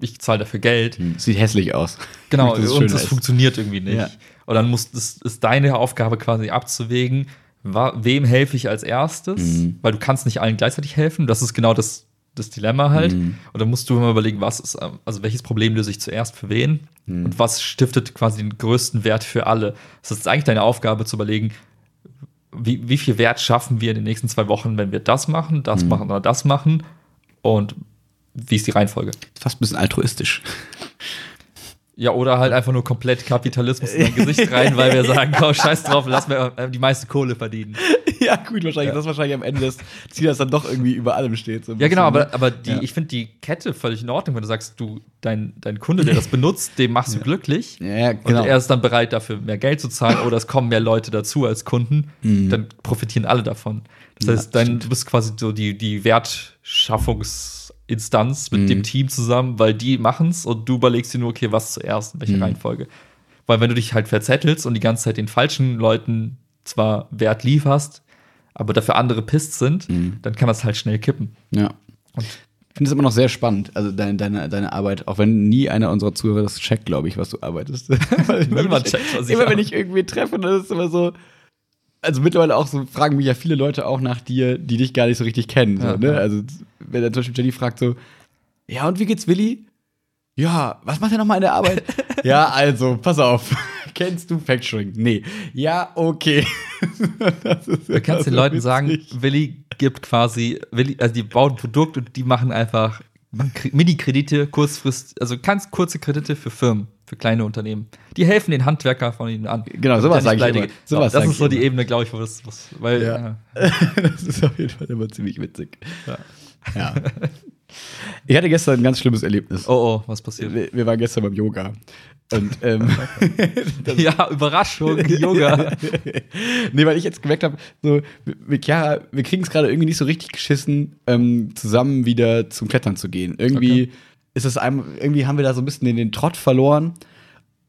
ich 0.00 0.18
zahle 0.20 0.40
dafür 0.40 0.60
Geld. 0.60 0.98
Sieht 1.16 1.38
hässlich 1.38 1.74
aus. 1.74 1.96
Genau, 2.30 2.54
Das 2.54 2.64
ist 2.66 2.70
und 2.72 2.90
das 2.92 3.02
ist. 3.04 3.08
funktioniert 3.08 3.56
irgendwie 3.56 3.80
nicht. 3.80 3.96
Ja. 3.96 4.10
Und 4.44 4.54
dann 4.56 4.68
muss 4.68 4.90
das 4.90 5.16
ist 5.24 5.42
deine 5.42 5.76
Aufgabe 5.76 6.18
quasi 6.18 6.50
abzuwägen, 6.50 7.28
wem 7.62 8.24
helfe 8.24 8.56
ich 8.56 8.68
als 8.68 8.82
erstes, 8.82 9.40
Mhm. 9.42 9.78
weil 9.82 9.92
du 9.92 9.98
kannst 9.98 10.24
nicht 10.26 10.40
allen 10.40 10.56
gleichzeitig 10.56 10.96
helfen. 10.96 11.26
Das 11.26 11.42
ist 11.42 11.54
genau 11.54 11.74
das, 11.74 12.06
das 12.34 12.50
Dilemma 12.50 12.90
halt. 12.90 13.12
Mhm. 13.14 13.36
Und 13.52 13.60
dann 13.60 13.68
musst 13.68 13.90
du 13.90 13.96
immer 13.96 14.10
überlegen, 14.10 14.40
was 14.40 14.60
ist, 14.60 14.78
ähm, 14.80 14.98
also 15.04 15.22
welches 15.22 15.42
Problem 15.42 15.74
löse 15.74 15.90
ich 15.90 16.00
zuerst 16.00 16.36
für 16.36 16.48
wen 16.48 16.80
Mhm. 17.06 17.24
und 17.26 17.38
was 17.38 17.62
stiftet 17.62 18.14
quasi 18.14 18.38
den 18.38 18.56
größten 18.58 19.02
Wert 19.04 19.24
für 19.24 19.46
alle. 19.46 19.74
Das 20.02 20.12
ist 20.12 20.28
eigentlich 20.28 20.44
deine 20.44 20.62
Aufgabe 20.62 21.04
zu 21.04 21.16
überlegen, 21.16 21.50
wie, 22.56 22.88
wie 22.88 22.96
viel 22.98 23.18
Wert 23.18 23.40
schaffen 23.40 23.80
wir 23.80 23.90
in 23.90 23.96
den 23.96 24.04
nächsten 24.04 24.28
zwei 24.28 24.48
Wochen, 24.48 24.78
wenn 24.78 24.90
wir 24.92 25.00
das 25.00 25.28
machen, 25.28 25.62
das 25.62 25.82
Mhm. 25.82 25.88
machen 25.90 26.10
oder 26.10 26.20
das 26.20 26.44
machen 26.44 26.82
und 27.42 27.74
wie 28.34 28.56
ist 28.56 28.66
die 28.68 28.70
Reihenfolge? 28.70 29.10
Fast 29.38 29.56
ein 29.56 29.60
bisschen 29.60 29.76
altruistisch. 29.76 30.42
Ja, 32.00 32.12
oder 32.12 32.38
halt 32.38 32.52
einfach 32.52 32.70
nur 32.72 32.84
komplett 32.84 33.26
Kapitalismus 33.26 33.92
in 33.92 34.02
dein 34.04 34.14
Gesicht 34.14 34.52
rein, 34.52 34.76
weil 34.76 34.92
wir 34.92 35.04
sagen, 35.04 35.32
komm, 35.36 35.52
scheiß 35.52 35.82
drauf, 35.82 36.04
lass 36.06 36.28
mir 36.28 36.52
äh, 36.54 36.70
die 36.70 36.78
meiste 36.78 37.08
Kohle 37.08 37.34
verdienen. 37.34 37.74
ja, 38.20 38.36
gut, 38.36 38.62
wahrscheinlich. 38.62 38.92
Das 38.94 39.00
ist 39.00 39.06
wahrscheinlich 39.06 39.34
am 39.34 39.42
Ende 39.42 39.62
das 39.62 39.78
Ziel, 40.08 40.28
das 40.28 40.38
dann 40.38 40.48
doch 40.48 40.64
irgendwie 40.64 40.92
über 40.92 41.16
allem 41.16 41.34
steht. 41.34 41.64
so 41.64 41.72
Ja, 41.72 41.88
genau, 41.88 42.08
bisschen, 42.12 42.28
aber, 42.28 42.34
aber 42.34 42.50
die, 42.52 42.70
Ja. 42.70 42.78
ich 42.82 42.92
finde 42.92 43.08
die 43.08 43.26
Kette 43.42 43.74
völlig 43.74 44.00
in 44.02 44.10
Ordnung, 44.10 44.36
wenn 44.36 44.42
du 44.42 44.46
sagst, 44.46 44.78
du, 44.78 45.00
dein, 45.22 45.54
dein 45.60 45.80
Kunde, 45.80 46.04
der 46.04 46.14
das 46.14 46.28
benutzt, 46.28 46.78
dem 46.78 46.92
machst 46.92 47.16
du 47.16 47.18
glücklich. 47.18 47.80
ne? 47.80 48.00
Ja, 48.00 48.12
genau. 48.12 48.42
Und 48.42 48.46
er 48.46 48.56
ist 48.56 48.68
dann 48.68 48.80
bereit, 48.80 49.12
dafür 49.12 49.38
mehr 49.38 49.58
Geld 49.58 49.80
zu 49.80 49.88
zahlen 49.88 50.18
oder 50.24 50.36
es 50.36 50.46
kommen 50.46 50.68
mehr 50.68 50.78
Leute 50.78 51.10
dazu 51.10 51.46
als 51.46 51.64
Kunden, 51.64 52.12
dann 52.22 52.68
profitieren 52.84 53.26
alle 53.26 53.42
davon. 53.42 53.82
Das 54.20 54.26
Mhm. 54.26 54.30
Ja, 54.32 54.36
heißt, 54.38 54.54
dann, 54.54 54.66
stimmt. 54.66 54.84
du 54.84 54.88
bist 54.88 55.06
quasi 55.06 55.32
so 55.36 55.50
die, 55.50 55.76
die 55.76 56.04
Wertschöpfungsinstanz 57.88 58.50
mit 58.50 58.60
Mhm. 58.62 58.66
dem 58.66 58.82
Team 58.82 59.08
zusammen, 59.08 59.58
weil 59.58 59.74
die 59.74 59.98
machen's 59.98 60.44
und 60.46 60.68
du 60.68 60.74
überlegst 60.76 61.12
dir 61.14 61.18
nur, 61.18 61.30
okay, 61.30 61.50
was 61.52 61.74
zuerst, 61.74 62.14
in 62.14 62.20
welcher 62.20 62.36
Mhm. 62.36 62.42
Reihenfolge. 62.42 62.86
Weil 63.46 63.60
wenn 63.60 63.68
du 63.70 63.74
dich 63.74 63.94
halt 63.94 64.08
verzettelst 64.08 64.66
und 64.66 64.74
die 64.74 64.80
ganze 64.80 65.04
Zeit 65.04 65.16
den 65.16 65.28
falschen 65.28 65.78
Leuten 65.78 66.36
zwar 66.64 67.08
Wert 67.10 67.44
lieferst, 67.44 68.02
aber 68.54 68.72
dafür 68.72 68.96
andere 68.96 69.22
pisst 69.22 69.58
sind, 69.58 69.88
Mhm. 69.88 70.18
dann 70.22 70.34
kann 70.36 70.48
das 70.48 70.64
halt 70.64 70.76
schnell 70.76 70.98
kippen. 70.98 71.34
Ja. 71.50 71.68
Und 72.14 72.26
Ich 72.70 72.78
finde 72.78 72.90
es 72.90 72.92
immer 72.92 73.02
noch 73.02 73.10
sehr 73.12 73.28
spannend, 73.28 73.72
also 73.74 73.90
deine, 73.90 74.14
deine, 74.14 74.48
deine 74.48 74.72
Arbeit, 74.72 75.08
auch 75.08 75.18
wenn 75.18 75.48
nie 75.48 75.68
einer 75.68 75.90
unserer 75.90 76.14
Zuhörer 76.14 76.42
das 76.42 76.60
checkt, 76.60 76.86
glaube 76.86 77.08
ich, 77.08 77.16
was 77.16 77.30
du 77.30 77.38
arbeitest. 77.40 77.88
Weil 78.28 78.42
immer, 78.42 78.56
wenn 78.56 78.64
Niemand 78.66 78.86
ich, 78.86 78.92
checkt, 78.92 79.18
was 79.18 79.28
ich 79.28 79.34
immer 79.34 79.48
wenn 79.50 79.58
ich 79.58 79.72
irgendwie 79.72 80.04
treffe, 80.04 80.38
dann 80.38 80.56
ist 80.58 80.66
es 80.66 80.70
immer 80.70 80.88
so. 80.88 81.12
Also 82.00 82.20
mittlerweile 82.20 82.56
auch 82.56 82.66
so, 82.66 82.86
fragen 82.86 83.16
mich 83.16 83.26
ja 83.26 83.34
viele 83.34 83.54
Leute 83.56 83.86
auch 83.86 84.00
nach 84.00 84.20
dir, 84.20 84.56
die 84.58 84.76
dich 84.76 84.94
gar 84.94 85.06
nicht 85.06 85.18
so 85.18 85.24
richtig 85.24 85.48
kennen. 85.48 85.80
So, 85.80 85.86
Ja, 85.86 85.96
ne? 85.96 86.12
ja. 86.12 86.18
Also, 86.18 86.42
wenn 86.78 87.02
dann 87.02 87.12
zum 87.12 87.20
Beispiel 87.22 87.36
Jenny 87.36 87.52
fragt 87.52 87.78
so, 87.78 87.96
ja, 88.68 88.86
und 88.86 88.98
wie 88.98 89.06
geht's 89.06 89.26
Willi? 89.26 89.64
Ja, 90.36 90.80
was 90.84 91.00
macht 91.00 91.10
er 91.12 91.18
nochmal 91.18 91.38
in 91.38 91.42
der 91.42 91.54
Arbeit? 91.54 91.82
ja, 92.24 92.48
also, 92.50 92.96
pass 93.02 93.18
auf. 93.18 93.54
Kennst 93.94 94.30
du 94.30 94.38
Factoring? 94.38 94.92
Nee. 94.94 95.24
Ja, 95.54 95.90
okay. 95.96 96.46
Du 97.88 98.00
kannst 98.00 98.26
den 98.26 98.34
so 98.34 98.40
Leuten 98.40 98.60
sagen, 98.60 98.88
witzig. 98.88 99.20
Willi 99.22 99.64
gibt 99.78 100.02
quasi, 100.02 100.60
Willi, 100.70 100.96
also 101.00 101.12
die 101.14 101.22
bauen 101.24 101.52
ein 101.52 101.56
Produkt 101.56 101.96
und 101.96 102.14
die 102.16 102.22
machen 102.22 102.52
einfach 102.52 103.00
Kre- 103.34 103.74
Mini-Kredite, 103.74 104.46
kurzfrist, 104.46 105.20
also 105.20 105.36
ganz 105.38 105.70
kurze 105.70 105.98
Kredite 105.98 106.36
für 106.36 106.50
Firmen, 106.50 106.86
für 107.08 107.16
kleine 107.16 107.44
Unternehmen. 107.44 107.88
Die 108.16 108.26
helfen 108.26 108.50
den 108.50 108.64
Handwerker 108.64 109.12
von 109.12 109.28
ihnen 109.28 109.46
an. 109.46 109.64
Genau, 109.66 110.00
sowas 110.00 110.24
sag 110.24 110.36
nicht 110.36 110.48
ich 110.48 110.56
immer. 110.56 110.66
Sowas 110.84 111.12
das 111.12 111.26
ist 111.26 111.38
so 111.38 111.48
die 111.48 111.56
immer. 111.56 111.64
Ebene, 111.66 111.86
glaube 111.86 112.04
ich, 112.04 112.12
wo 112.12 112.18
das, 112.18 112.46
was, 112.46 112.68
weil, 112.78 113.02
Ja. 113.02 113.18
ja. 113.18 113.36
das 114.02 114.22
ist 114.22 114.44
auf 114.44 114.58
jeden 114.58 114.70
Fall 114.70 114.88
immer 114.88 115.08
ziemlich 115.08 115.40
witzig. 115.40 115.78
Ja. 116.06 116.18
Ja. 116.74 116.94
Ich 118.26 118.36
hatte 118.36 118.48
gestern 118.48 118.80
ein 118.80 118.82
ganz 118.82 118.98
schlimmes 118.98 119.22
Erlebnis. 119.22 119.68
Oh, 119.68 119.72
oh, 119.72 120.02
was 120.06 120.22
passiert? 120.22 120.54
Wir, 120.54 120.68
wir 120.72 120.86
waren 120.86 120.98
gestern 120.98 121.22
beim 121.24 121.34
Yoga. 121.34 121.72
Und, 122.32 122.58
ähm, 122.62 122.88
ja, 123.96 124.30
Überraschung, 124.30 124.98
Yoga. 125.06 125.72
nee, 126.72 126.84
weil 126.84 126.96
ich 126.96 127.04
jetzt 127.04 127.22
gemerkt 127.22 127.42
habe, 127.42 127.56
so, 127.82 128.00
mit 128.46 128.64
Chiara, 128.64 129.00
wir 129.12 129.22
kriegen 129.22 129.42
es 129.42 129.50
gerade 129.50 129.68
irgendwie 129.68 129.86
nicht 129.86 129.96
so 129.96 130.04
richtig 130.04 130.32
geschissen, 130.32 130.96
ähm, 131.06 131.54
zusammen 131.54 132.04
wieder 132.04 132.50
zum 132.50 132.68
Klettern 132.68 132.96
zu 132.96 133.08
gehen. 133.08 133.36
Irgendwie 133.38 133.84
Okay. 133.84 133.92
Ist 134.38 134.44
es 134.44 134.56
einem, 134.56 134.84
irgendwie 135.00 135.26
haben 135.26 135.36
wir 135.36 135.44
da 135.44 135.52
so 135.52 135.60
ein 135.60 135.64
bisschen 135.64 135.86
den, 135.86 135.96
den 135.96 136.12
Trott 136.12 136.36
verloren. 136.36 136.94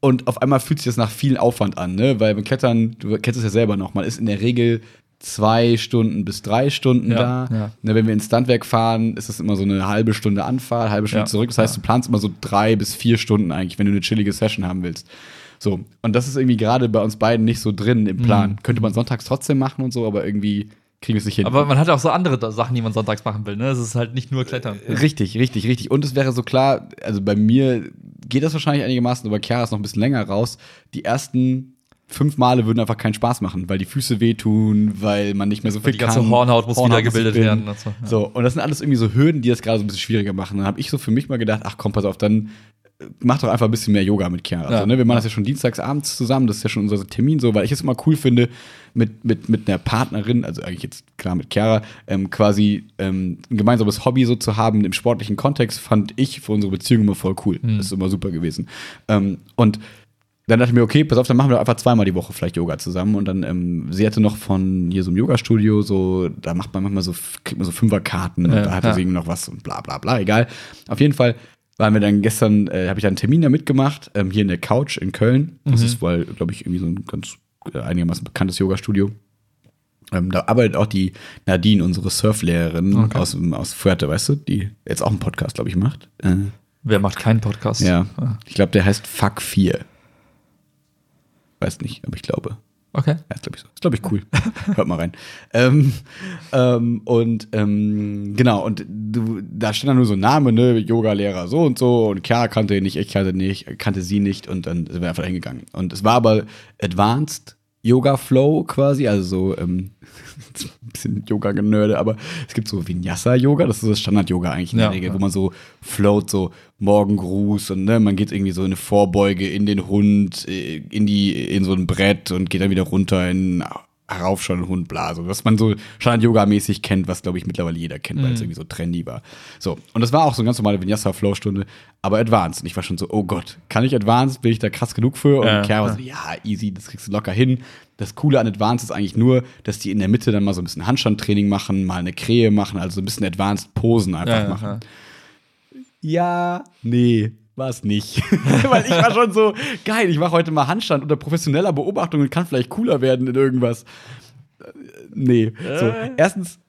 Und 0.02 0.28
auf 0.28 0.42
einmal 0.42 0.62
fühlt 0.62 0.80
sich 0.80 0.86
das 0.86 0.96
nach 0.96 1.10
viel 1.10 1.38
Aufwand 1.38 1.78
an, 1.78 1.96
ne? 1.96 2.22
Weil 2.22 2.34
beim 2.34 2.46
Klettern, 2.46 2.96
du 3.00 3.18
kennst 3.18 3.38
es 3.38 3.44
ja 3.44 3.50
selber 3.50 3.76
noch, 3.76 3.94
man 3.94 4.06
ist 4.06 4.18
in 4.18 4.28
der 4.28 4.40
Regel 4.40 4.80
zwei 5.20 5.76
Stunden 5.76 6.24
bis 6.24 6.42
drei 6.42 6.70
Stunden 6.70 7.12
Ja, 7.12 7.18
da. 7.48 7.48
ja. 7.52 7.72
Ne, 7.82 7.96
wenn 7.96 8.06
wir 8.08 8.14
ins 8.14 8.28
Standwerk 8.28 8.66
fahren, 8.66 9.18
ist 9.18 9.28
das 9.28 9.42
immer 9.42 9.58
so 9.58 9.64
eine 9.64 9.86
halbe 9.86 10.14
Stunde 10.14 10.46
Anfahrt, 10.46 10.90
halbe 10.90 11.10
Stunde 11.10 11.24
Ja, 11.24 11.26
zurück. 11.26 11.50
Das 11.50 11.58
heißt, 11.58 11.76
du 11.76 11.82
planst 11.82 12.08
immer 12.08 12.20
so 12.20 12.30
drei 12.40 12.78
bis 12.78 12.96
vier 12.96 13.18
Stunden 13.18 13.52
eigentlich, 13.52 13.78
wenn 13.78 13.86
du 13.88 13.92
eine 13.92 14.00
chillige 14.00 14.32
Session 14.32 14.66
haben 14.66 14.82
willst. 14.84 15.10
So, 15.60 15.82
und 16.02 16.16
das 16.16 16.30
ist 16.30 16.38
irgendwie 16.38 16.56
gerade 16.56 16.88
bei 16.88 17.02
uns 17.02 17.18
beiden 17.18 17.44
nicht 17.44 17.60
so 17.60 17.74
drin 17.74 18.06
im 18.08 18.18
Plan. 18.18 18.52
Mhm. 18.52 18.64
Könnte 18.64 18.82
man 18.82 18.94
sonntags 18.94 19.26
trotzdem 19.26 19.58
machen 19.58 19.84
und 19.84 19.92
so, 19.92 20.08
aber 20.08 20.26
irgendwie 20.26 20.70
kriegen 21.02 21.16
wir 21.16 21.20
es 21.20 21.26
nicht 21.26 21.36
hin. 21.36 21.46
Aber 21.46 21.66
man 21.66 21.78
hat 21.78 21.90
auch 21.90 22.00
so 22.00 22.10
andere 22.10 22.52
Sachen, 22.52 22.76
die 22.76 22.82
man 22.82 22.94
sonntags 22.94 23.24
machen 23.24 23.46
will, 23.46 23.56
ne? 23.56 23.70
Es 23.70 23.80
ist 23.80 23.96
halt 23.96 24.14
nicht 24.14 24.32
nur 24.32 24.44
Klettern. 24.46 24.80
Richtig, 24.88 25.38
richtig, 25.38 25.68
richtig. 25.68 25.92
Und 25.92 26.04
es 26.04 26.16
wäre 26.16 26.32
so 26.32 26.44
klar, 26.44 26.90
also 27.04 27.22
bei 27.22 27.36
mir 27.36 27.90
geht 28.28 28.44
das 28.44 28.54
wahrscheinlich 28.54 28.84
einigermaßen, 28.84 29.28
aber 29.28 29.40
Chiara 29.40 29.64
ist 29.64 29.72
noch 29.72 29.80
ein 29.80 29.82
bisschen 29.82 30.02
länger 30.02 30.24
raus. 30.24 30.58
Die 30.94 31.06
ersten 31.06 31.76
fünf 32.08 32.38
Male 32.38 32.66
würden 32.66 32.80
einfach 32.80 32.98
keinen 32.98 33.14
Spaß 33.14 33.42
machen, 33.42 33.70
weil 33.70 33.78
die 33.78 33.86
Füße 33.86 34.20
wehtun, 34.20 34.94
weil 34.96 35.36
man 35.36 35.48
nicht 35.48 35.64
mehr 35.64 35.72
so 35.72 35.80
viel 35.80 35.94
Die 35.94 36.00
ganze 36.00 36.20
kann. 36.20 36.30
Hornhaut 36.30 36.68
muss 36.68 36.78
wieder 36.78 36.96
sich 36.96 37.06
gebildet 37.06 37.36
werden. 37.36 37.68
Und 37.68 37.80
so. 37.80 37.94
Ja. 38.02 38.08
So, 38.08 38.28
und 38.28 38.44
das 38.44 38.54
sind 38.54 38.62
alles 38.62 38.82
irgendwie 38.82 38.98
so 38.98 39.14
Hürden, 39.14 39.42
die 39.42 39.50
das 39.50 39.62
gerade 39.62 39.78
so 39.78 39.84
ein 39.84 39.88
bisschen 39.88 40.02
schwieriger 40.02 40.34
machen. 40.34 40.58
Dann 40.58 40.66
habe 40.66 40.80
ich 40.80 40.90
so 40.90 40.98
für 40.98 41.12
mich 41.12 41.30
mal 41.30 41.38
gedacht, 41.38 41.62
ach 41.64 41.78
komm, 41.78 41.92
pass 41.92 42.06
auf, 42.06 42.18
dann 42.18 42.50
mach 43.20 43.40
doch 43.40 43.50
einfach 43.50 43.68
ein 43.68 43.72
bisschen 43.72 43.94
mehr 43.94 44.04
Yoga 44.04 44.30
mit 44.30 44.48
Chiara. 44.48 44.64
Ja, 44.70 44.78
Also, 44.78 44.86
ne, 44.86 44.98
wir 44.98 45.06
machen 45.06 45.18
das 45.18 45.26
ja 45.26 45.30
schon 45.30 45.44
dienstags 45.44 45.80
abends 45.80 46.18
zusammen, 46.18 46.48
das 46.48 46.58
ist 46.58 46.64
ja 46.64 46.70
schon 46.70 46.84
unser 46.84 47.06
Termin 47.08 47.40
so, 47.40 47.54
weil 47.54 47.66
ich 47.66 47.72
es 47.72 47.82
immer 47.82 47.96
cool 48.06 48.16
finde, 48.16 48.50
mit, 48.94 49.24
mit, 49.24 49.50
mit 49.50 49.68
einer 49.70 49.78
Partnerin, 49.78 50.44
also 50.44 50.62
eigentlich 50.62 50.84
jetzt 50.84 51.06
klar 51.18 51.36
mit 51.36 51.54
Chiara, 51.54 51.82
ähm, 52.08 52.30
quasi 52.30 52.86
ähm, 52.98 53.38
ein 53.50 53.58
gemeinsames 53.58 54.04
Hobby 54.06 54.26
so 54.26 54.36
zu 54.36 54.58
haben 54.58 54.84
im 54.84 54.94
sportlichen 54.94 55.36
Kontext, 55.36 55.80
fand 55.80 56.14
ich 56.18 56.42
für 56.42 56.52
unsere 56.52 56.72
Beziehung 56.72 57.04
immer 57.04 57.16
voll 57.16 57.36
cool. 57.46 57.60
Hm. 57.62 57.78
Das 57.78 57.88
ist 57.88 57.92
immer 57.92 58.10
super 58.10 58.32
gewesen. 58.32 58.68
Ähm, 59.08 59.38
und 59.56 59.80
dann 60.48 60.58
dachte 60.58 60.72
ich 60.72 60.76
mir, 60.76 60.82
okay, 60.82 61.04
pass 61.04 61.20
auf, 61.20 61.28
dann 61.28 61.38
machen 61.38 61.52
wir 61.52 61.60
einfach 61.60 61.76
zweimal 61.76 62.06
die 62.06 62.16
Woche 62.16 62.34
vielleicht 62.34 62.58
Yoga 62.58 62.80
zusammen. 62.80 63.14
Und 63.14 63.26
dann, 63.26 63.44
ähm, 63.44 63.88
sie 63.92 64.06
hatte 64.08 64.20
noch 64.20 64.36
von 64.36 64.90
hier 64.92 65.04
so 65.04 65.12
einem 65.12 65.18
Yoga-Studio, 65.18 65.84
so, 65.84 66.30
da 66.30 66.56
macht 66.56 66.74
man 66.74 66.82
manchmal 66.82 67.04
so, 67.04 67.14
kriegt 67.44 67.60
man 67.60 67.66
so 67.66 67.72
Fünferkarten 67.72 68.48
und 68.48 68.54
Ja, 68.54 68.64
da 68.64 68.72
hatte 68.72 68.88
ja. 68.88 68.94
sie 68.96 69.02
irgendwie 69.02 69.18
noch 69.18 69.28
was 69.28 69.48
und 69.48 69.62
bla 69.62 69.80
bla 69.82 70.00
bla, 70.00 70.20
egal. 70.20 70.48
Auf 70.88 71.00
jeden 71.00 71.14
Fall 71.14 71.36
waren 71.80 71.94
wir 71.94 72.02
dann 72.02 72.22
gestern, 72.22 72.68
äh, 72.68 72.88
habe 72.90 73.00
ich 73.00 73.08
einen 73.08 73.16
Termin 73.16 73.42
da 73.42 73.50
mitgemacht, 73.50 74.12
ähm, 74.14 74.30
hier 74.32 74.44
in 74.44 74.48
der 74.50 74.58
Couch 74.60 74.98
in 74.98 75.12
Köln. 75.12 75.60
Das 75.66 75.80
Mhm. 75.80 75.86
ist 75.88 76.02
wohl, 76.02 76.26
glaube 76.26 76.52
ich, 76.54 76.62
irgendwie 76.62 76.80
so 76.80 76.86
ein 76.86 77.06
ganz 77.06 77.38
äh, 77.74 77.80
einigermaßen 77.80 78.24
bekanntes 78.24 78.58
Yoga-Studio. 78.60 79.12
Ähm, 80.12 80.32
da 80.32 80.46
arbeitet 80.48 80.76
auch 80.76 80.86
die 80.88 81.14
Nadine, 81.46 81.84
unsere 81.84 82.10
Surflehrerin 82.10 82.96
Okay. 82.96 83.18
aus, 83.18 83.36
aus 83.52 83.74
Fuerte, 83.74 84.08
weißt 84.10 84.30
du, 84.30 84.36
die 84.36 84.70
jetzt 84.88 85.02
auch 85.04 85.10
einen 85.10 85.20
Podcast, 85.20 85.56
glaube 85.56 85.70
ich, 85.70 85.76
macht. 85.76 86.10
Äh, 86.20 86.36
Wer 86.84 87.00
macht 87.00 87.18
keinen 87.18 87.42
Podcast? 87.42 87.82
ja, 87.82 88.06
Ah, 88.18 88.38
ich 88.46 88.56
glaube, 88.56 88.72
der 88.72 88.86
heißt 88.86 89.06
Fuck 89.06 89.42
4. 89.42 89.80
Weiß 91.60 91.82
nicht, 91.82 92.06
aber 92.08 92.16
ich 92.16 92.22
glaube. 92.24 92.58
Okay. 92.94 93.16
Ja, 93.30 93.36
ist 93.36 93.44
glaube 93.44 93.58
ich 93.58 93.62
so. 93.62 93.68
Ist 93.68 93.82
glaube 93.82 93.96
ich 93.98 94.12
cool. 94.12 94.24
Hört 94.76 94.88
mal 94.88 94.96
rein. 94.96 95.12
Ähm, 95.54 95.94
ähm, 96.52 97.02
und 97.06 97.48
ähm, 97.52 98.34
genau, 98.36 98.66
und 98.66 98.84
du, 98.88 99.42
da 99.42 99.74
stand 99.74 99.90
dann 99.90 99.98
nur 99.98 100.06
so 100.06 100.14
ein 100.14 100.20
Name, 100.20 100.52
ne, 100.52 100.78
Yoga-Lehrer 100.78 101.48
so 101.48 101.62
und 101.62 101.78
so 101.78 102.08
und 102.10 102.26
Chiara 102.26 102.48
kannte 102.48 102.76
ihn 102.76 102.84
nicht, 102.84 102.96
ich 102.96 103.10
kannte 103.10 103.34
nicht, 103.34 103.78
kannte 103.78 104.02
sie 104.02 104.20
nicht 104.20 104.48
und 104.48 104.66
dann 104.66 104.88
sind 104.88 105.02
wir 105.02 105.10
einfach 105.10 105.24
hingegangen. 105.24 105.66
Und 105.74 105.94
es 105.94 106.04
war 106.04 106.14
aber 106.14 106.46
Advanced 106.82 107.59
Yoga 107.82 108.18
Flow 108.18 108.64
quasi, 108.64 109.08
also 109.08 109.24
so 109.24 109.58
ähm, 109.58 109.92
ein 110.82 110.92
bisschen 110.92 111.24
Yoga-Genörde, 111.28 111.98
aber 111.98 112.18
es 112.48 112.54
gibt 112.54 112.68
so 112.68 112.86
Vinyasa-Yoga, 112.88 113.66
das 113.68 113.84
ist 113.84 113.90
das 113.90 114.00
Standard-Yoga 114.00 114.52
eigentlich 114.52 114.74
in 114.74 114.80
Ja, 114.80 114.88
der 114.88 114.96
Regel, 114.96 115.10
ja. 115.10 115.14
wo 115.14 115.20
man 115.20 115.32
so 115.32 115.54
float, 115.82 116.30
so 116.30 116.52
Morgengruß 116.80 117.72
und 117.72 117.86
ne, 117.86 118.00
man 118.00 118.16
geht 118.16 118.32
irgendwie 118.32 118.52
so 118.52 118.62
in 118.62 118.68
eine 118.68 118.76
Vorbeuge 118.76 119.48
in 119.48 119.66
den 119.66 119.88
Hund, 119.88 120.48
äh, 120.48 120.78
in 120.90 121.06
die, 121.06 121.32
in 121.32 121.64
so 121.64 121.74
ein 121.74 121.88
Brett 121.88 122.32
und 122.32 122.50
geht 122.50 122.62
dann 122.62 122.70
wieder 122.70 122.84
runter 122.84 123.30
in 123.30 123.64
heraufschauen 124.10 124.68
Hund, 124.68 124.88
bla, 124.88 125.14
so, 125.14 125.28
was 125.28 125.44
man 125.44 125.58
so 125.58 125.76
Standard-Yoga-mäßig 126.00 126.82
kennt, 126.82 127.08
was 127.08 127.22
glaube 127.22 127.38
ich 127.38 127.46
mittlerweile 127.46 127.78
jeder 127.78 128.00
kennt, 128.00 128.22
weil 128.24 128.34
es 128.34 128.42
irgendwie 128.42 128.56
so 128.56 128.64
trendy 128.64 129.06
war. 129.06 129.22
So, 129.60 129.78
und 129.94 130.02
das 130.02 130.12
war 130.12 130.26
auch 130.26 130.34
so 130.34 130.42
eine 130.42 130.48
ganz 130.48 130.58
normale 130.58 130.82
Vinyasa-Flow-Stunde, 130.82 131.66
aber 132.02 132.18
Advanced. 132.18 132.64
Und 132.64 132.68
ich 132.68 132.76
war 132.76 132.84
schon 132.84 132.98
so, 132.98 133.08
oh 133.10 133.24
Gott, 133.24 133.58
kann 133.70 133.84
ich 133.84 133.96
Advanced? 133.96 134.42
Bin 134.42 134.52
ich 134.52 134.60
da 134.60 134.70
krass 134.70 134.96
genug 134.96 135.18
für? 135.18 135.42
Und 135.42 135.48
Ja, 135.48 135.64
Chiara 135.64 135.88
war 135.88 135.94
so, 135.96 136.02
ja, 136.02 136.36
easy, 136.44 136.74
das 136.74 136.88
kriegst 136.88 137.08
du 137.08 137.12
locker 137.12 137.32
hin. 137.32 137.60
Das 137.98 138.16
Coole 138.16 138.40
an 138.40 138.48
Advanced 138.48 138.90
ist 138.90 138.92
eigentlich 138.92 139.18
nur, 139.18 139.44
dass 139.64 139.80
die 139.80 139.92
in 139.92 140.00
der 140.00 140.08
Mitte 140.08 140.32
dann 140.32 140.44
mal 140.44 140.54
so 140.54 140.62
ein 140.62 140.64
bisschen 140.64 140.88
Handstandtraining 140.88 141.50
machen, 141.50 141.86
mal 141.86 141.98
eine 141.98 142.14
Krähe 142.14 142.52
machen, 142.52 142.80
also 142.80 142.96
so 142.96 143.02
ein 143.02 143.06
bisschen 143.06 143.26
Advanced 143.26 143.74
Posen 143.74 144.16
einfach 144.16 144.44
ja, 144.44 144.50
machen. 144.50 144.66
ja. 144.66 144.80
Ja, 146.02 146.64
nee, 146.82 147.34
war 147.60 147.70
es 147.70 147.84
nicht. 147.84 148.22
Weil 148.70 148.86
ich 148.86 148.92
war 148.92 149.14
schon 149.14 149.32
so, 149.32 149.54
geil, 149.86 150.10
ich 150.10 150.18
mache 150.18 150.32
heute 150.32 150.50
mal 150.52 150.68
Handstand 150.68 151.04
unter 151.04 151.16
professioneller 151.16 151.74
Beobachtung 151.74 152.22
und 152.22 152.32
kann 152.32 152.48
vielleicht 152.48 152.70
cooler 152.70 153.02
werden 153.02 153.28
in 153.28 153.36
irgendwas. 153.36 153.84
Äh, 154.60 154.66
Nee. 155.14 155.54
So, 155.80 155.92
erstens, 156.18 156.60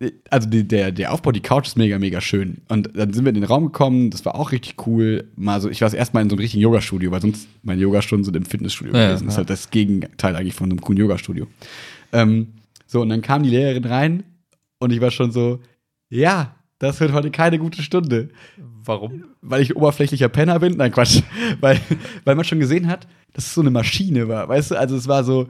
äh, 0.00 0.12
also 0.30 0.48
die, 0.48 0.66
der, 0.66 0.92
der 0.92 1.12
Aufbau, 1.12 1.32
die 1.32 1.40
Couch 1.40 1.66
ist 1.66 1.76
mega, 1.76 1.98
mega 1.98 2.20
schön. 2.20 2.58
Und 2.68 2.90
dann 2.96 3.12
sind 3.12 3.24
wir 3.24 3.30
in 3.30 3.34
den 3.34 3.44
Raum 3.44 3.66
gekommen, 3.66 4.10
das 4.10 4.24
war 4.24 4.34
auch 4.34 4.52
richtig 4.52 4.86
cool. 4.86 5.28
Mal 5.36 5.60
so, 5.60 5.68
ich 5.68 5.80
war 5.80 5.86
das 5.86 5.94
erste 5.94 6.14
Mal 6.14 6.22
in 6.22 6.30
so 6.30 6.34
einem 6.34 6.40
richtigen 6.40 6.62
Yogastudio, 6.62 7.10
weil 7.10 7.20
sonst 7.20 7.48
meine 7.62 7.80
Yogastunden 7.80 8.24
sind 8.24 8.36
im 8.36 8.44
Fitnessstudio 8.44 8.94
Ja, 8.94 9.08
gewesen. 9.08 9.26
Das 9.26 9.34
ist 9.34 9.36
ja. 9.36 9.38
halt 9.38 9.50
das 9.50 9.70
Gegenteil 9.70 10.36
eigentlich 10.36 10.54
von 10.54 10.70
einem 10.70 10.80
coolen 10.80 10.98
Yogastudio. 10.98 11.46
Ähm, 12.12 12.54
so, 12.86 13.02
und 13.02 13.08
dann 13.08 13.22
kam 13.22 13.42
die 13.42 13.50
Lehrerin 13.50 13.84
rein 13.84 14.22
und 14.78 14.92
ich 14.92 15.00
war 15.00 15.10
schon 15.10 15.30
so, 15.30 15.60
ja, 16.08 16.56
das 16.80 16.98
wird 16.98 17.12
heute 17.12 17.30
keine 17.30 17.58
gute 17.58 17.82
Stunde 17.82 18.30
Warum? 18.56 19.24
weil 19.42 19.62
ich 19.62 19.76
oberflächlicher 19.76 20.28
Penner 20.28 20.58
bin. 20.58 20.76
Nein, 20.76 20.90
Quatsch. 20.90 21.22
weil, 21.60 21.80
weil 22.24 22.34
man 22.34 22.44
schon 22.44 22.58
gesehen 22.58 22.88
hat, 22.88 23.06
dass 23.34 23.46
es 23.46 23.54
so 23.54 23.60
eine 23.60 23.70
Maschine 23.70 24.26
war. 24.28 24.48
Weißt 24.48 24.72
du, 24.72 24.78
also 24.78 24.96
es 24.96 25.06
war 25.06 25.22
so, 25.22 25.48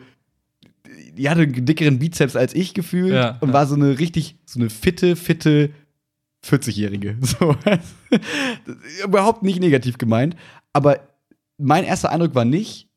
die 1.17 1.31
hatte 1.31 1.43
einen 1.43 1.65
dickeren 1.65 1.99
Bizeps 1.99 2.37
als 2.37 2.55
ich 2.55 2.75
gefühlt 2.75 3.15
Ja, 3.15 3.39
und 3.41 3.49
ja. 3.49 3.55
war 3.55 3.67
so 3.67 3.77
eine 3.77 3.99
richtig, 3.99 4.37
so 4.45 4.59
eine 4.61 4.69
fitte, 4.69 5.17
fitte 5.17 5.71
40-Jährige. 6.45 7.17
So. 7.23 7.55
Überhaupt 9.05 9.43
nicht 9.43 9.61
negativ 9.61 9.99
gemeint. 9.99 10.37
Aber 10.73 11.01
mein 11.59 11.85
erster 11.85 12.11
Eindruck 12.11 12.35
war 12.35 12.45
nicht, 12.45 12.89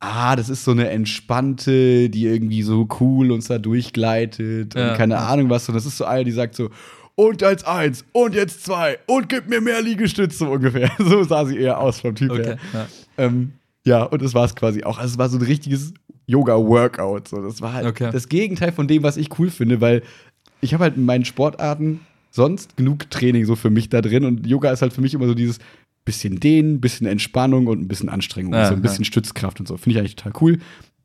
ah, 0.00 0.36
das 0.36 0.48
ist 0.48 0.64
so 0.64 0.70
eine 0.70 0.88
entspannte, 0.88 2.08
die 2.08 2.24
irgendwie 2.24 2.62
so 2.62 2.88
cool 3.00 3.32
uns 3.32 3.48
da 3.48 3.58
durchgleitet 3.58 4.74
Ja, 4.74 4.90
und 4.92 4.96
keine. 4.96 5.18
Ahnung 5.18 5.50
was. 5.50 5.68
Und 5.68 5.74
das 5.74 5.86
ist 5.86 5.96
so 5.98 6.04
eine, 6.04 6.24
die 6.24 6.32
sagt 6.32 6.54
so, 6.54 6.70
und 7.18 7.42
als 7.42 7.64
eins 7.64 8.04
und 8.12 8.32
jetzt 8.36 8.64
zwei 8.64 8.96
und 9.06 9.28
gib 9.28 9.48
mir 9.48 9.60
mehr 9.60 9.82
Liegestütze 9.82 10.48
ungefähr. 10.48 10.88
So 10.98 11.24
sah 11.24 11.44
sie 11.44 11.58
eher 11.58 11.80
aus 11.80 11.98
vom 12.00 12.14
Typ 12.14 12.30
Okay. 12.30 12.42
her. 12.44 12.58
Ja. 12.72 12.86
Ähm, 13.16 13.52
ja, 13.84 14.04
und 14.04 14.22
das 14.22 14.34
war 14.34 14.44
es 14.44 14.54
quasi 14.54 14.84
auch. 14.84 14.98
Also 14.98 15.14
es 15.14 15.18
war 15.18 15.28
so 15.28 15.36
ein 15.38 15.42
richtiges 15.42 15.92
Yoga-Workout. 16.26 17.26
So. 17.28 17.42
Das 17.42 17.60
war 17.60 17.72
halt 17.72 17.86
Okay. 17.86 18.10
das 18.12 18.28
Gegenteil 18.28 18.70
von 18.70 18.86
dem, 18.86 19.02
was 19.02 19.16
ich 19.16 19.36
cool 19.38 19.50
finde, 19.50 19.80
weil 19.80 20.02
ich 20.60 20.74
habe 20.74 20.84
halt 20.84 20.96
in 20.96 21.04
meinen 21.04 21.24
Sportarten 21.24 22.00
sonst 22.30 22.76
genug 22.76 23.10
Training 23.10 23.44
so 23.46 23.56
für 23.56 23.70
mich 23.70 23.88
da 23.88 24.00
drin 24.00 24.24
und 24.24 24.46
Yoga 24.46 24.70
ist 24.70 24.82
halt 24.82 24.92
für 24.92 25.00
mich 25.00 25.14
immer 25.14 25.26
so 25.26 25.34
dieses 25.34 25.58
bisschen 26.04 26.38
Dehnen, 26.38 26.80
bisschen 26.80 27.06
Entspannung 27.06 27.66
und 27.66 27.80
ein 27.80 27.88
bisschen 27.88 28.08
Anstrengung, 28.08 28.52
Ja, 28.54 28.66
so 28.68 28.74
ein 28.74 28.82
bisschen 28.82 29.04
Stützkraft 29.04 29.58
und 29.60 29.66
so. 29.66 29.76
Finde 29.76 29.90
ich 29.92 29.98
eigentlich 29.98 30.16
total 30.16 30.32
cool. 30.40 30.58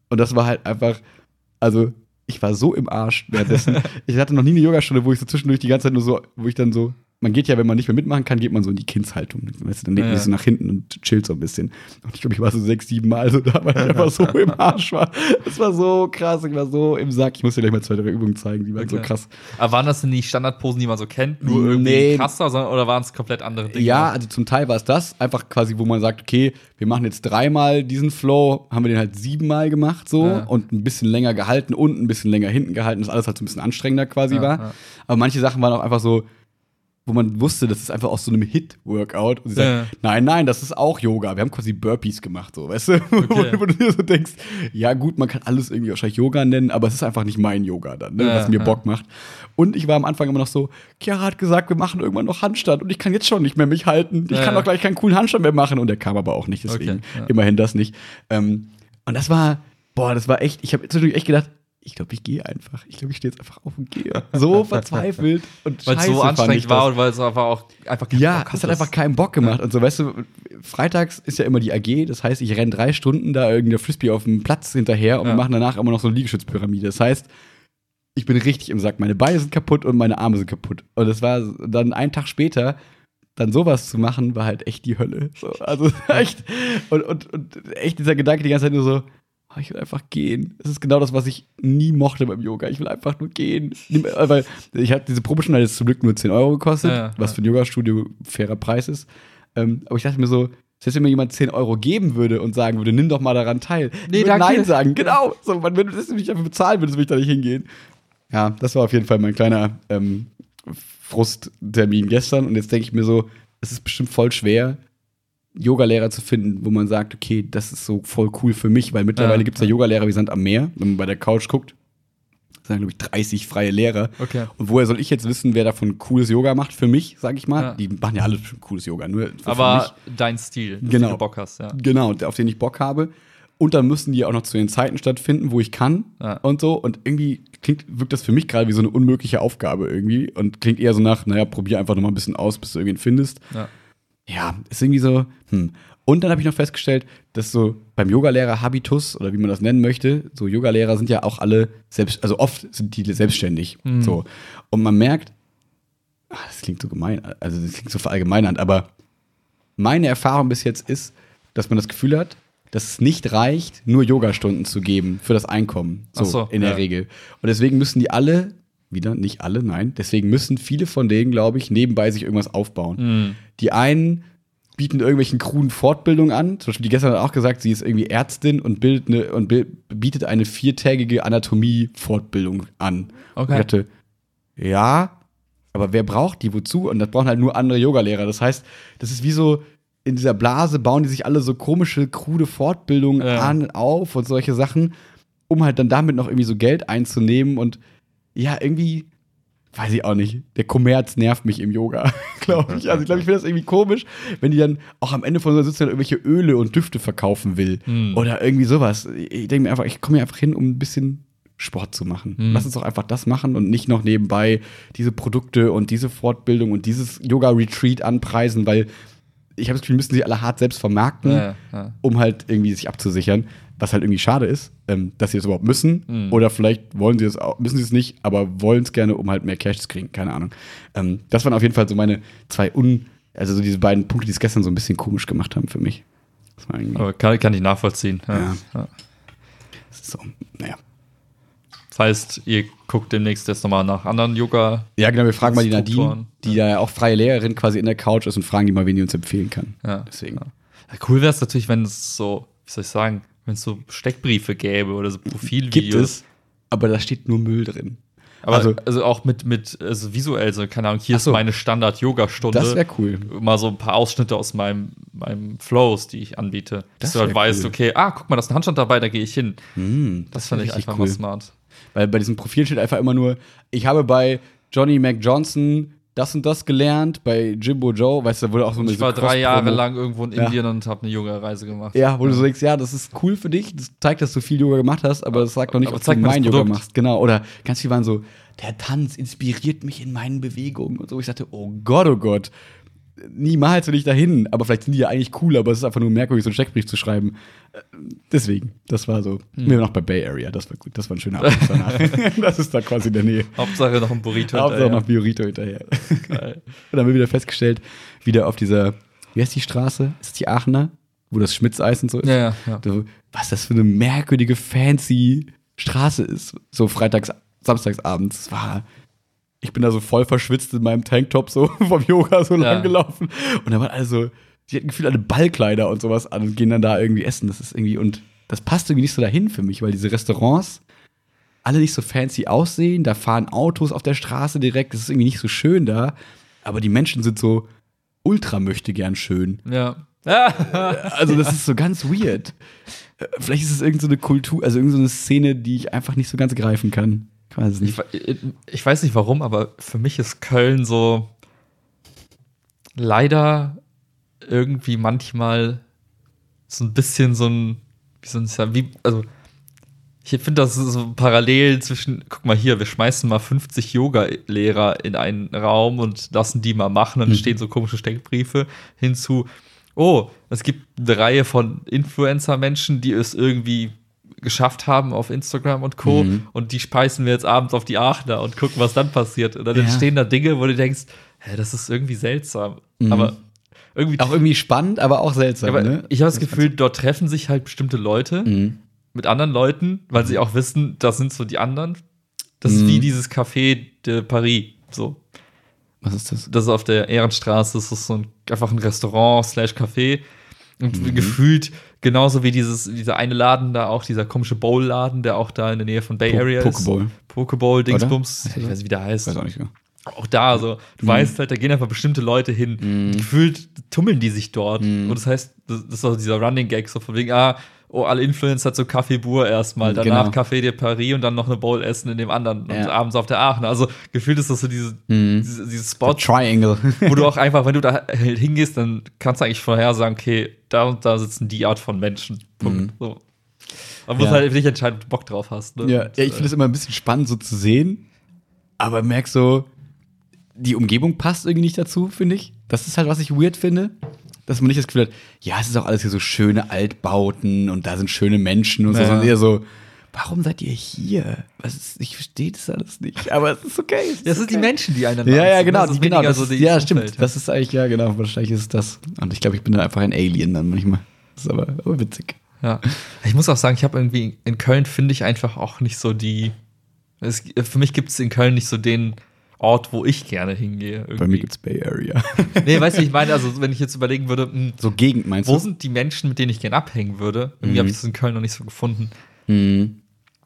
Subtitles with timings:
[0.10, 1.00] Und das war halt einfach,
[1.60, 1.92] also
[2.26, 3.82] ich war so im Arsch währenddessen.
[4.06, 6.22] ich hatte noch nie eine Yogastunde, wo ich so zwischendurch die ganze Zeit nur so,
[6.36, 6.94] wo ich dann so,
[7.24, 9.50] man geht ja, wenn man nicht mehr mitmachen kann, geht man so in die Kindshaltung.
[9.62, 10.18] Weißt du, dann legt man Ja.
[10.20, 11.72] sich so nach hinten und chillt so ein bisschen.
[12.04, 14.24] Und ich glaube, ich war so sechs, sieben Mal so da, weil ich einfach so
[14.38, 15.10] im Arsch war.
[15.46, 17.38] Es war so krass, ich war so im Sack.
[17.38, 19.06] Ich muss dir gleich mal zwei, drei Übungen zeigen, die waren so Okay.
[19.08, 19.28] krass.
[19.58, 21.42] Aber waren das denn die Standardposen, die man so kennt?
[21.42, 22.18] Nur irgendwie Nee.
[22.18, 23.86] krasser, oder waren es komplett andere Dinge?
[23.86, 27.06] Ja, also zum Teil war es das, einfach quasi, wo man sagt, okay, wir machen
[27.06, 30.44] jetzt dreimal diesen Flow, haben wir den halt siebenmal gemacht so Ja.
[30.44, 33.44] und ein bisschen länger gehalten und ein bisschen länger hinten gehalten, dass alles halt so
[33.44, 34.74] ein bisschen anstrengender quasi Ja, war.
[35.08, 36.24] Aber manche Sachen waren auch einfach so,
[37.06, 39.42] wo man wusste, das ist einfach aus so einem Hit-Workout.
[39.42, 39.80] Und sie Ja.
[39.80, 41.36] sagt, nein, nein, das ist auch Yoga.
[41.36, 42.94] Wir haben quasi Burpees gemacht, so, weißt du?
[43.12, 43.52] Okay.
[43.60, 44.32] Wo, du dir so denkst,
[44.72, 47.66] ja gut, man kann alles irgendwie wahrscheinlich Yoga nennen, aber es ist einfach nicht mein
[47.66, 48.64] Yoga dann, ne, Ja, was mir ja.
[48.64, 49.06] Bock macht.
[49.58, 50.70] Und ich war am Anfang immer noch so,
[51.02, 53.68] Chiara hat gesagt, wir machen irgendwann noch Handstand und ich kann jetzt schon nicht mehr
[53.68, 54.28] mich halten.
[54.30, 55.80] Ich kann doch gleich keinen coolen Handstand mehr machen.
[55.80, 57.94] Und der kam aber auch nicht, deswegen Okay, immerhin das nicht.
[58.30, 58.70] Ähm,
[59.06, 59.60] und das war,
[59.94, 61.50] boah, das war echt, ich habe zwischendurch echt gedacht,
[61.86, 62.86] ich glaube, ich gehe einfach.
[62.88, 64.12] Ich glaube, ich stehe jetzt einfach auf und gehe.
[64.34, 66.88] So verzweifelt und Weil es so anstrengend war das.
[66.92, 69.60] und weil es einfach auch einfach Ja, Bock es hat einfach keinen Bock gemacht.
[69.62, 70.14] Und so, weißt du,
[70.62, 74.12] freitags ist ja immer die AG, das heißt, ich renne drei Stunden da irgendeine Frisbee
[74.12, 75.34] auf dem Platz hinterher und Ja.
[75.34, 76.86] wir machen danach immer noch so eine Liegestützpyramide.
[76.86, 77.28] Das heißt,
[78.16, 79.00] ich bin richtig im Sack.
[79.00, 80.84] Meine Beine sind kaputt und meine Arme sind kaputt.
[80.96, 82.78] Und es war dann einen Tag später,
[83.36, 85.32] dann sowas zu machen, war halt echt die Hölle.
[85.36, 86.44] So, also echt.
[86.92, 89.04] Und, und, und echt dieser Gedanke die ganze Zeit nur so,
[89.60, 90.56] ich will einfach gehen.
[90.60, 92.70] Das ist genau das, was ich nie mochte beim Yoga.
[92.70, 93.74] Ich will einfach nur gehen.
[93.90, 97.14] Äh, Weil ich hatte diese hat jetzt zum Glück nur 10 Euro gekostet, Ja, ja,
[97.18, 99.08] was für ein Yoga-Studio fairer Preis ist.
[99.56, 100.50] Ähm, aber ich dachte mir so,
[100.80, 103.60] selbst wenn mir jemand 10 Euro geben würde und sagen würde, nimm doch mal daran
[103.60, 103.92] teil.
[104.12, 104.46] Nee, danke.
[104.46, 105.36] Nein sagen, genau.
[105.42, 107.66] So, man, wenn du das nicht dafür bezahlen würdest, würde ich da nicht hingehen.
[108.32, 110.26] Ja, das war auf jeden Fall mein kleiner ähm,
[111.02, 112.48] Frusttermin gestern.
[112.48, 113.30] Und jetzt denke ich mir so,
[113.62, 114.78] es ist bestimmt voll schwer,
[115.56, 119.04] Yogalehrer zu finden, wo man sagt, okay, das ist so voll cool für mich, weil
[119.04, 121.48] mittlerweile Ja, gibt es ja Yogalehrer wie Sand am Meer, wenn man bei der Couch
[121.48, 121.76] guckt.
[122.62, 124.10] Das sind, glaube ich, 30 freie Lehrer.
[124.20, 124.46] Okay.
[124.58, 127.48] Und woher soll ich jetzt wissen, wer davon cooles Yoga macht für mich, sag ich
[127.48, 127.62] mal?
[127.62, 127.74] Ja.
[127.76, 131.08] Die machen ja alle schon cooles Yoga, nur für Aber dein Stil, auf Genau.
[131.08, 131.68] den du Bock hast, ja.
[131.82, 133.10] Genau, auf den ich Bock habe.
[133.58, 136.38] Und dann müssen die auch noch zu den Zeiten stattfinden, wo ich kann Ja.
[136.38, 136.74] und so.
[136.74, 140.60] Und irgendwie klingt, wirkt das für mich gerade wie so eine unmögliche Aufgabe irgendwie und
[140.62, 142.98] klingt eher so nach, naja, probier einfach noch mal ein bisschen aus, bis du irgendwen
[142.98, 143.40] findest.
[143.54, 143.68] ja.
[144.28, 145.72] Ja, ist irgendwie so, hm.
[146.06, 149.62] Und dann habe ich noch festgestellt, dass so beim Yogalehrer Habitus oder wie man das
[149.62, 153.78] nennen möchte, so Yogalehrer sind ja auch alle selbst, also oft sind die selbstständig.
[154.02, 154.26] So.
[154.70, 155.32] Und man merkt,
[156.30, 158.90] ah, das klingt so gemein, also das klingt so verallgemeinernd, aber
[159.78, 161.14] meine Erfahrung bis jetzt ist,
[161.54, 162.36] dass man das Gefühl hat,
[162.72, 166.08] dass es nicht reicht, nur Yogastunden zu geben für das Einkommen.
[166.12, 166.76] So, Ach so, in der ja.
[166.76, 167.04] Regel.
[167.42, 168.54] Und deswegen müssen die alle,
[168.96, 172.98] wieder, nicht alle, nein, deswegen müssen viele von denen, glaube ich, nebenbei sich irgendwas aufbauen.
[173.00, 173.36] Mhm.
[173.60, 174.24] Die einen
[174.76, 176.60] bieten irgendwelchen kruden Fortbildungen an.
[176.60, 179.54] Zum Beispiel, die gestern hat auch gesagt, sie ist irgendwie Ärztin und, bildet eine, und
[179.90, 183.10] bietet eine viertägige Anatomie-Fortbildung an.
[183.36, 183.52] Okay.
[183.52, 183.88] Und ich dachte,
[184.56, 185.20] ja,
[185.74, 186.90] aber wer braucht die wozu?
[186.90, 188.26] Und das brauchen halt nur andere Yogalehrer.
[188.26, 188.66] Das heißt,
[189.00, 189.64] das ist wie so,
[190.04, 193.40] in dieser Blase bauen die sich alle so komische, krude Fortbildungen Ja.
[193.42, 194.94] an, auf und solche Sachen,
[195.48, 197.58] um halt dann damit noch irgendwie so Geld einzunehmen.
[197.58, 197.80] Und
[198.34, 199.06] ja, irgendwie,
[199.76, 202.12] weiß ich auch nicht, der Kommerz nervt mich im Yoga,
[202.42, 202.90] glaube ich.
[202.90, 204.06] Also ich glaube, ich finde das irgendwie komisch,
[204.40, 207.58] wenn die dann auch am Ende von so einer Sitzung irgendwelche Öle und Düfte verkaufen
[207.58, 207.80] will.
[207.86, 208.16] Hm.
[208.18, 209.06] Oder irgendwie sowas.
[209.06, 211.24] Ich denke mir einfach, ich komme hier einfach hin, um ein bisschen
[211.58, 212.36] Sport zu machen.
[212.38, 212.54] Hm.
[212.54, 214.60] Lass uns doch einfach das machen und nicht noch nebenbei
[214.96, 218.88] diese Produkte und diese Fortbildung und dieses Yoga-Retreat anpreisen, weil
[219.56, 221.94] ich habe das Gefühl, müssen sich alle hart selbst vermarkten, Ja, ja.
[222.02, 223.46] um halt irgendwie sich abzusichern.
[223.84, 226.06] Was halt irgendwie schade ist, ähm, dass sie das überhaupt müssen.
[226.08, 226.32] Mhm.
[226.32, 229.30] Oder vielleicht wollen sie es auch, müssen sie es nicht, aber wollen es gerne, um
[229.30, 230.10] halt mehr Cash zu kriegen.
[230.14, 230.52] Keine Ahnung.
[230.94, 234.28] Ähm, das waren auf jeden Fall so meine zwei un, also so diese beiden Punkte,
[234.28, 236.06] die es gestern so ein bisschen komisch gemacht haben für mich.
[236.94, 238.22] Aber kann, kann ich nachvollziehen.
[238.26, 238.40] Ja.
[238.40, 238.56] Ja.
[238.74, 238.88] Ja.
[239.92, 240.18] so,
[240.60, 240.78] naja.
[241.90, 244.86] Das heißt, ihr guckt demnächst jetzt nochmal nach anderen Yoga.
[244.98, 247.96] Ja, genau, wir fragen mal die Nadine, die ja auch freie Lehrerin quasi in der
[247.96, 249.74] Couch ist und fragen die mal, wen die uns empfehlen kann.
[249.86, 250.06] Ja.
[250.08, 250.38] Deswegen.
[250.38, 250.46] Ja.
[250.90, 253.80] Ja, cool wäre es natürlich, wenn es so, wie soll ich sagen, wenn es so
[253.90, 255.72] Steckbriefe gäbe oder so Profilvideos.
[255.74, 256.24] Gibt es,
[256.70, 257.98] aber da steht nur Müll drin.
[258.46, 261.30] Aber Also- also, auch mit, mit also visuell, so, keine Ahnung, hier so.
[261.32, 262.60] ist meine Standard-Yoga-Stunde.
[262.60, 263.18] Das wäre cool.
[263.40, 266.84] Mal so ein paar Ausschnitte aus meinem, meinem Flows, die ich anbiete.
[267.00, 267.70] Das Dass du halt wär weißt, cool.
[267.70, 269.56] okay, ah, guck mal, da ist ein Handstand dabei, da gehe ich hin.
[269.76, 271.54] Hm, Das fand wär ich einfach mal smart.
[271.94, 273.38] Weil bei diesem Profil steht einfach immer nur,
[273.72, 274.42] ich habe bei
[274.74, 278.74] Johnny Mac Johnson das und das gelernt, bei Jimbo Joe, weißt du, da wurde auch
[278.74, 280.46] so eine ich war drei Jahre lang irgendwo in Ja.
[280.46, 281.96] Indien und habe eine Yoga-Reise gemacht.
[281.96, 284.42] Ja, wo du so denkst, ja, das ist cool für dich, das zeigt, dass du
[284.42, 286.94] viel Yoga gemacht hast, aber das sagt noch nicht, ob du mein Yoga machst.
[286.94, 288.24] Genau, oder ganz viele waren so,
[288.62, 291.20] der Tanz inspiriert mich in meinen Bewegungen und so.
[291.20, 292.52] Ich dachte, oh Gott, oh Gott,
[293.30, 294.48] niemals will ich dahin.
[294.52, 296.54] Aber vielleicht sind die ja eigentlich cool, aber es ist einfach nur merkwürdig, so einen
[296.54, 297.36] Steckbrief zu schreiben.
[297.74, 297.82] Äh,
[298.32, 299.40] Deswegen, das war so.
[299.56, 299.66] Hm.
[299.66, 301.98] Wir waren noch bei Bay Area, das war gut, das war ein schöner Abend danach.
[302.42, 303.46] das ist da quasi in der Nähe.
[303.58, 304.58] Hauptsache noch ein Burrito.
[304.58, 305.00] Hauptsache hinterher.
[305.00, 305.86] noch Biorito hinterher.
[306.28, 306.62] Geil.
[306.66, 307.82] Und dann haben wir wieder festgestellt,
[308.24, 308.94] wieder auf dieser,
[309.34, 310.14] wie heißt die Straße?
[310.22, 310.92] Ist es die Aachener?
[311.30, 312.30] Wo das Schmitzeis und so ist?
[312.30, 312.82] Ja, ja, ja.
[312.86, 315.48] So, was das für eine merkwürdige, fancy
[315.78, 316.56] Straße ist.
[316.70, 318.42] So freitags, samstags abends.
[318.42, 318.86] Es war.
[319.64, 322.74] Ich bin da so voll verschwitzt in meinem Tanktop so vom Yoga so Ja.
[322.74, 323.30] lang gelaufen.
[323.66, 324.30] Und da waren alle so,
[324.70, 327.48] die hatten gefühlt alle Ballkleider und sowas an und gehen dann da irgendwie essen.
[327.48, 330.82] Das ist irgendwie, und das passt irgendwie nicht so dahin für mich, weil diese Restaurants
[331.64, 333.04] alle nicht so fancy aussehen.
[333.04, 334.94] Da fahren Autos auf der Straße direkt.
[334.94, 336.14] Das ist irgendwie nicht so schön da.
[336.64, 337.68] aber die Menschen sind so
[338.24, 339.60] ultra möchte gern schön.
[339.70, 339.96] Ja.
[340.26, 342.54] Also das ist so ganz weird.
[343.18, 346.30] Äh, Vielleicht ist es irgendeine so Kultur, also irgendeine so Szene, die ich einfach nicht
[346.30, 347.28] so ganz greifen kann.
[347.56, 347.98] Ich weiß es Ich, nicht.
[348.44, 351.30] we- ich weiß nicht warum, aber für mich ist Köln so
[352.96, 353.78] leider
[354.48, 355.80] irgendwie manchmal
[356.68, 357.78] so ein bisschen so ein,
[358.22, 359.24] wie soll ich sagen, wie, also
[360.24, 365.16] ich finde das so parallel zwischen, guck mal hier, wir schmeißen mal 50 Yoga-Lehrer in
[365.16, 367.36] einen Raum und lassen die mal machen, dann Mhm.
[367.36, 369.48] stehen so komische Steckbriefe hinzu.
[369.96, 373.92] Oh, es gibt eine Reihe von Influencer-Menschen, die es irgendwie
[374.44, 376.24] geschafft haben auf Instagram und Co.
[376.24, 376.48] Mhm.
[376.54, 379.56] Und die speisen wir jetzt abends auf die Aachener und gucken, was dann passiert.
[379.56, 379.84] Und dann Ja.
[379.84, 381.06] entstehen da Dinge, wo du denkst,
[381.40, 382.82] hä, das ist irgendwie seltsam.
[383.10, 383.38] Aber
[383.96, 384.18] irgendwie.
[384.18, 384.22] Mhm.
[384.22, 385.70] Auch irgendwie spannend, aber auch seltsam.
[385.70, 386.04] aber ne?
[386.10, 388.78] ich habe das Gefühl, dort treffen sich halt bestimmte Leute Mhm.
[389.14, 391.98] mit anderen Leuten, weil sie auch wissen, das sind so die anderen.
[392.60, 392.88] Das ist Mhm.
[392.88, 394.66] wie dieses Café de Paris.
[394.92, 395.18] So.
[396.02, 396.50] Was ist das?
[396.52, 400.20] Das ist auf der Ehrenstraße, das ist so ein, einfach ein Restaurant slash Café.
[400.82, 401.16] Und Mhm.
[401.16, 401.72] gefühlt
[402.02, 405.80] genauso wie dieses, dieser eine Laden da auch, dieser komische Bowl-Laden, der auch da in
[405.80, 407.04] der Nähe von Bay Po- Area Pokeball.
[407.06, 407.28] ist.
[407.28, 408.46] Pokeball, Dingsbums.
[408.48, 408.58] Oder?
[408.58, 409.28] Ich weiß nicht, wie der heißt.
[409.28, 409.58] Weiß auch nicht.
[409.60, 409.66] Ja.
[410.06, 412.78] Auch da, so, du weißt halt, da gehen einfach bestimmte Leute hin.
[412.82, 413.18] Mhm.
[413.18, 414.82] Gefühlt tummeln die sich dort.
[414.82, 417.56] Und das heißt, das, das ist auch dieser Running Gag, so von wegen, ah,
[417.94, 420.44] oh, alle Influencer zu Café Bour erstmal, danach Genau.
[420.44, 422.90] Café de Paris und dann noch eine Bowl essen in dem anderen und Ja.
[422.90, 423.64] abends auf der Aachen.
[423.66, 426.78] Also gefühlt ist das so diese, diese, diese Spots, Triangle.
[427.02, 430.16] wo du auch einfach, wenn du da halt hingehst, dann kannst du eigentlich vorher sagen,
[430.20, 432.44] okay, da und da sitzen die Art von Menschen.
[432.58, 432.94] Punkt.
[433.00, 433.20] So.
[434.08, 434.32] Man muss Ja.
[434.32, 435.78] halt nicht entscheiden, ob du Bock drauf hast.
[435.78, 435.84] Ne?
[435.92, 438.08] Ja, Und, ja ich finde es immer ein bisschen spannend, so zu sehen.
[438.80, 439.66] Aber merk so,
[440.56, 442.54] die Umgebung passt irgendwie nicht dazu, finde ich.
[442.68, 443.92] Das ist halt, was ich weird finde.
[444.46, 447.70] Dass man nicht das Gefühl hat, ja, es ist auch alles hier so schöne Altbauten
[447.70, 449.08] und da sind schöne Menschen und so, Ja.
[449.08, 449.64] sondern eher so,
[450.12, 451.46] warum seid ihr hier?
[451.60, 453.32] Was ist, ich verstehe das alles nicht.
[453.32, 453.96] Aber es ist okay.
[454.06, 454.66] Es ist Das sind die okay.
[454.66, 456.22] Menschen, die einen Ja, ja, genau, Das genau.
[456.22, 457.22] Das so ja, Umfeld, stimmt.
[457.22, 458.18] Das ist eigentlich, ja, genau.
[458.18, 459.00] Wahrscheinlich ist das.
[459.22, 461.00] Und ich glaube, ich bin dann einfach ein Alien dann manchmal.
[461.36, 462.36] Das ist aber, aber witzig.
[462.62, 462.80] Ja.
[463.24, 466.14] Ich muss auch sagen, ich habe irgendwie in Köln finde ich einfach auch nicht so
[466.14, 466.52] die.
[467.22, 469.16] Es, für mich gibt es in Köln nicht so den
[469.60, 470.98] Ort, wo ich gerne hingehe.
[471.00, 471.18] Irgendwie.
[471.18, 472.22] Bei mir gibt's Bay Area.
[472.66, 475.50] nee, weißt du, ich meine, also wenn ich jetzt überlegen würde, mh, so Gegend meinst
[475.50, 475.60] wo du?
[475.60, 477.54] sind die Menschen, mit denen ich gerne abhängen würde?
[477.62, 477.80] Irgendwie Mhm.
[477.80, 479.10] habe ich das in Köln noch nicht so gefunden.
[479.48, 480.02] Mhm.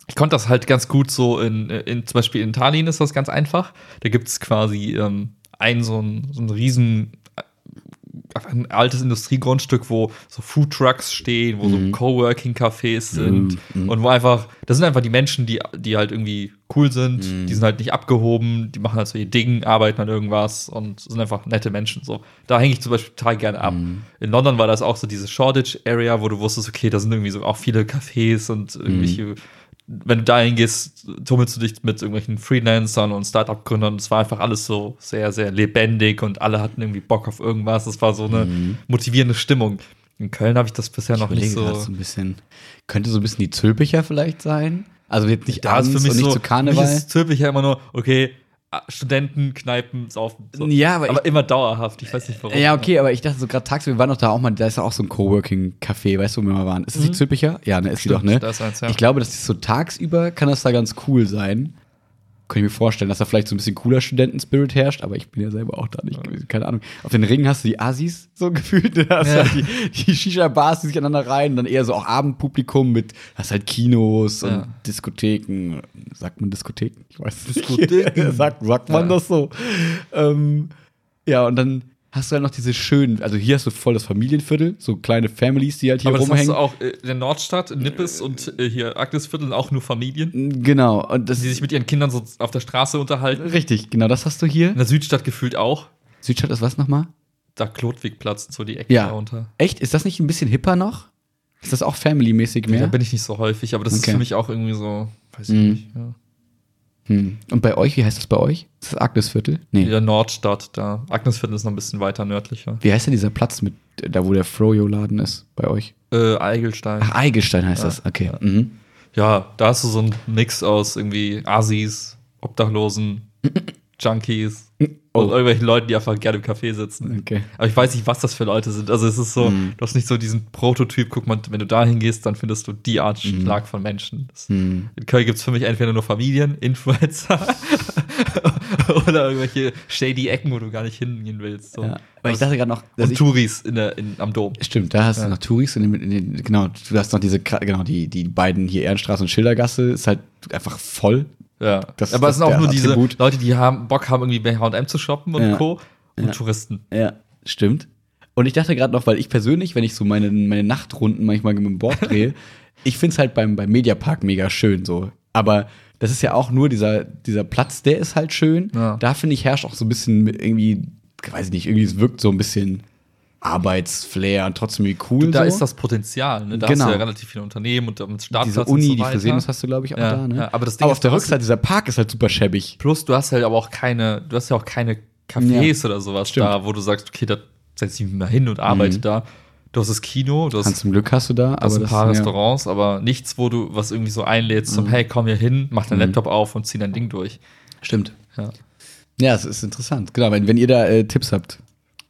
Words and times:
Ich 0.08 0.16
konnte 0.16 0.36
das 0.36 0.48
halt 0.50 0.68
ganz 0.68 0.88
gut 0.88 1.12
so 1.12 1.40
in, 1.40 1.70
in 1.70 2.06
zum 2.06 2.14
Beispiel 2.20 2.42
in 2.42 2.54
Tallinn 2.54 2.88
ist 2.88 3.02
das 3.02 3.14
ganz 3.14 3.28
einfach. 3.28 3.74
Da 4.02 4.10
gibt 4.10 4.28
es 4.28 4.40
quasi 4.40 4.96
ähm, 4.96 5.32
ein 5.60 5.84
so 5.84 6.00
ein, 6.02 6.28
so 6.32 6.42
ein 6.42 6.50
riesen 6.50 7.14
äh, 7.36 7.42
ein 8.50 8.70
altes 8.72 9.02
Industriegrundstück, 9.02 9.90
wo 9.90 10.12
so 10.30 10.42
Foodtrucks 10.42 11.12
stehen, 11.14 11.58
wo 11.60 11.68
so 11.70 11.78
Coworking-Cafés 11.78 13.02
sind 13.02 13.58
Mhm. 13.74 13.90
und 13.90 14.02
wo 14.02 14.10
einfach, 14.10 14.48
das 14.66 14.78
sind 14.78 14.86
einfach 14.86 15.02
die 15.02 15.10
Menschen, 15.10 15.46
die, 15.46 15.60
die 15.76 15.98
halt 15.98 16.12
irgendwie 16.12 16.54
cool 16.76 16.92
sind, 16.92 17.20
Mhm. 17.26 17.48
die 17.48 17.54
sind 17.54 17.64
halt 17.64 17.80
nicht 17.80 17.94
abgehoben, 17.94 18.72
die 18.74 18.80
machen 18.80 18.98
halt 18.98 19.08
so 19.08 19.18
ihr 19.18 19.26
Ding, 19.26 19.64
arbeiten 19.64 20.02
an 20.02 20.08
irgendwas 20.10 20.68
und 20.70 21.00
sind 21.00 21.20
einfach 21.20 21.46
nette 21.46 21.70
Menschen. 21.72 22.04
So, 22.04 22.22
da 22.46 22.60
hänge 22.60 22.74
ich 22.74 22.82
zum 22.82 22.92
Beispiel 22.92 23.14
total 23.16 23.38
gerne 23.38 23.62
ab. 23.62 23.74
Mhm. 23.74 24.02
In 24.20 24.32
London 24.32 24.58
war 24.58 24.68
das 24.68 24.82
auch 24.82 24.98
so 24.98 25.08
diese 25.08 25.28
Shoreditch-Area, 25.28 26.20
wo 26.22 26.28
du 26.30 26.40
wusstest, 26.40 26.68
okay, 26.68 26.90
da 26.90 27.00
sind 27.00 27.12
irgendwie 27.12 27.32
so 27.32 27.44
auch 27.44 27.58
viele 27.58 27.82
Cafés 27.84 28.52
und 28.52 28.76
irgendwelche 28.76 29.36
wenn 29.90 30.18
du 30.18 30.24
dahin 30.26 30.56
gehst, 30.58 31.08
tummelst 31.24 31.56
du 31.56 31.62
dich 31.62 31.82
mit 31.82 32.02
irgendwelchen 32.02 32.38
Freelancern 32.38 33.14
und 33.14 33.24
Startup-Gründern. 33.24 33.96
Es 33.96 34.12
war 34.12 34.20
einfach 34.20 34.40
alles 34.42 34.66
so 34.66 34.98
sehr, 35.00 35.32
sehr 35.32 35.50
lebendig 35.50 36.22
und 36.24 36.42
alle 36.42 36.60
hatten 36.60 36.82
irgendwie 36.82 37.00
Bock 37.00 37.26
auf 37.30 37.40
irgendwas. 37.40 37.88
Es 37.88 38.02
war 38.02 38.14
so 38.14 38.26
eine 38.26 38.76
motivierende 38.90 39.34
Stimmung. 39.34 39.78
In 40.20 40.30
Köln 40.30 40.58
habe 40.58 40.68
ich 40.68 40.74
das 40.74 40.90
bisher 40.90 41.16
noch 41.16 41.32
Ich 41.32 41.40
nicht 41.40 41.52
so. 41.52 41.64
grad 41.64 41.78
so 41.80 41.90
ein 41.90 41.96
bisschen. 41.96 42.36
Könnte 42.88 43.10
so 43.10 43.20
ein 43.20 43.22
bisschen 43.22 43.40
die 43.40 43.50
Zülpicher 43.50 44.04
vielleicht 44.04 44.42
sein? 44.42 44.86
Also 45.08 45.28
jetzt 45.28 45.48
nicht 45.48 45.64
Da 45.66 45.80
ist 45.80 45.88
abends 45.88 45.92
für 45.94 46.02
mich 46.02 46.12
und 46.12 46.18
nicht 46.18 46.26
so, 46.26 46.32
zu 46.32 46.34
für 46.34 46.40
mich 46.40 46.48
Karneval. 46.50 46.84
ist 46.86 47.10
Zülpich 47.10 47.40
ja 47.40 47.50
immer 47.50 47.62
nur, 47.62 47.80
okay, 47.94 48.32
ah, 48.72 48.82
Studenten, 48.90 49.54
Kneipen, 49.54 50.10
saufen. 50.10 50.50
So. 50.54 50.68
Ja, 50.68 50.98
aber 50.98 51.10
aber 51.10 51.22
ich- 51.22 51.26
immer 51.28 51.44
dauerhaft. 51.44 52.02
Ich 52.02 52.14
weiß 52.14 52.28
nicht 52.28 52.44
warum. 52.44 52.58
ja, 52.58 52.74
okay, 52.74 53.00
aber 53.00 53.12
ich 53.12 53.22
dachte 53.22 53.40
so 53.40 53.48
gerade 53.48 53.64
tagsüber, 53.64 53.96
wir 53.96 54.00
waren 54.00 54.10
doch 54.10 54.18
da 54.18 54.30
auch 54.30 54.40
mal, 54.42 54.52
da 54.52 54.68
ist 54.68 54.78
ja 54.78 54.84
auch 54.84 54.92
so 54.92 55.04
ein 55.04 55.10
Coworking-Café, 55.10 56.20
weißt 56.20 56.38
du, 56.38 56.42
wo 56.44 56.48
wir 56.48 56.54
mal 56.54 56.66
waren. 56.66 56.84
Ist 56.84 56.98
das 56.98 57.04
die 57.04 57.12
Zülpicher? 57.12 57.60
Ja, 57.64 57.80
ne, 57.82 57.92
ist 57.92 58.04
die 58.04 58.10
Mhm. 58.10 58.16
Stimmt, 58.20 58.34
doch, 58.36 58.42
ne? 58.42 58.50
ist 58.50 58.62
eins, 58.62 58.80
ja. 58.82 58.90
Ich 58.90 58.98
glaube, 58.98 59.20
dass 59.22 59.30
das 59.30 59.46
so 59.46 59.54
tagsüber 59.54 60.32
kann 60.32 60.50
das 60.50 60.62
da 60.64 60.72
ganz 60.72 60.96
cool 61.08 61.26
sein. 61.28 61.74
Könnte 62.48 62.66
ich 62.68 62.72
mir 62.72 62.78
vorstellen, 62.78 63.10
dass 63.10 63.18
da 63.18 63.26
vielleicht 63.26 63.50
so 63.50 63.56
ein 63.56 63.58
bisschen 63.58 63.76
cooler 63.76 64.00
Studentenspirit 64.00 64.74
herrscht, 64.74 65.04
aber 65.04 65.18
ich 65.18 65.30
bin 65.30 65.44
ja 65.44 65.52
selber 65.52 65.78
auch 65.78 65.90
da 65.90 66.02
nicht 66.04 66.24
gewesen, 66.24 66.48
keine 66.48 66.66
Ahnung. 66.66 66.80
Auf 67.04 67.12
den 67.12 67.26
Ringen 67.26 67.46
hast 67.48 67.64
du 67.66 67.68
die 67.68 67.80
Assis 67.80 68.30
so 68.34 68.52
gefühlt, 68.54 68.96
da 69.10 69.20
hast 69.20 69.28
Ja. 69.28 69.44
halt 69.44 69.52
die, 69.54 70.04
die 70.06 70.16
Shisha-Bars, 70.16 70.80
die 70.82 70.88
sich 70.88 70.98
aneinander 70.98 71.30
rein, 71.30 71.56
dann 71.58 71.66
eher 71.66 71.84
so 71.84 71.94
auch 71.94 72.06
Abendpublikum 72.06 72.92
mit, 72.94 73.14
hast 73.36 73.52
halt 73.52 73.66
Kinos 73.66 74.44
und 74.44 74.50
Ja. 74.50 74.68
Diskotheken. 74.86 75.82
Sagt 76.14 76.40
man 76.40 76.50
Diskotheken? 76.50 77.02
Ich 77.10 77.20
weiß 77.20 77.48
nicht. 77.48 77.58
Diskotheken. 77.70 78.32
sagt, 78.32 78.66
sagt 78.66 78.90
man 78.90 79.04
Ja. 79.10 79.16
das 79.16 79.28
so? 79.28 79.50
Ähm, 80.14 80.70
ja, 81.28 81.46
und 81.48 81.58
dann 81.58 81.84
hast 82.12 82.32
du 82.32 82.34
halt 82.36 82.44
noch 82.44 82.50
diese 82.50 82.74
schönen, 82.74 83.22
also 83.22 83.36
hier 83.38 83.56
hast 83.56 83.66
du 83.66 83.72
voll 83.72 83.94
das 83.94 84.04
Familienviertel, 84.04 84.76
so 84.80 84.96
kleine 84.96 85.30
Families, 85.30 85.78
die 85.78 85.90
halt 85.92 86.02
hier 86.02 86.10
aber 86.10 86.18
das 86.18 86.26
hast 86.26 86.32
rumhängen. 86.32 86.54
du 86.54 86.58
auch 86.58 86.80
äh, 86.82 86.90
in 86.90 87.06
der 87.06 87.16
Nordstadt, 87.16 87.72
in 87.72 87.80
Nippes 87.80 88.22
und 88.22 88.54
äh, 88.60 88.70
hier 88.70 88.98
Agnesviertel 88.98 89.52
auch 89.54 89.72
nur 89.72 89.82
Familien, 89.82 90.64
Genau, 90.64 91.06
und 91.08 91.30
das 91.30 91.42
die 91.42 91.50
sich 91.50 91.62
mit 91.62 91.72
ihren 91.72 91.86
Kindern 91.86 92.10
so 92.10 92.24
auf 92.40 92.52
der 92.52 92.60
Straße 92.62 93.00
unterhalten. 93.00 93.44
Richtig, 93.44 93.90
genau, 93.90 94.08
das 94.08 94.26
hast 94.26 94.42
du 94.42 94.46
hier. 94.46 94.70
In 94.72 94.78
der 94.78 94.86
Südstadt 94.88 95.24
gefühlt 95.24 95.56
auch. 95.56 95.88
Südstadt 96.22 96.50
ist 96.52 96.62
was 96.62 96.78
nochmal? 96.78 97.08
Da 97.56 97.66
Klotwigplatz, 97.68 98.48
so 98.52 98.64
die 98.64 98.78
Ecke 98.78 98.94
Ja. 98.94 99.08
darunter. 99.08 99.48
Echt? 99.58 99.80
Ist 99.80 99.94
das 99.94 100.06
nicht 100.06 100.20
ein 100.20 100.28
bisschen 100.28 100.48
hipper 100.50 100.76
noch? 100.76 101.08
Ist 101.62 101.74
das 101.74 101.82
auch 101.82 101.96
family-mäßig 101.96 102.66
Da 102.66 102.70
mehr? 102.72 102.88
bin 102.88 103.02
ich 103.02 103.12
nicht 103.12 103.24
so 103.24 103.38
häufig, 103.40 103.74
aber 103.76 103.84
das 103.84 103.94
Okay. 103.94 104.02
ist 104.02 104.12
für 104.12 104.18
mich 104.20 104.34
auch 104.36 104.48
irgendwie 104.50 104.74
so, 104.74 105.08
weiß 105.38 105.50
ich 105.50 105.56
Mhm. 105.56 105.70
nicht. 105.72 105.88
Ja. 105.96 106.14
Hm. 107.08 107.38
Und 107.52 107.62
bei 107.62 107.76
euch, 107.78 107.98
wie 107.98 108.06
heißt 108.06 108.18
das 108.18 108.28
bei 108.28 108.38
euch? 108.38 108.68
Ist 108.82 108.94
das 108.94 109.02
Agnesviertel? 109.02 109.60
Nee. 109.72 109.84
In 109.84 109.90
der 109.90 110.02
Nordstadt, 110.02 110.70
da. 110.74 111.06
Agnesviertel 111.10 111.56
ist 111.56 111.64
noch 111.64 111.72
ein 111.72 111.76
bisschen 111.76 112.00
weiter 112.00 112.26
nördlicher. 112.26 112.78
Wie 112.82 112.92
heißt 112.92 113.08
denn 113.08 113.12
dieser 113.12 113.30
Platz 113.30 113.62
mit, 113.62 113.74
da 113.98 114.26
wo 114.26 114.34
der 114.34 114.44
Froyo-Laden 114.44 115.20
ist, 115.20 115.46
bei 115.56 115.68
euch? 115.68 115.94
Äh, 116.12 116.38
Eigelstein. 116.38 117.02
Ach, 117.04 117.12
Eigelstein 117.12 117.66
heißt 117.66 117.84
das, 117.84 118.06
okay. 118.06 118.32
Mhm. 118.40 118.72
Ja, 119.16 119.48
da 119.58 119.68
hast 119.68 119.84
du 119.84 119.88
so 119.88 120.00
einen 120.00 120.16
Mix 120.28 120.62
aus 120.64 120.96
irgendwie 120.96 121.42
Asis, 121.46 122.18
Obdachlosen, 122.42 123.22
Junkies 124.00 124.67
Oh. 124.80 125.22
und 125.22 125.30
irgendwelchen 125.30 125.66
Leuten, 125.66 125.88
die 125.88 125.96
einfach 125.96 126.20
gerne 126.20 126.38
im 126.38 126.44
Café 126.44 126.72
sitzen. 126.76 127.18
Okay. 127.22 127.42
Aber 127.58 127.66
ich 127.68 127.76
weiß 127.76 127.96
nicht, 127.96 128.06
was 128.06 128.20
das 128.20 128.36
für 128.36 128.44
Leute 128.44 128.72
sind. 128.72 128.92
Also 128.92 129.08
es 129.08 129.18
ist 129.18 129.34
so, 129.34 129.50
Mhm. 129.50 129.74
du 129.76 129.82
hast 129.84 129.96
nicht 129.96 130.08
so 130.08 130.16
diesen 130.18 130.46
Prototyp, 130.52 131.10
guck 131.10 131.26
mal, 131.26 131.40
wenn 131.50 131.58
du 131.58 131.66
da 131.66 131.84
hingehst, 131.84 132.24
dann 132.28 132.36
findest 132.36 132.68
du 132.68 132.74
die 132.74 133.00
Art 133.00 133.20
Schlag 133.20 133.68
von 133.68 133.82
Menschen. 133.82 134.28
Das, 134.32 134.48
Mhm. 134.50 134.90
In 134.96 135.06
Köln 135.08 135.26
gibt 135.26 135.40
es 135.40 135.44
für 135.44 135.50
mich 135.50 135.64
entweder 135.64 135.94
nur 135.94 136.04
Familien, 136.04 136.56
Influencer 136.60 137.40
oder 139.08 139.26
irgendwelche 139.30 139.74
shady 139.88 140.28
Ecken, 140.30 140.52
wo 140.52 140.60
du 140.60 140.70
gar 140.72 140.84
nicht 140.84 140.98
hingehen 140.98 141.40
willst. 141.40 141.74
So. 141.74 141.84
Ja. 141.84 141.98
Aber 142.22 142.32
ich 142.32 142.40
dachte 142.40 142.58
gerade 142.58 142.70
noch, 142.70 142.84
und 142.98 143.12
ich, 143.12 143.18
Touris 143.18 143.62
in 143.62 143.76
der, 143.76 143.98
in, 143.98 144.16
am 144.18 144.34
Dom. 144.34 144.54
Stimmt, 144.62 144.94
da 144.94 145.06
hast 145.06 145.18
Ja. 145.18 145.26
du 145.26 145.30
noch 145.32 145.38
Touris 145.38 145.76
und 145.78 145.84
in, 145.96 146.12
in, 146.12 146.44
genau, 146.44 146.68
du 146.68 146.98
hast 146.98 147.14
noch 147.14 147.20
diese, 147.20 147.40
genau, 147.40 147.84
die, 147.84 148.08
die 148.08 148.24
beiden 148.26 148.68
hier 148.68 148.84
Ehrenstraße 148.84 149.24
und 149.24 149.30
Schildergasse 149.30 149.92
ist 149.92 150.08
halt 150.08 150.20
einfach 150.52 150.78
voll. 150.78 151.26
Ja. 151.60 151.82
Das- 151.98 152.14
Aber 152.14 152.30
es 152.30 152.36
sind 152.38 152.46
auch 152.46 152.58
nur 152.58 152.68
diese 152.68 152.90
Attribut. 152.90 153.18
Leute, 153.20 153.38
die 153.38 153.56
haben 153.56 153.88
Bock 153.88 154.10
haben, 154.10 154.24
irgendwie 154.30 154.40
bei 154.40 154.58
HM 154.58 154.88
zu 154.88 154.98
shoppen 154.98 155.34
und 155.36 155.42
Ja. 155.42 155.56
Co. 155.58 155.80
und 156.18 156.34
Touristen. 156.34 156.82
Ja, 156.94 157.14
stimmt. 157.46 157.88
Und 158.36 158.46
ich 158.46 158.54
dachte 158.54 158.76
gerade 158.76 158.94
noch, 158.94 159.08
weil 159.08 159.18
ich 159.18 159.30
persönlich, 159.30 159.74
wenn 159.74 159.84
ich 159.84 159.96
so 159.96 160.06
meine, 160.06 160.30
meine 160.32 160.64
Nachtrunden 160.64 161.26
manchmal 161.26 161.56
mit 161.56 161.66
dem 161.66 161.80
Board 161.80 161.98
drehe, 162.10 162.34
ich 162.84 162.98
finde 162.98 163.14
es 163.14 163.20
halt 163.20 163.34
beim, 163.34 163.56
beim 163.56 163.70
Mediapark 163.72 164.24
mega 164.24 164.50
schön 164.52 164.86
so. 164.86 165.12
Aber 165.34 165.68
das 166.00 166.12
ist 166.12 166.22
ja 166.22 166.34
auch 166.34 166.52
nur 166.52 166.70
dieser, 166.70 167.04
dieser 167.04 167.44
Platz, 167.44 167.82
der 167.82 167.98
ist 167.98 168.16
halt 168.16 168.34
schön. 168.34 168.72
Ja. 168.76 168.98
Da 168.98 169.14
finde 169.14 169.34
ich, 169.34 169.46
herrscht 169.46 169.66
auch 169.66 169.74
so 169.74 169.86
ein 169.86 169.90
bisschen 169.90 170.28
irgendwie, 170.28 170.84
weiß 171.32 171.48
ich 171.48 171.52
nicht, 171.52 171.66
irgendwie 171.66 171.84
es 171.84 171.98
wirkt 172.00 172.22
so 172.22 172.30
ein 172.30 172.38
bisschen 172.38 172.84
Arbeitsflair 173.40 174.46
und 174.46 174.58
trotzdem 174.58 174.86
wie 174.86 174.98
cool. 175.10 175.32
Da 175.32 175.42
so. 175.44 175.48
ist 175.48 175.60
das 175.60 175.74
Potenzial. 175.74 176.46
Ne? 176.46 176.58
Da 176.58 176.68
Genau. 176.68 176.86
hast 176.86 176.90
du 176.90 176.94
ja 176.94 177.00
relativ 177.00 177.30
viele 177.30 177.44
Unternehmen 177.44 177.88
und 177.88 178.00
mit 178.10 178.22
Startplatz 178.24 178.46
diese 178.46 178.66
Uni, 178.66 178.88
so 178.88 178.96
die. 178.96 179.02
Fresenius 179.04 179.48
hast 179.48 179.64
du, 179.64 179.68
glaube 179.68 179.86
ich, 179.86 179.94
auch 179.96 180.00
Ja, 180.00 180.12
da, 180.16 180.28
ne? 180.28 180.36
ja, 180.36 180.50
aber 180.54 180.66
das 180.66 180.78
Ding 180.78 180.84
aber 180.86 180.92
auf 180.92 181.00
der 181.00 181.12
du 181.12 181.16
Rückseite, 181.18 181.40
dieser 181.40 181.58
Park 181.58 181.88
ist 181.88 181.98
halt 181.98 182.12
super 182.12 182.30
schäbig. 182.30 182.78
Plus, 182.80 183.06
du 183.06 183.14
hast 183.14 183.32
halt 183.32 183.44
aber 183.44 183.56
auch 183.56 183.70
keine, 183.70 184.22
du 184.28 184.36
hast 184.36 184.50
ja 184.50 184.56
auch 184.58 184.66
keine 184.66 184.98
Cafés 185.30 185.86
oder 185.86 186.02
sowas 186.02 186.30
Stimmt. 186.30 186.48
da, 186.48 186.66
wo 186.66 186.72
du 186.74 186.82
sagst, 186.82 187.10
okay, 187.10 187.26
da 187.26 187.38
setze 187.76 188.04
ich 188.04 188.10
mich 188.10 188.18
mal 188.18 188.28
hin 188.30 188.48
und 188.50 188.60
arbeite 188.60 188.98
Mhm. 188.98 189.02
da. 189.02 189.24
Du 189.78 189.82
hast 189.82 189.90
das 189.90 190.02
Kino, 190.02 190.50
du 190.50 190.58
hast, 190.58 190.66
Hans, 190.66 190.80
zum 190.80 190.92
Glück 190.92 191.12
hast 191.12 191.30
du 191.30 191.36
da, 191.36 191.52
aber 191.54 191.76
ein 191.76 191.84
paar 191.84 192.08
das, 192.08 192.18
ja. 192.18 192.24
Restaurants, 192.24 192.66
aber 192.66 193.00
nichts, 193.00 193.38
wo 193.38 193.48
du 193.48 193.70
was 193.76 193.92
irgendwie 193.92 194.10
so 194.10 194.24
einlädst, 194.24 194.72
Mhm. 194.72 194.76
zum 194.76 194.88
hey, 194.88 195.06
komm 195.06 195.28
hier 195.28 195.36
hin, 195.36 195.68
mach 195.70 195.86
deinen 195.86 196.00
Laptop 196.00 196.26
auf 196.26 196.56
und 196.56 196.66
zieh 196.66 196.80
dein 196.80 196.94
Ding 196.94 197.10
durch. 197.10 197.40
Stimmt. 197.84 198.12
Ja. 198.38 198.50
Ja, 199.22 199.36
es 199.36 199.46
ist 199.46 199.62
interessant. 199.62 200.16
Genau, 200.16 200.32
wenn, 200.32 200.48
wenn 200.48 200.58
ihr 200.58 200.66
da 200.66 200.88
äh, 200.88 201.04
Tipps 201.04 201.32
habt, 201.32 201.60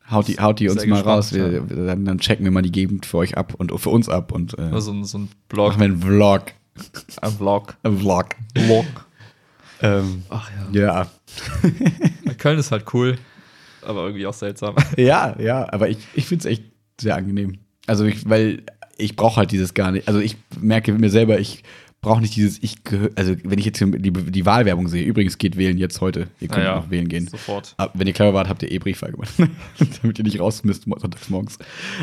haut 0.09 0.30
die, 0.30 0.39
haut 0.39 0.61
die 0.61 0.70
uns 0.70 0.78
mal 0.86 0.95
gespannt, 0.95 1.05
raus. 1.07 1.34
Wir, 1.34 1.59
dann, 1.61 2.05
dann 2.05 2.20
checken 2.20 2.45
wir 2.45 2.51
mal 2.53 2.61
die 2.61 2.72
Gegend 2.72 3.05
für 3.05 3.18
euch 3.18 3.36
ab 3.38 3.53
und 3.57 3.78
für 3.78 3.89
uns 3.89 4.07
ab 4.07 4.32
und 4.32 4.57
äh, 4.57 4.80
so 4.80 4.91
ein- 4.93 5.03
so 5.03 5.18
ein 5.18 5.30
Blog, 5.49 5.72
machen 5.78 5.80
wir 5.82 5.86
einen 5.88 6.01
Vlog. 6.01 6.43
ein 7.22 7.32
Vlog. 7.34 7.76
Einen 7.84 7.97
Vlog. 7.99 8.28
Vlog. 8.57 8.86
Ähm, 9.82 10.24
Ach 10.30 10.49
ja. 10.72 10.80
ja. 10.80 12.32
Köln 12.38 12.59
ist 12.59 12.72
halt 12.72 12.86
cool, 12.93 13.18
aber 13.86 14.05
irgendwie 14.05 14.26
auch 14.26 14.34
seltsam. 14.34 14.76
ja, 14.95 15.36
ja, 15.38 15.68
aber 15.74 15.89
ich, 15.89 15.97
ich 16.13 16.26
finde 16.28 16.43
es 16.43 16.45
echt 16.45 16.63
sehr 16.99 17.15
angenehm. 17.15 17.59
Also, 17.85 18.05
ich, 18.05 18.29
weil 18.29 18.63
ich 18.97 19.15
brauche 19.15 19.37
halt 19.37 19.51
dieses 19.51 19.73
gar 19.73 19.91
nicht. 19.91 20.07
Also, 20.07 20.19
ich 20.19 20.37
merke 20.59 20.93
mir 20.93 21.09
selber, 21.09 21.39
ich 21.39 21.63
brauche 22.01 22.21
nicht 22.21 22.35
dieses, 22.35 22.61
ich 22.61 22.75
also 23.15 23.35
wenn 23.43 23.59
ich 23.59 23.65
jetzt 23.65 23.79
die, 23.79 24.11
die 24.11 24.45
Wahlwerbung 24.45 24.87
sehe, 24.87 25.03
übrigens 25.03 25.37
geht 25.37 25.57
wählen 25.57 25.77
jetzt 25.77 25.99
heute. 25.99 26.27
Ihr 26.39 26.47
könnt 26.47 26.63
ja, 26.63 26.75
noch 26.75 26.89
wählen 26.89 27.07
gehen. 27.07 27.27
Sofort. 27.27 27.75
Ah, 27.77 27.89
Wenn 27.93 28.07
ihr 28.07 28.13
clever 28.13 28.33
wart, 28.33 28.49
habt 28.49 28.63
ihr 28.63 28.71
eh 28.71 28.79
Briefwahl 28.79 29.11
gemacht. 29.11 29.33
Damit 30.01 30.19
ihr 30.19 30.23
nicht 30.23 30.39
raus 30.39 30.63
müsst 30.63 30.83
sonntags 30.83 31.29
morgens. 31.29 31.57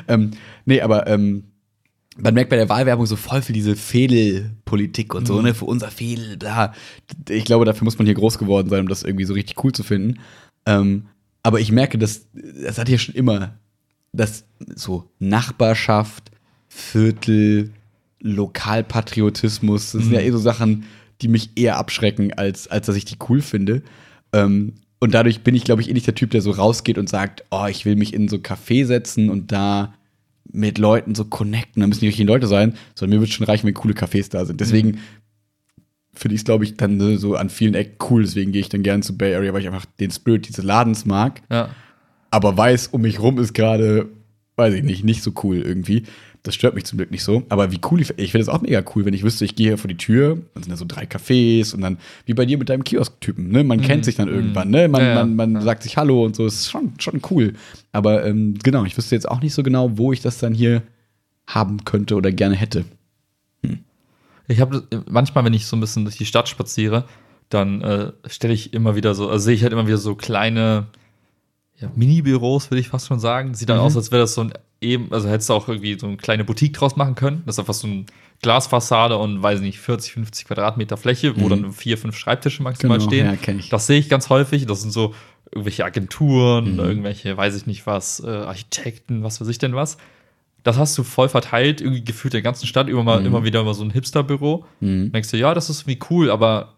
Ähm, 0.08 0.32
nee, 0.64 0.80
aber 0.80 1.06
ähm, 1.06 1.44
man 2.16 2.34
merkt 2.34 2.50
bei 2.50 2.56
der 2.56 2.68
Wahlwerbung 2.68 3.06
so 3.06 3.16
voll 3.16 3.42
für 3.42 3.52
diese 3.52 3.76
Fädelpolitik 3.76 5.14
und 5.14 5.26
so, 5.26 5.40
ne, 5.40 5.54
für 5.54 5.64
unser 5.64 5.90
Fädel, 5.90 6.36
bla. 6.36 6.72
Ich 7.28 7.44
glaube, 7.44 7.64
dafür 7.64 7.84
muss 7.84 7.98
man 7.98 8.06
hier 8.06 8.14
groß 8.14 8.38
geworden 8.38 8.68
sein, 8.68 8.80
um 8.80 8.88
das 8.88 9.02
irgendwie 9.02 9.24
so 9.24 9.34
richtig 9.34 9.62
cool 9.64 9.72
zu 9.72 9.82
finden. 9.82 10.20
Ähm, 10.66 11.06
aber 11.42 11.60
ich 11.60 11.72
merke, 11.72 11.98
dass 11.98 12.28
das 12.32 12.78
hat 12.78 12.88
hier 12.88 12.98
schon 12.98 13.14
immer, 13.14 13.58
dass 14.16 14.44
so 14.74 15.10
Nachbarschaft, 15.18 16.30
Viertel, 16.68 17.72
Lokalpatriotismus, 18.20 19.92
das 19.92 20.02
sind 20.02 20.12
ja 20.12 20.20
eh 20.20 20.30
so 20.30 20.38
Sachen, 20.38 20.84
die 21.20 21.28
mich 21.28 21.50
eher 21.56 21.76
abschrecken, 21.76 22.32
als, 22.32 22.68
als 22.68 22.86
dass 22.86 22.96
ich 22.96 23.04
die 23.04 23.16
cool 23.28 23.42
finde. 23.42 23.82
Ähm, 24.32 24.74
und 24.98 25.12
dadurch 25.12 25.42
bin 25.42 25.54
ich, 25.54 25.64
glaube 25.64 25.82
ich, 25.82 25.90
eh 25.90 25.92
nicht 25.92 26.06
der 26.06 26.14
Typ, 26.14 26.30
der 26.30 26.40
so 26.40 26.50
rausgeht 26.50 26.96
und 26.96 27.08
sagt, 27.08 27.44
oh, 27.50 27.66
ich 27.66 27.84
will 27.84 27.96
mich 27.96 28.14
in 28.14 28.28
so 28.28 28.36
ein 28.36 28.42
Café 28.42 28.86
setzen 28.86 29.28
und 29.28 29.52
da 29.52 29.94
mit 30.50 30.78
Leuten 30.78 31.14
so 31.14 31.24
connecten. 31.24 31.80
Da 31.80 31.86
müssen 31.86 32.00
die 32.00 32.06
richtigen 32.06 32.28
Leute 32.28 32.46
sein, 32.46 32.74
sondern 32.94 33.18
mir 33.18 33.20
wird 33.20 33.32
schon 33.32 33.46
reichen, 33.46 33.66
wenn 33.66 33.74
coole 33.74 33.94
Cafés 33.94 34.30
da 34.30 34.44
sind. 34.46 34.60
Deswegen 34.60 34.98
finde 36.14 36.34
ich 36.34 36.40
es, 36.40 36.44
glaube 36.44 36.64
ich, 36.64 36.76
dann 36.76 36.96
ne, 36.96 37.18
so 37.18 37.34
an 37.34 37.50
vielen 37.50 37.74
Ecken 37.74 37.96
cool. 38.08 38.22
Deswegen 38.22 38.52
gehe 38.52 38.60
ich 38.60 38.68
dann 38.68 38.82
gerne 38.82 39.02
zu 39.02 39.16
Bay 39.16 39.34
Area, 39.34 39.52
weil 39.52 39.60
ich 39.60 39.66
einfach 39.66 39.86
den 40.00 40.10
Spirit 40.10 40.48
dieses 40.48 40.64
Ladens 40.64 41.04
mag 41.04 41.42
Ja. 41.50 41.68
Aber 42.34 42.56
weiß, 42.56 42.88
um 42.88 43.02
mich 43.02 43.20
rum 43.20 43.38
ist 43.38 43.54
gerade, 43.54 44.08
weiß 44.56 44.74
ich 44.74 44.82
nicht, 44.82 45.04
nicht 45.04 45.22
so 45.22 45.32
cool 45.44 45.58
irgendwie. 45.58 46.02
Das 46.42 46.54
stört 46.54 46.74
mich 46.74 46.84
zum 46.84 46.98
Glück 46.98 47.10
nicht 47.10 47.24
so. 47.24 47.44
Aber 47.48 47.72
wie 47.72 47.80
cool, 47.90 48.02
ich, 48.02 48.10
ich 48.18 48.32
finde 48.32 48.42
es 48.42 48.48
auch 48.48 48.60
mega 48.60 48.82
cool, 48.94 49.04
wenn 49.06 49.14
ich 49.14 49.22
wüsste, 49.22 49.44
ich 49.44 49.54
gehe 49.54 49.68
hier 49.68 49.78
vor 49.78 49.88
die 49.88 49.96
Tür, 49.96 50.38
dann 50.52 50.62
sind 50.62 50.72
da 50.72 50.76
so 50.76 50.84
drei 50.86 51.04
Cafés 51.04 51.72
und 51.72 51.80
dann, 51.80 51.98
wie 52.26 52.34
bei 52.34 52.44
dir 52.44 52.58
mit 52.58 52.68
deinem 52.68 52.84
Kiosk-Typen, 52.84 53.48
ne? 53.48 53.64
Man 53.64 53.80
kennt 53.80 54.04
sich 54.04 54.16
dann 54.16 54.28
irgendwann, 54.28 54.68
ne? 54.68 54.88
Man, 54.88 55.00
Ja, 55.00 55.14
man, 55.14 55.36
man 55.36 55.54
ja. 55.54 55.60
sagt 55.62 55.84
sich 55.84 55.96
Hallo 55.96 56.24
und 56.24 56.36
so, 56.36 56.44
ist 56.44 56.68
schon, 56.68 56.92
schon 56.98 57.22
cool. 57.30 57.54
Aber 57.92 58.26
ähm, 58.26 58.58
genau, 58.62 58.84
ich 58.84 58.96
wüsste 58.96 59.14
jetzt 59.14 59.28
auch 59.28 59.40
nicht 59.40 59.54
so 59.54 59.62
genau, 59.62 59.96
wo 59.96 60.12
ich 60.12 60.20
das 60.20 60.38
dann 60.38 60.52
hier 60.52 60.82
haben 61.46 61.84
könnte 61.84 62.16
oder 62.16 62.32
gerne 62.32 62.56
hätte. 62.56 62.84
Ich 64.46 64.60
habe 64.60 64.82
manchmal, 65.08 65.44
wenn 65.44 65.54
ich 65.54 65.66
so 65.66 65.76
ein 65.76 65.80
bisschen 65.80 66.04
durch 66.04 66.18
die 66.18 66.26
Stadt 66.26 66.48
spaziere, 66.48 67.04
dann 67.48 67.80
äh, 67.80 68.12
stelle 68.26 68.52
ich 68.52 68.74
immer 68.74 68.96
wieder 68.96 69.14
so, 69.14 69.30
also 69.30 69.44
sehe 69.44 69.54
ich 69.54 69.62
halt 69.62 69.72
immer 69.72 69.86
wieder 69.86 69.96
so 69.96 70.14
kleine 70.14 70.88
ja, 71.80 71.90
Mini-Büros, 71.94 72.70
würde 72.70 72.80
ich 72.80 72.88
fast 72.88 73.06
schon 73.08 73.18
sagen. 73.20 73.54
Sieht 73.54 73.68
dann 73.68 73.78
Mhm. 73.78 73.82
aus, 73.84 73.96
als 73.96 74.10
wäre 74.12 74.22
das 74.22 74.34
so 74.34 74.42
ein 74.42 74.52
eben, 74.80 75.10
also 75.12 75.28
hättest 75.28 75.48
du 75.48 75.54
auch 75.54 75.66
irgendwie 75.68 75.98
so 75.98 76.06
eine 76.06 76.16
kleine 76.18 76.44
Boutique 76.44 76.74
draus 76.74 76.94
machen 76.96 77.14
können. 77.14 77.42
Das 77.46 77.54
ist 77.54 77.58
einfach 77.58 77.72
so 77.74 77.86
eine 77.86 78.04
Glasfassade 78.42 79.16
und 79.16 79.42
weiß 79.42 79.60
nicht, 79.60 79.78
40, 79.80 80.12
50 80.12 80.46
Quadratmeter 80.46 80.96
Fläche, 80.98 81.40
wo 81.40 81.48
dann 81.48 81.72
vier, 81.72 81.96
fünf 81.96 82.16
Schreibtische 82.16 82.62
maximal 82.62 82.98
Mhm. 82.98 83.08
Genau, 83.08 83.10
stehen. 83.34 83.54
ja, 83.56 83.58
ich. 83.60 83.68
Das 83.70 83.86
sehe 83.86 83.98
ich 83.98 84.08
ganz 84.10 84.28
häufig. 84.28 84.66
Das 84.66 84.82
sind 84.82 84.90
so 84.90 85.14
irgendwelche 85.50 85.84
Agenturen 85.84 86.74
Mhm. 86.74 86.78
irgendwelche, 86.80 87.34
weiß 87.36 87.56
ich 87.56 87.66
nicht 87.66 87.86
was, 87.86 88.20
äh, 88.20 88.28
Architekten, 88.28 89.22
was 89.22 89.40
weiß 89.40 89.48
ich 89.48 89.58
denn 89.58 89.74
was. 89.74 89.96
Das 90.64 90.78
hast 90.78 90.96
du 90.98 91.02
voll 91.02 91.28
verteilt, 91.28 91.80
irgendwie 91.80 92.04
gefühlt 92.04 92.34
der 92.34 92.42
ganzen 92.42 92.66
Stadt, 92.66 92.88
immer, 92.88 93.02
mal, 93.04 93.24
immer 93.24 93.44
wieder 93.44 93.62
mal 93.64 93.74
so 93.74 93.84
ein 93.84 93.90
Hipster-Büro. 93.90 94.64
Mhm. 94.80 95.12
Denkst 95.12 95.30
du, 95.30 95.36
ja, 95.38 95.54
das 95.54 95.70
ist 95.70 95.86
wie 95.86 95.98
cool, 96.10 96.30
aber 96.30 96.74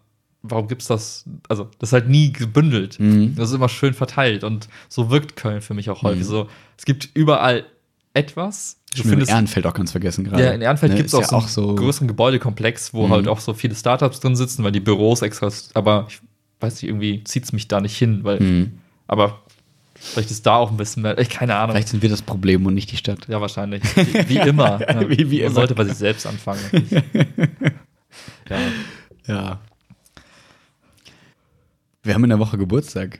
warum 0.51 0.67
gibt's 0.67 0.87
das? 0.87 1.25
Also, 1.49 1.69
das 1.79 1.89
ist 1.89 1.93
halt 1.93 2.09
nie 2.09 2.31
gebündelt. 2.31 2.99
Mhm. 2.99 3.35
Das 3.35 3.49
ist 3.49 3.55
immer 3.55 3.69
schön 3.69 3.93
verteilt 3.93 4.43
und 4.43 4.67
so 4.89 5.09
wirkt 5.09 5.35
Köln 5.35 5.61
für 5.61 5.73
mich 5.73 5.89
auch 5.89 6.03
häufig. 6.03 6.25
So, 6.25 6.47
es 6.77 6.85
gibt 6.85 7.09
überall 7.13 7.65
etwas. 8.13 8.77
Du 8.91 8.97
Ich 8.97 9.01
finde 9.01 9.09
findest, 9.11 9.31
Ehrenfeld 9.31 9.65
auch 9.67 9.73
ganz 9.73 9.91
vergessen 9.91 10.23
gerade. 10.23 10.43
ja, 10.43 10.51
in 10.51 10.61
Ehrenfeld 10.61 10.91
Ne, 10.93 10.97
gibt 10.97 11.07
es 11.09 11.13
auch, 11.13 11.31
ja 11.31 11.47
so 11.47 11.67
einen 11.67 11.75
größeren 11.77 12.07
Gebäudekomplex, 12.07 12.93
wo 12.93 13.07
Mhm. 13.07 13.11
halt 13.11 13.27
auch 13.27 13.39
so 13.39 13.53
viele 13.53 13.75
Startups 13.75 14.19
drin 14.21 14.35
sitzen, 14.35 14.63
weil 14.63 14.71
die 14.71 14.79
Büros 14.79 15.21
extra, 15.21 15.49
aber 15.73 16.07
ich 16.09 16.19
weiß 16.59 16.73
nicht, 16.81 16.83
irgendwie 16.89 17.23
zieht 17.25 17.43
es 17.43 17.53
mich 17.53 17.67
da 17.67 17.79
nicht 17.81 17.95
hin, 17.97 18.23
weil, 18.23 18.39
Mhm. 18.39 18.79
aber 19.07 19.41
vielleicht 19.93 20.31
ist 20.31 20.45
da 20.47 20.55
auch 20.55 20.71
ein 20.71 20.77
bisschen 20.77 21.03
mehr, 21.03 21.17
ich 21.19 21.29
keine 21.29 21.55
Ahnung. 21.55 21.75
Vielleicht 21.75 21.89
sind 21.89 22.01
wir 22.01 22.09
das 22.09 22.21
Problem 22.23 22.65
und 22.65 22.73
nicht 22.73 22.91
die 22.91 22.97
Stadt. 22.97 23.27
Ja, 23.27 23.39
wahrscheinlich. 23.41 23.83
Wie, 23.95 24.29
wie 24.29 24.37
immer. 24.37 24.79
ja. 24.81 25.01
Wie- 25.09 25.17
wie 25.29 25.37
Man 25.37 25.45
immer. 25.47 25.51
sollte 25.51 25.75
bei 25.75 25.83
sich 25.83 25.95
selbst 25.95 26.25
anfangen. 26.25 26.59
ja. 28.49 28.57
Ja. 29.27 29.59
Wir 32.07 32.13
haben 32.13 32.23
in 32.23 32.29
der 32.29 32.39
Woche 32.39 32.57
Geburtstag. 32.57 33.19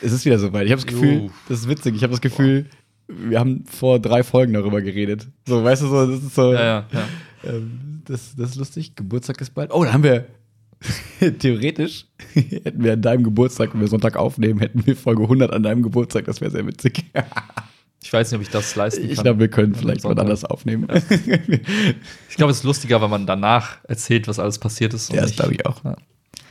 Es 0.00 0.12
ist 0.12 0.24
wieder 0.24 0.38
soweit. 0.38 0.66
Ich 0.66 0.72
habe 0.72 0.80
das 0.80 0.86
Gefühl, 0.86 1.14
Jo. 1.14 1.30
das 1.48 1.60
ist 1.60 1.68
witzig. 1.68 1.96
Ich 1.96 2.02
habe 2.04 2.12
das 2.12 2.20
Gefühl, 2.20 2.66
wir 3.08 3.40
haben 3.40 3.64
vor 3.66 3.98
drei 3.98 4.22
Folgen 4.22 4.52
darüber 4.52 4.80
geredet. 4.82 5.26
So, 5.48 5.64
weißt 5.64 5.82
du, 5.82 5.88
so, 5.88 6.06
das 6.06 6.22
ist 6.22 6.34
so. 6.34 6.52
Ja, 6.52 6.62
ja, 6.62 6.86
ja. 6.92 7.08
Ähm, 7.50 8.02
das, 8.04 8.36
das 8.36 8.50
ist 8.50 8.56
lustig. 8.56 8.94
Geburtstag 8.94 9.40
ist 9.40 9.52
bald. 9.52 9.72
Oh, 9.72 9.84
da 9.84 9.92
haben 9.92 10.04
wir. 10.04 10.26
Theoretisch 11.40 12.06
hätten 12.34 12.84
wir 12.84 12.92
an 12.92 13.02
deinem 13.02 13.24
Geburtstag, 13.24 13.74
wenn 13.74 13.80
wir 13.80 13.88
Sonntag 13.88 14.16
aufnehmen, 14.16 14.60
hätten 14.60 14.86
wir 14.86 14.94
Folge 14.94 15.22
100 15.22 15.52
an 15.52 15.64
deinem 15.64 15.82
Geburtstag. 15.82 16.26
Das 16.26 16.40
wäre 16.40 16.50
sehr 16.50 16.66
witzig. 16.66 17.04
Ich 18.06 18.12
weiß 18.12 18.30
nicht, 18.30 18.36
ob 18.36 18.42
ich 18.42 18.50
das 18.50 18.76
leisten 18.76 19.00
kann. 19.00 19.10
Ich 19.10 19.22
glaube, 19.22 19.40
wir 19.40 19.48
können 19.48 19.74
vielleicht 19.74 20.04
mal 20.04 20.16
anders 20.20 20.44
aufnehmen. 20.44 20.86
Ich 22.28 22.36
glaube, 22.36 22.50
es 22.50 22.58
ist 22.58 22.64
lustiger, 22.64 23.00
wenn 23.00 23.08
man 23.08 23.26
danach 23.26 23.78
erzählt, 23.84 24.28
was 24.28 24.38
alles 24.38 24.58
passiert 24.58 24.92
ist. 24.92 25.10
Ja, 25.10 25.22
das 25.22 25.34
glaube 25.34 25.54
ich 25.54 25.64
auch. 25.64 25.82
Ja. 25.84 25.96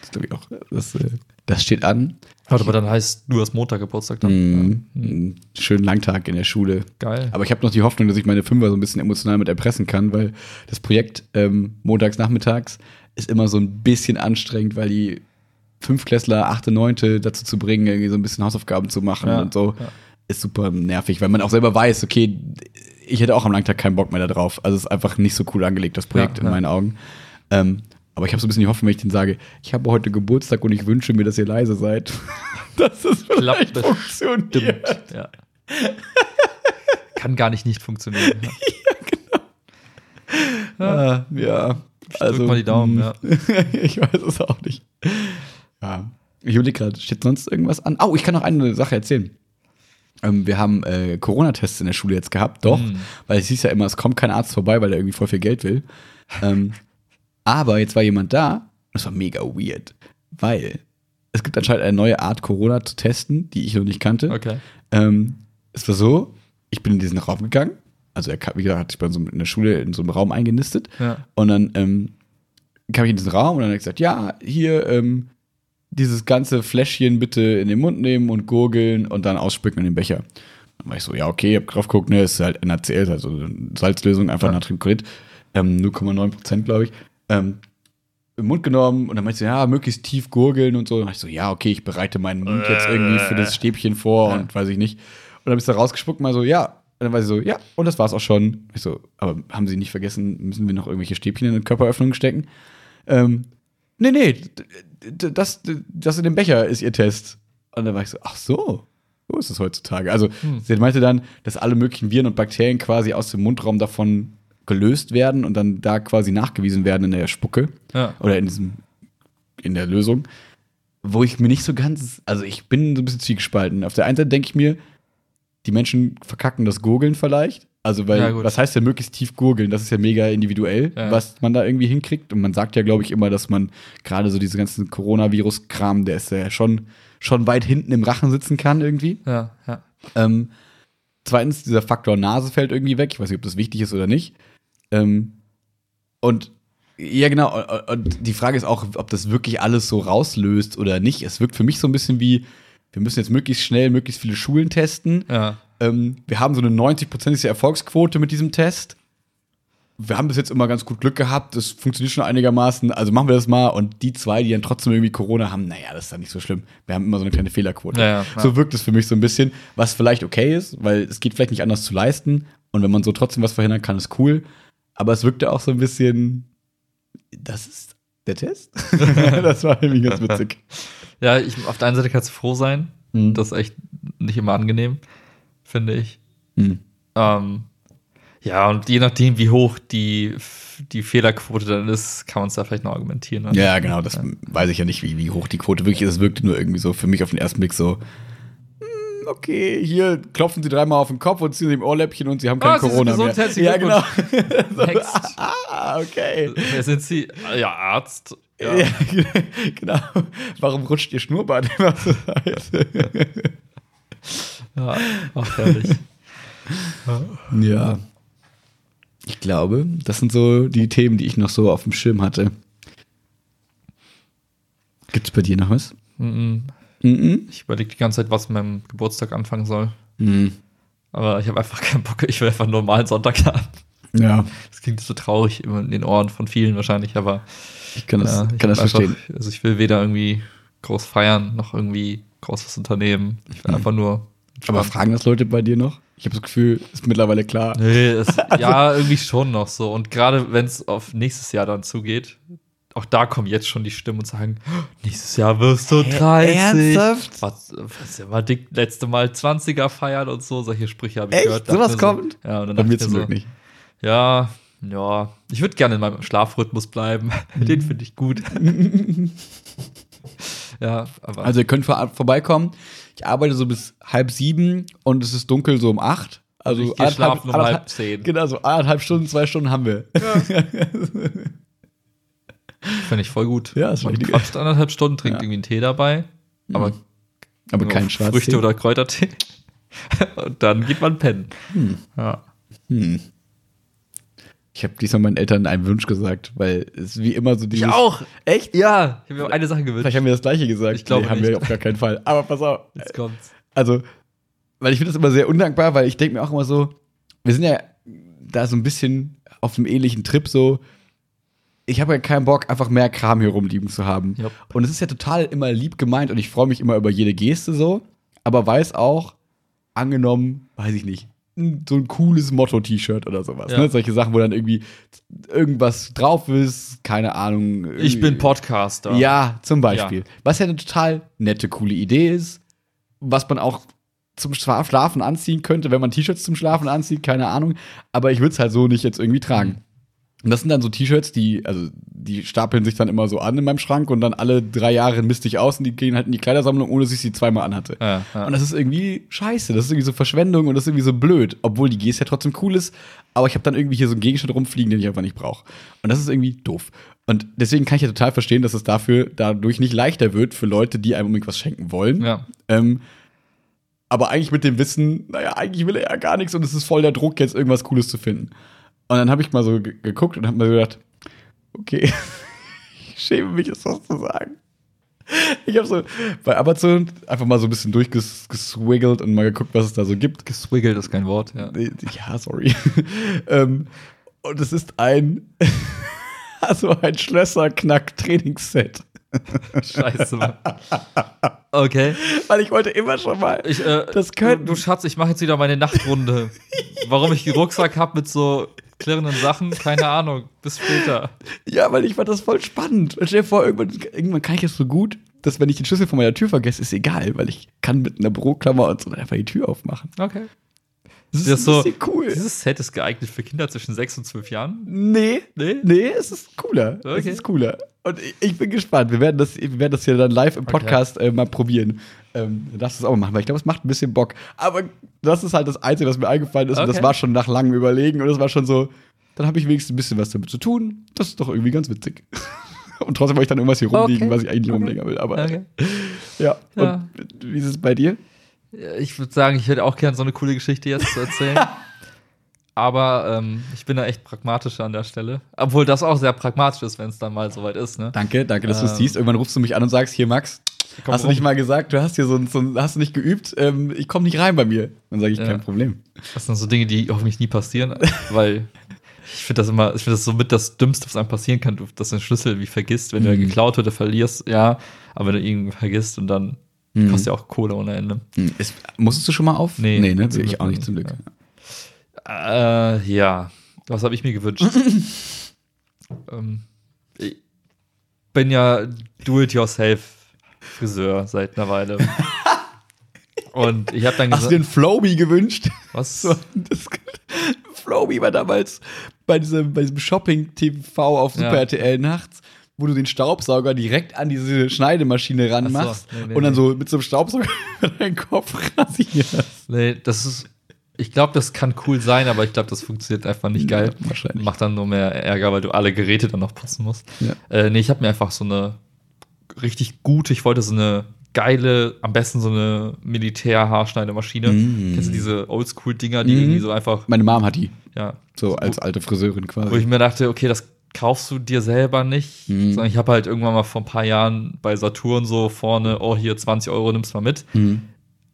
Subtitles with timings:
[0.04, 0.47] Das glaube ich auch.
[0.70, 1.10] Das, äh,
[1.45, 2.18] das steht an.
[2.49, 4.32] Warte, aber dann heißt, du hast Montag Geburtstag dann.
[4.68, 4.86] Mhm.
[4.95, 6.82] Einen Schönen Langtag in der Schule.
[6.99, 7.30] Geil.
[7.32, 9.47] Aber ich habe noch die Hoffnung, dass ich meine Fünfer so ein bisschen emotional mit
[9.47, 10.34] erpressen kann, weil
[10.68, 12.78] das Projekt ähm, montags nachmittags
[13.16, 15.22] ist immer so ein bisschen anstrengend, weil die
[15.80, 19.54] Fünfklässler, achte, neunte dazu zu bringen, irgendwie so ein bisschen Hausaufgaben zu machen Ja, und
[19.54, 19.88] so, ja.
[20.28, 22.39] ist super nervig, weil man auch selber weiß, okay,
[23.06, 24.64] ich hätte auch am Langtag keinen Bock mehr da drauf.
[24.64, 26.95] Also es ist einfach nicht so cool angelegt, das Projekt Ja, in meinen Augen.
[27.51, 27.82] Ähm,
[28.16, 30.11] aber ich habe so ein bisschen die Hoffnung, wenn ich denen sage, ich habe heute
[30.11, 32.11] Geburtstag und ich wünsche mir, dass ihr leise seid,
[32.78, 34.88] dass es vielleicht Klappt funktioniert.
[34.88, 35.11] Stimmt.
[35.14, 35.30] Ja.
[37.16, 38.39] Kann gar nicht nicht funktionieren.
[38.41, 38.49] Ja.
[40.80, 41.82] Ah, ja.
[42.20, 43.14] Also, drück mal die Daumen, mh,
[43.74, 44.84] ich weiß es auch nicht.
[45.82, 46.09] Ja.
[46.41, 47.97] Ich überlege gerade, steht sonst irgendwas an?
[48.03, 49.30] Oh, ich kann noch eine Sache erzählen.
[50.24, 52.97] Ähm, wir haben äh, Corona-Tests in der Schule jetzt gehabt, doch, Mhm.
[53.28, 55.39] weil es hieß ja immer, es kommt kein Arzt vorbei, weil er irgendwie voll viel
[55.39, 55.84] Geld will.
[56.41, 56.74] ähm,
[57.44, 59.96] aber jetzt war jemand da und es war mega weird,
[60.32, 60.80] weil
[61.32, 64.30] es gibt anscheinend eine neue Art, Corona zu testen, die ich noch nicht kannte.
[64.30, 64.58] Okay.
[64.91, 65.36] Ähm,
[65.74, 66.36] es war so,
[66.70, 67.72] ich bin in diesen Raum gegangen.
[68.14, 70.32] Also, er kam, wie gesagt, ich bei so in der Schule in so einem Raum
[70.32, 70.88] eingenistet.
[71.00, 71.26] Ja.
[71.34, 72.10] Und dann ähm,
[72.91, 75.30] kam ich in diesen Raum und dann hat er gesagt, ja, hier ähm,
[75.89, 79.96] dieses ganze Fläschchen bitte in den Mund nehmen und gurgeln und dann ausspucken in den
[79.96, 80.24] Becher.
[80.78, 84.30] Dann war ich so, ja, okay, hab drauf geguckt, ne, ist halt NaCl, also Salzlösung,
[84.30, 84.54] einfach Ja.
[84.54, 85.04] Natriumchlorid,
[85.56, 86.91] ähm, 0,9 Prozent, glaube ich.
[87.30, 87.59] Ähm,
[88.36, 90.99] im Mund genommen und dann meinte sie, ja, möglichst tief gurgeln und so.
[90.99, 94.34] Dann ich so, ja, okay, ich bereite meinen Mund jetzt irgendwie für das Stäbchen vor
[94.34, 94.99] und weiß ich nicht.
[95.45, 96.65] Und dann bist du rausgespuckt, mal so, ja.
[96.99, 98.69] Und dann war sie so, ja, und das war's auch schon.
[98.74, 102.13] Ich so, aber haben Sie nicht vergessen, müssen wir noch irgendwelche Stäbchen in eine Körperöffnung
[102.13, 102.47] stecken?
[103.07, 103.43] Ähm,
[103.97, 104.41] nee, nee,
[105.01, 107.38] das, das in dem Becher ist ihr Test.
[107.76, 108.88] Und dann war ich so, ach so,
[109.28, 110.11] so ist es heutzutage.
[110.11, 110.59] Also, Hm.
[110.61, 114.34] sie meinte dann, dass alle möglichen Viren und Bakterien quasi aus dem Mundraum davon
[114.66, 118.14] gelöst werden und dann da quasi nachgewiesen werden in der Spucke Ja.
[118.20, 118.74] oder in diesem,
[119.61, 120.24] in der Lösung.
[121.01, 123.84] Wo ich mir nicht so ganz, also ich bin so ein bisschen zwiegespalten.
[123.84, 124.78] Auf der einen Seite denke ich mir,
[125.66, 127.68] die Menschen verkacken das Gurgeln vielleicht.
[127.86, 129.70] Also, weil, Ja, was heißt ja möglichst tief gurgeln?
[129.70, 131.11] Das ist ja mega individuell, Ja.
[131.11, 132.32] was man da irgendwie hinkriegt.
[132.32, 133.70] Und man sagt ja, glaube ich, immer, dass man
[134.05, 136.88] gerade so diese ganzen Coronavirus-Kram, der ist ja schon,
[137.20, 139.20] schon weit hinten im Rachen sitzen kann irgendwie.
[139.26, 139.84] Ja, ja.
[140.16, 140.51] Ähm,
[141.26, 143.09] zweitens, dieser Faktor Nase fällt irgendwie weg.
[143.14, 144.34] Ich weiß nicht, ob das wichtig ist oder nicht.
[144.92, 145.34] Ähm,
[146.20, 146.52] und
[146.98, 147.64] ja, genau.
[147.88, 151.24] Und, die Frage ist auch, ob das wirklich alles so rauslöst oder nicht.
[151.24, 152.46] Es wirkt für mich so ein bisschen wie,
[152.92, 155.26] wir müssen jetzt möglichst schnell möglichst viele Schulen testen.
[155.30, 155.58] Ja.
[155.80, 158.96] Ähm, wir haben so eine 90-prozentige Erfolgsquote mit diesem Test.
[159.98, 161.56] Wir haben bis jetzt immer ganz gut Glück gehabt.
[161.56, 162.92] Das funktioniert schon einigermaßen.
[162.92, 163.68] Also machen wir das mal.
[163.68, 166.40] Und die zwei, die dann trotzdem irgendwie Corona haben, naja, das ist dann nicht so
[166.40, 166.64] schlimm.
[166.86, 168.00] Wir haben immer so eine kleine Fehlerquote.
[168.00, 168.26] Ja, ja.
[168.38, 171.34] So wirkt es für mich so ein bisschen, was vielleicht okay ist, weil es geht
[171.34, 172.48] vielleicht nicht anders zu leisten.
[172.72, 174.44] Und wenn man so trotzdem was verhindern kann, ist cool.
[174.96, 176.46] Aber es wirkte auch so ein bisschen,
[177.32, 177.96] das ist
[178.28, 178.72] der Test?
[178.91, 180.58] das war irgendwie ganz witzig.
[181.22, 182.91] Ja, ich, auf der einen Seite kannst du froh sein.
[183.12, 183.34] Mhm.
[183.34, 183.76] Das ist echt
[184.20, 184.98] nicht immer angenehm,
[185.64, 186.20] finde ich.
[186.56, 186.80] Hm.
[187.16, 187.64] Ähm,
[188.41, 190.36] ja, und je nachdem, wie hoch die,
[190.91, 193.44] die Fehlerquote dann ist, kann man es da vielleicht noch argumentieren.
[193.44, 193.52] Ne?
[193.54, 196.16] Ja, genau, das weiß ich ja nicht, wie, wie hoch die Quote wirklich ist.
[196.16, 198.00] Es wirkte nur irgendwie so für mich auf den ersten Blick so,
[199.28, 202.49] okay, hier klopfen sie dreimal auf den Kopf und ziehen sie im Ohrläppchen und sie
[202.49, 203.63] haben kein sie sind Corona gesund, mehr.
[203.63, 204.03] Ja, genau.
[204.86, 205.15] Next.
[205.38, 206.51] ah, okay.
[206.55, 207.28] Wer sind Sie?
[207.45, 208.36] Ah, Ja, Arzt.
[208.59, 208.76] Ja.
[208.76, 208.88] Ja.
[209.76, 209.99] genau.
[210.59, 212.71] Warum rutscht ihr Schnurrbart immer so weit?
[214.76, 214.97] ja.
[215.36, 215.89] Ach, herrlich.
[217.61, 217.99] ja.
[219.26, 222.51] Ich glaube, das sind so die Themen, die ich noch so auf dem Schirm hatte.
[225.11, 225.95] Gibt's bei dir noch was?
[226.17, 226.63] Mhm.
[227.04, 227.47] Mhm.
[227.49, 229.91] Ich überlege die ganze Zeit, was mit meinem Geburtstag anfangen soll.
[230.18, 230.54] Mhm.
[231.12, 232.24] Aber ich habe einfach keinen Bock.
[232.28, 233.62] Ich will einfach einen normalen Sonntag haben.
[234.16, 237.41] Ja, Das klingt so traurig immer in den Ohren von vielen wahrscheinlich, aber
[237.95, 239.16] ich kann das, ja, ich kann das einfach- verstehen.
[239.36, 240.41] Also ich will weder irgendwie
[240.84, 243.39] groß feiern, noch irgendwie groß was unternehmen.
[243.51, 243.76] Ich will Mhm.
[243.78, 244.12] einfach nur.
[244.68, 244.84] Aber entspannen.
[244.84, 245.99] fragen das Leute bei dir noch?
[246.16, 247.76] Ich habe das Gefühl, ist mittlerweile klar.
[247.80, 248.28] Nee, es,
[248.60, 249.91] ja, irgendwie schon noch so.
[249.91, 252.38] Und gerade wenn es auf nächstes Jahr dann zugeht,
[252.96, 256.56] auch da kommen jetzt schon die Stimmen und sagen, "Oh, nächstes Jahr wirst du 30.
[256.56, 257.41] ernsthaft?
[257.41, 261.38] Was, was ja mal dick, letzte Mal 20er feiern und so, solche Sprüche habe ich
[261.38, 261.46] Echt?
[261.46, 261.68] gehört.
[261.68, 262.38] Sowas mir kommt?
[262.44, 263.48] So, ja, und dann Bei mir zum so, Glück nicht.
[264.02, 264.50] Ja,
[264.82, 265.30] ja.
[265.52, 267.32] Ich würde gerne in meinem Schlafrhythmus bleiben.
[267.56, 268.41] Den finde ich gut.
[270.80, 271.46] ja, aber.
[271.46, 272.72] Also ihr könnt vor, vorbeikommen.
[273.16, 276.41] Ich arbeite so bis halb sieben und es ist dunkel so um acht.
[276.60, 278.24] Also ich schlafen um halb zehn.
[278.24, 280.06] Genau, so anderthalb Stunden, zwei Stunden haben wir.
[283.08, 283.74] Finde ich voll gut.
[283.76, 284.30] Ja, ist Man richtig.
[284.30, 285.44] quatscht anderthalb Stunden, trinkt Ja.
[285.44, 286.26] irgendwie einen Tee dabei.
[286.74, 286.92] Aber
[287.72, 288.32] Aber nur kein Schwarztee.
[288.38, 289.30] Früchte oder Kräutertee.
[290.36, 291.48] und dann geht man pennen.
[292.18, 292.44] Ja.
[292.90, 293.20] Hm.
[294.76, 297.92] Ich habe diesmal meinen Eltern einen Wunsch gesagt, weil es wie immer so dieses.
[298.46, 298.76] Echt?
[298.76, 299.22] Ja.
[299.26, 300.02] Ich habe mir eine Sache gewünscht.
[300.02, 300.96] Vielleicht haben wir das gleiche gesagt.
[300.96, 302.22] Ich glaube haben wir auf gar keinen Fall.
[302.26, 302.82] Aber pass auf.
[302.96, 303.52] Jetzt kommt's.
[303.76, 304.02] Also,
[304.80, 306.96] weil ich finde das immer sehr undankbar, weil ich denke mir auch immer so,
[307.44, 307.80] wir sind ja
[308.42, 310.80] da so ein bisschen auf einem ähnlichen Trip so.
[311.86, 314.36] Ich habe ja keinen Bock, einfach mehr Kram hier rumliegen zu haben.
[314.38, 314.52] Jupp.
[314.74, 317.34] Und es ist ja total immer lieb gemeint und ich freue mich immer über jede
[317.34, 318.02] Geste so,
[318.44, 319.36] aber weiß auch,
[319.94, 321.28] angenommen, weiß ich nicht,
[321.88, 323.72] so ein cooles Motto-T-Shirt oder sowas.
[323.72, 323.80] Ja.
[323.80, 323.90] Ne?
[323.90, 324.82] Solche Sachen, wo dann irgendwie
[325.54, 327.94] irgendwas drauf ist, keine Ahnung.
[328.00, 329.14] Ich bin Podcaster.
[329.16, 330.24] ja, zum Beispiel.
[330.44, 332.62] Was ja eine total nette, coole Idee ist,
[333.20, 333.82] was man auch
[334.36, 337.76] zum Schla- Schlafen anziehen könnte, wenn man T-Shirts zum Schlafen anzieht, keine Ahnung.
[338.12, 339.84] Aber ich würde es halt so nicht jetzt irgendwie tragen.
[340.44, 343.58] Und das sind dann so T-Shirts, die, also die stapeln sich dann immer so an
[343.58, 346.26] in meinem Schrank und dann alle drei Jahre misst ich aus und die gehen halt
[346.26, 347.96] in die Kleidersammlung, ohne dass ich sie zweimal anhatte.
[348.02, 348.46] Ja, ja.
[348.46, 351.14] Und das ist irgendwie scheiße, das ist irgendwie so Verschwendung und das ist irgendwie so
[351.14, 352.94] blöd, obwohl die Geste ja trotzdem cool ist,
[353.34, 355.64] aber ich habe dann irgendwie hier so einen Gegenstand rumfliegen, den ich einfach nicht brauche.
[356.02, 356.91] Und das ist irgendwie doof.
[357.26, 360.66] Und deswegen kann ich ja total verstehen, dass es dafür dadurch nicht leichter wird für
[360.66, 362.22] Leute, die einem unbedingt was schenken wollen.
[362.22, 362.46] Ja.
[362.68, 363.00] Ähm,
[364.10, 366.84] aber eigentlich mit dem Wissen, naja, eigentlich will er ja gar nichts und es ist
[366.84, 368.50] voll der Druck, jetzt irgendwas Cooles zu finden.
[369.08, 370.99] Und dann habe ich mal so ge- geguckt und habe mir gedacht,
[371.78, 372.12] okay,
[373.16, 374.51] ich schäme mich, es das zu sagen.
[375.66, 376.04] Ich habe so
[376.43, 380.18] bei Amazon einfach mal so ein bisschen durchgeswiggelt und mal geguckt, was es da so
[380.18, 380.45] gibt.
[380.45, 381.72] Geswiggelt ist kein Wort, ja.
[382.14, 382.76] Ja, sorry.
[383.47, 383.88] ähm,
[384.41, 385.54] und es ist ein,
[386.62, 389.01] also ein Schlösserknack-Trainingsset.
[389.82, 390.54] Scheiße, Mann.
[391.72, 392.16] Okay.
[392.47, 393.64] Weil ich wollte immer schon mal.
[393.66, 396.51] Ich, äh, Das könnten- du, du Schatz, ich mache jetzt wieder meine Nachtrunde.
[397.08, 398.68] Warum ich einen Rucksack habe mit so
[399.04, 400.49] klirrenden Sachen, keine Ahnung.
[400.62, 401.30] Bis später.
[401.68, 403.18] Ja, weil ich fand das voll spannend.
[403.18, 405.86] Und stell dir vor, irgendwann, irgendwann kann ich es so gut, dass wenn ich den
[405.86, 409.12] Schlüssel von meiner Tür vergesse, ist egal, weil ich kann mit einer Büroklammer und so
[409.12, 410.10] einfach die Tür aufmachen.
[410.20, 410.43] Okay.
[411.34, 412.28] Das ist, Das ist so, cool.
[412.34, 414.80] Dieses Set ist geeignet für Kinder zwischen 6 und 12 Jahren.
[414.86, 415.78] Nee, Nee?
[415.84, 417.00] nee, es ist cooler.
[417.00, 417.30] Es Okay.
[417.32, 417.78] ist cooler.
[418.04, 419.12] Und ich, ich bin gespannt.
[419.12, 422.00] Wir werden das, wir werden das hier dann live im Podcast äh, mal probieren.
[422.36, 424.36] Ähm, darfst du es auch mal machen, weil ich glaube, es macht ein bisschen Bock.
[424.58, 424.84] Aber
[425.22, 426.78] das ist halt das Einzige, was mir eingefallen ist.
[426.80, 427.04] Und das Okay.
[427.04, 428.22] war schon nach langem Überlegen.
[428.22, 428.90] Und das war schon so,
[429.36, 431.06] dann habe ich wenigstens ein bisschen was damit zu tun.
[431.16, 432.24] Das ist doch irgendwie ganz witzig.
[433.00, 434.36] und trotzdem wollte ich dann irgendwas hier rumliegen, Okay.
[434.36, 434.84] was ich eigentlich Okay.
[434.84, 435.18] rumlegen will.
[435.18, 435.62] Aber Okay.
[436.38, 436.58] ja.
[436.76, 437.08] Ja.
[437.16, 438.18] Und wie ist es bei dir?
[438.78, 441.59] Ja, Ich würde sagen, ich hätte auch gern so eine coole Geschichte jetzt zu erzählen.
[442.76, 445.41] Aber ähm, ich bin da echt pragmatisch an der Stelle.
[445.57, 448.09] Obwohl das auch sehr pragmatisch ist, wenn es dann mal soweit ist, ne?
[448.11, 448.97] Danke, danke, dass du es Ähm.
[448.97, 449.15] siehst.
[449.15, 450.59] Irgendwann rufst du mich an und sagst, hier Max,
[451.05, 451.30] hast du rum.
[451.36, 453.93] nicht mal gesagt, du hast hier so ein, so ein hast du nicht geübt, ähm,
[453.95, 454.89] ich komme nicht rein bei mir.
[455.11, 455.45] Dann sage ich, Ja.
[455.45, 456.01] kein Problem.
[456.34, 457.93] Das sind so Dinge, die hoffentlich nie passieren,
[458.32, 458.67] weil
[459.24, 461.76] ich finde das immer, ich finde das so mit das Dümmste, was einem passieren kann,
[461.76, 463.39] du, dass du den Schlüssel wie vergisst, wenn Mhm.
[463.39, 464.80] geklaut wird, oder verlierst, ja,
[465.13, 466.57] aber wenn du ihn vergisst und dann
[466.94, 467.12] Mhm.
[467.12, 468.20] kostet ja auch Kohle ohne Ende.
[468.58, 469.80] Ist, musstest du schon mal auf?
[469.80, 470.00] Nee.
[470.00, 470.32] nee ne?
[470.32, 471.08] Sehe ich auch nicht zum Glück.
[472.28, 473.52] Äh, ja.
[473.88, 474.64] Was habe ich mir gewünscht?
[476.32, 476.62] ähm,
[477.18, 477.38] ich
[478.34, 478.86] bin ja
[479.26, 481.98] Do-it-yourself-Friseur seit einer Weile.
[483.54, 485.70] Und ich habe dann Hast du dir gesagt, einen Flowbee gewünscht?
[485.91, 486.26] was?
[487.74, 488.80] Flowbee war damals
[489.28, 491.60] bei diesem, bei diesem Shopping-TV auf Super Ja.
[491.60, 492.41] RTL nachts,
[492.84, 496.90] wo du den Staubsauger direkt an diese Schneidemaschine ranmachst nee, nee, und dann so mit
[496.90, 497.48] so einem Staubsauger
[498.00, 499.70] deinen Kopf rasierst.
[499.70, 500.50] Nee, das ist.
[500.98, 503.96] Ich glaube, das kann cool sein, aber ich glaube, das funktioniert einfach nicht geil.
[504.00, 504.44] Ja, wahrscheinlich.
[504.44, 507.06] Macht dann nur mehr Ärger, weil du alle Geräte dann noch putzen musst.
[507.22, 507.34] Ja.
[507.50, 508.76] Äh, nee, ich habe mir einfach so eine
[509.62, 514.52] richtig gute, ich wollte so eine geile, am besten so eine Militär-Haarschneidemaschine.
[514.52, 514.92] Mm.
[514.94, 516.42] Kennst du diese Oldschool-Dinger, die Mhm.
[516.42, 519.86] irgendwie so einfach, Meine Mom hat die, ja, so als alte Friseurin wo ich quasi.
[519.86, 522.48] mir dachte, okay, das kaufst du dir selber nicht.
[522.50, 522.74] Mhm.
[522.74, 526.16] Sondern ich habe halt irgendwann mal vor ein paar Jahren bei Saturn so vorne, oh,
[526.16, 527.46] hier 20 Euro nimmst mal mit.
[527.54, 527.82] Mhm.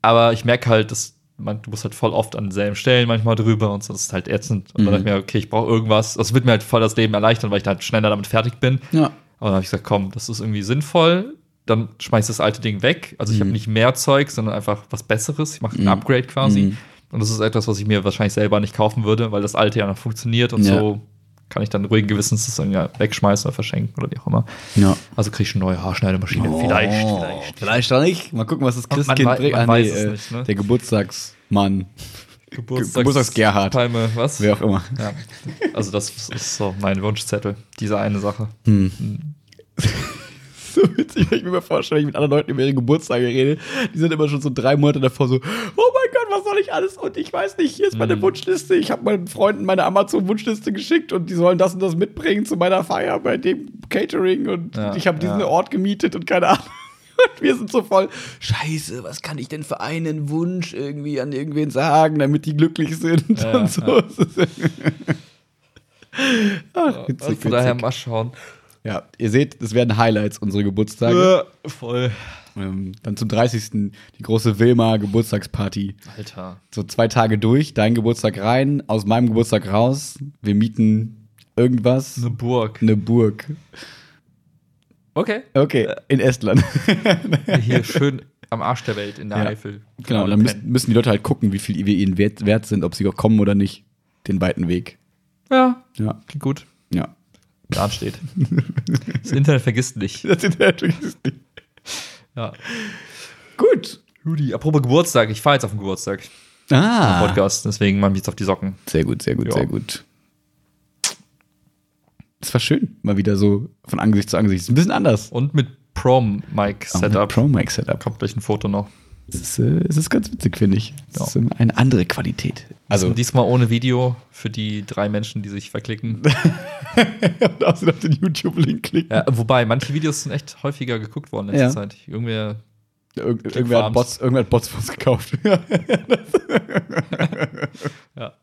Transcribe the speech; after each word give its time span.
Aber 0.01 0.34
ich 0.34 0.45
merke 0.45 0.70
halt, 0.70 0.91
dass 0.91 1.16
man, 1.38 1.62
du 1.62 1.70
musst 1.70 1.84
halt 1.86 1.95
voll 1.95 2.12
oft 2.12 2.36
an 2.36 2.45
denselben 2.45 2.76
Stellen 2.76 3.07
manchmal 3.07 3.36
drüber 3.36 3.72
und 3.74 3.82
so, 3.84 3.93
das 3.93 4.01
ist 4.03 4.14
halt 4.14 4.28
ätzend. 4.28 4.70
Und 4.76 4.86
dann 4.86 4.86
Mhm. 4.86 4.91
dachte 4.91 4.99
ich 5.10 5.14
mir, 5.16 5.20
okay, 5.20 5.38
ich 5.38 5.49
brauche 5.49 5.70
irgendwas. 5.70 6.16
Das 6.16 6.34
wird 6.34 6.43
mir 6.45 6.51
halt 6.51 6.64
voll 6.64 6.82
das 6.82 6.95
Leben 6.97 7.14
erleichtern, 7.14 7.49
weil 7.49 7.57
ich 7.57 7.64
dann 7.64 7.76
halt 7.76 7.84
schneller 7.84 8.10
damit 8.10 8.28
fertig 8.28 8.55
bin. 8.60 8.80
Ja. 8.91 9.05
Aber 9.39 9.47
dann 9.49 9.53
habe 9.53 9.64
ich 9.64 9.68
gesagt, 9.70 9.86
komm, 9.86 10.12
das 10.12 10.28
ist 10.28 10.41
irgendwie 10.41 10.64
sinnvoll. 10.64 11.36
Dann 11.66 11.88
schmeiß 11.99 12.28
das 12.28 12.41
alte 12.41 12.60
Ding 12.60 12.82
weg. 12.82 13.16
Also 13.20 13.32
ich 13.32 13.39
habe 13.39 13.47
Mhm. 13.49 13.53
nicht 13.53 13.68
mehr 13.68 13.93
Zeug, 13.93 14.32
sondern 14.32 14.53
einfach 14.55 14.84
was 14.89 15.03
Besseres. 15.03 15.53
Ich 15.55 15.62
mache 15.62 15.78
ein 15.78 15.84
Mhm. 15.84 15.88
Upgrade 15.88 16.24
quasi. 16.24 16.62
Mhm. 16.62 16.78
Und 17.12 17.22
das 17.22 17.30
ist 17.30 17.39
etwas, 17.39 17.68
was 17.70 17.80
ich 17.80 17.88
mir 17.88 18.03
wahrscheinlich 18.03 18.34
selber 18.34 18.60
nicht 18.60 18.76
kaufen 18.76 19.03
würde, 19.05 19.32
weil 19.32 19.41
das 19.41 19.55
alte 19.55 19.80
ja 19.80 19.88
noch 19.88 19.97
funktioniert 19.97 20.51
und 20.51 20.64
Ja. 20.66 20.78
so 20.80 21.01
kann 21.50 21.64
ich 21.64 21.70
dann 21.70 21.86
ruhigen 21.86 22.08
Gewissens 22.08 22.45
das 22.45 22.56
dann 22.56 22.72
ja 22.72 22.89
wegschmeißen 22.97 23.47
oder 23.47 23.54
verschenken 23.56 23.93
oder 24.02 24.12
wie 24.12 24.20
auch 24.20 24.28
immer. 24.28 24.45
ja. 24.76 24.95
Also 25.16 25.32
kriege 25.32 25.50
ich 25.50 25.56
eine 25.56 25.66
neue 25.66 25.82
Haarschneidemaschine. 25.82 26.47
vielleicht, 26.60 27.08
vielleicht. 27.08 27.60
Vielleicht 27.60 27.93
auch 27.93 28.02
nicht. 28.02 28.32
Mal 28.34 28.45
gucken, 28.45 28.66
was 28.66 28.76
das 28.76 28.88
Man- 28.89 28.97
man 29.00 29.06
Christkind 29.06 29.30
wei- 29.30 29.36
bringt. 29.38 29.54
man 29.54 29.70
Ah, 29.70 29.78
nee, 29.80 29.89
äh, 29.89 30.12
nicht, 30.12 30.32
ne? 30.32 30.43
Der 30.43 30.56
Geburtstagsmann, 30.56 31.86
Geburtstags 32.52 32.93
Geburtstags-Gerhard. 32.93 33.74
Palme, 33.74 34.10
was? 34.16 34.41
wer 34.41 34.54
auch 34.54 34.62
immer. 34.62 34.84
Ja. 34.97 35.12
Also 35.74 35.91
das 35.91 36.10
ist 36.30 36.56
so 36.58 36.74
mein 36.82 37.02
Wunschzettel, 37.02 37.56
diese 37.80 38.00
eine 38.00 38.20
Sache. 38.20 38.47
Hm. 38.66 38.91
so 40.74 40.82
witzig, 40.97 41.30
wenn 41.30 41.39
ich 41.39 41.43
mir 41.45 41.51
mal 41.51 41.61
vorstelle, 41.61 41.97
wenn 41.99 42.03
ich 42.03 42.13
mit 42.13 42.15
anderen 42.15 42.32
Leuten 42.32 42.51
über 42.51 42.61
ihre 42.61 42.74
Geburtstage 42.74 43.26
rede. 43.26 43.57
Die 43.93 43.97
sind 43.97 44.11
immer 44.13 44.28
schon 44.30 44.41
so 44.41 44.49
drei 44.53 44.76
Monate 44.78 44.99
davor 44.99 45.28
so, 45.28 45.36
oh 45.36 45.39
mein 45.39 46.11
Gott, 46.13 46.28
was 46.38 46.43
soll 46.43 46.57
ich 46.59 46.74
alles? 46.74 46.97
Und 46.97 47.17
ich 47.17 47.32
weiß 47.32 47.57
nicht, 47.57 47.76
hier 47.76 47.88
ist 47.88 47.97
meine 47.97 48.15
Mhm. 48.15 48.22
Wunschliste. 48.22 48.76
Ich 48.76 48.91
habe 48.91 49.03
meinen 49.03 49.28
Freunden 49.28 49.65
meine 49.65 49.84
Amazon-Wunschliste 49.84 50.72
geschickt 50.74 51.13
und 51.13 51.30
die 51.30 51.34
sollen 51.36 51.57
das 51.57 51.74
und 51.74 51.82
das 51.82 51.95
mitbringen 51.95 52.45
zu 52.45 52.55
meiner 52.55 52.84
Feier 52.84 53.20
bei 53.20 53.38
dem 53.38 53.70
Catering 53.89 54.47
und 54.47 54.76
Ja, 54.76 54.95
ich 54.95 55.07
habe 55.07 55.20
diesen 55.20 55.39
ja. 55.39 55.45
Ort 55.47 55.72
gemietet 55.72 56.15
und 56.15 56.26
keine 56.28 56.47
Ahnung. 56.49 56.63
Und 57.36 57.41
wir 57.41 57.53
sind 57.53 57.70
so 57.70 57.84
voll, 57.84 58.07
scheiße, 58.39 59.03
was 59.03 59.22
kann 59.22 59.38
ich 59.39 59.49
denn 59.49 59.63
für 59.63 59.82
einen 59.82 60.30
Wunsch 60.30 60.74
irgendwie 60.74 61.20
an 61.20 61.34
irgendwen 61.34 61.70
sagen, 61.70 62.17
damit 62.17 62.45
die 62.45 62.55
glücklich 62.55 62.95
sind 62.97 63.26
Ja, 63.43 63.57
und 63.57 63.70
so. 63.70 63.82
ja. 63.82 64.03
Ach, 66.74 67.07
witzig, 67.07 67.28
Also 67.28 67.36
von 67.41 67.51
daher 67.51 67.72
witzig. 67.72 67.82
mal 67.82 67.91
schauen. 67.91 68.32
Ja, 68.84 69.03
ihr 69.17 69.30
seht, 69.30 69.61
das 69.61 69.73
werden 69.73 69.97
Highlights, 69.97 70.38
unsere 70.38 70.63
Geburtstage. 70.63 71.45
Äh, 71.63 71.69
voll. 71.69 72.11
Ähm, 72.55 72.93
dann 73.03 73.17
zum 73.17 73.27
30. 73.27 73.91
die 74.17 74.21
große 74.23 74.57
Wilma 74.59 74.97
Geburtstagsparty. 74.97 75.95
Alter. 76.17 76.59
So 76.73 76.84
zwei 76.84 77.07
Tage 77.07 77.38
durch, 77.38 77.74
dein 77.74 77.93
Geburtstag 77.93 78.37
rein, 78.39 78.82
aus 78.87 79.05
meinem 79.05 79.28
Geburtstag 79.28 79.71
raus. 79.71 80.17
Wir 80.41 80.55
mieten 80.55 81.28
irgendwas. 81.55 82.17
Eine 82.17 82.29
Burg. 82.32 82.82
Eine 82.82 82.95
Burg. 82.97 83.45
Okay. 85.13 85.41
Okay, 85.54 85.93
in 86.08 86.20
Estland. 86.20 86.63
Hier 87.62 87.83
schön 87.83 88.21
am 88.49 88.62
Arsch 88.62 88.83
der 88.83 88.95
Welt 88.95 89.20
in 89.20 89.29
der 89.29 89.39
Ja. 89.39 89.45
Eifel. 89.45 89.82
genau, 90.08 90.24
und 90.24 90.29
dann 90.32 90.41
müssen, 90.41 90.67
müssen 90.70 90.87
die 90.91 90.95
Leute 90.95 91.09
halt 91.09 91.24
gucken, 91.24 91.51
wie 91.51 91.59
viel 91.59 91.86
wir 91.86 91.95
ihnen 91.95 92.17
wert, 92.17 92.45
wert 92.45 92.66
sind, 92.66 92.83
ob 92.83 92.95
sie 92.95 93.05
auch 93.08 93.16
kommen 93.16 93.39
oder 93.39 93.55
nicht. 93.55 93.83
Den 94.28 94.41
weiten 94.41 94.67
Weg. 94.67 94.97
Ja, 95.51 95.83
Ja, 95.97 96.21
klingt 96.28 96.43
gut. 96.43 96.66
ja. 96.93 97.16
Plan 97.70 97.91
steht. 97.91 98.16
Das 99.24 99.32
Internet 99.32 99.62
vergisst 99.62 99.97
nicht. 99.97 100.24
Das 100.25 100.41
sind 100.41 100.59
natürlich 100.59 100.96
Ja. 102.36 102.54
Gut. 103.58 104.01
Rudi, 104.25 104.54
apropos 104.54 104.82
Geburtstag, 104.82 105.29
ich 105.29 105.41
fahre 105.41 105.55
jetzt 105.55 105.63
auf 105.66 105.71
den 105.71 105.79
Geburtstag. 105.79 106.21
Ah. 106.71 107.25
Podcast, 107.25 107.66
deswegen 107.66 108.00
mache 108.00 108.12
ich 108.12 108.17
jetzt 108.17 108.29
auf 108.29 108.36
die 108.36 108.43
Socken. 108.43 108.75
Sehr 108.87 109.04
gut, 109.04 109.21
sehr 109.21 109.36
gut, 109.36 109.47
Ja. 109.47 109.54
sehr 109.54 109.66
gut. 109.66 110.04
es 112.41 112.54
war 112.54 112.62
schön, 112.62 112.97
mal 113.01 113.17
wieder 113.17 113.36
so 113.36 113.70
von 113.86 114.00
Angesicht 114.00 114.29
zu 114.29 114.37
Angesicht. 114.37 114.63
Ist 114.63 114.70
ein 114.70 114.75
bisschen 114.75 114.91
anders. 114.91 115.29
Und 115.29 115.54
mit 115.54 115.67
Prom-Mic-Setup. 115.93 117.29
Pro-Mic-Setup. 117.29 118.01
Kommt 118.04 118.20
gleich 118.20 118.36
ein 118.36 118.41
Foto 118.41 118.67
noch. 118.67 118.87
Es 119.28 119.36
ist, 119.41 119.59
äh, 119.59 119.83
es 119.89 119.97
ist 119.97 120.09
ganz 120.09 120.32
witzig, 120.32 120.58
finde 120.58 120.78
ich. 120.78 120.93
Es 121.13 121.20
Ja. 121.20 121.25
ist 121.25 121.37
eine 121.59 121.78
andere 121.78 122.05
Qualität. 122.05 122.66
Also, 122.89 123.11
Diesmal 123.11 123.45
ohne 123.45 123.70
Video 123.70 124.16
für 124.32 124.49
die 124.49 124.83
drei 124.86 125.09
Menschen, 125.09 125.41
die 125.43 125.49
sich 125.49 125.70
verklicken. 125.71 126.21
und 127.41 127.63
außerdem 127.63 127.93
auf 127.93 127.99
den 127.99 128.11
YouTube-Link 128.13 128.83
klicken. 128.83 129.16
ja, 129.16 129.25
wobei, 129.29 129.66
manche 129.66 129.93
Videos 129.93 130.24
sind 130.24 130.32
echt 130.32 130.61
häufiger 130.63 130.97
geguckt 130.99 131.32
worden 131.32 131.49
in 131.49 131.55
letzter 131.55 131.82
Ja. 131.82 131.89
Zeit. 131.89 131.95
Irgendwer. 132.07 132.55
Irgend, 133.16 133.55
irgendwer, 133.55 133.86
hat. 133.86 133.93
Bots, 133.93 134.17
irgendwer 134.17 134.41
hat 134.41 134.49
Bots 134.49 134.67
für 134.70 134.78
uns 134.78 134.87
gekauft. 134.91 135.37
Ja. 138.16 138.33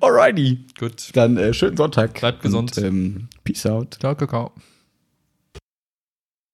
Alrighty. 0.00 0.64
Gut. 0.78 1.10
Dann 1.14 1.36
äh, 1.36 1.52
schönen 1.52 1.76
Sonntag. 1.76 2.14
Bleibt 2.14 2.40
gesund. 2.42 2.76
Und, 2.78 2.84
ähm, 2.84 3.28
peace 3.44 3.66
out. 3.66 3.96
Ciao, 4.00 4.14
Kakao. 4.14 4.52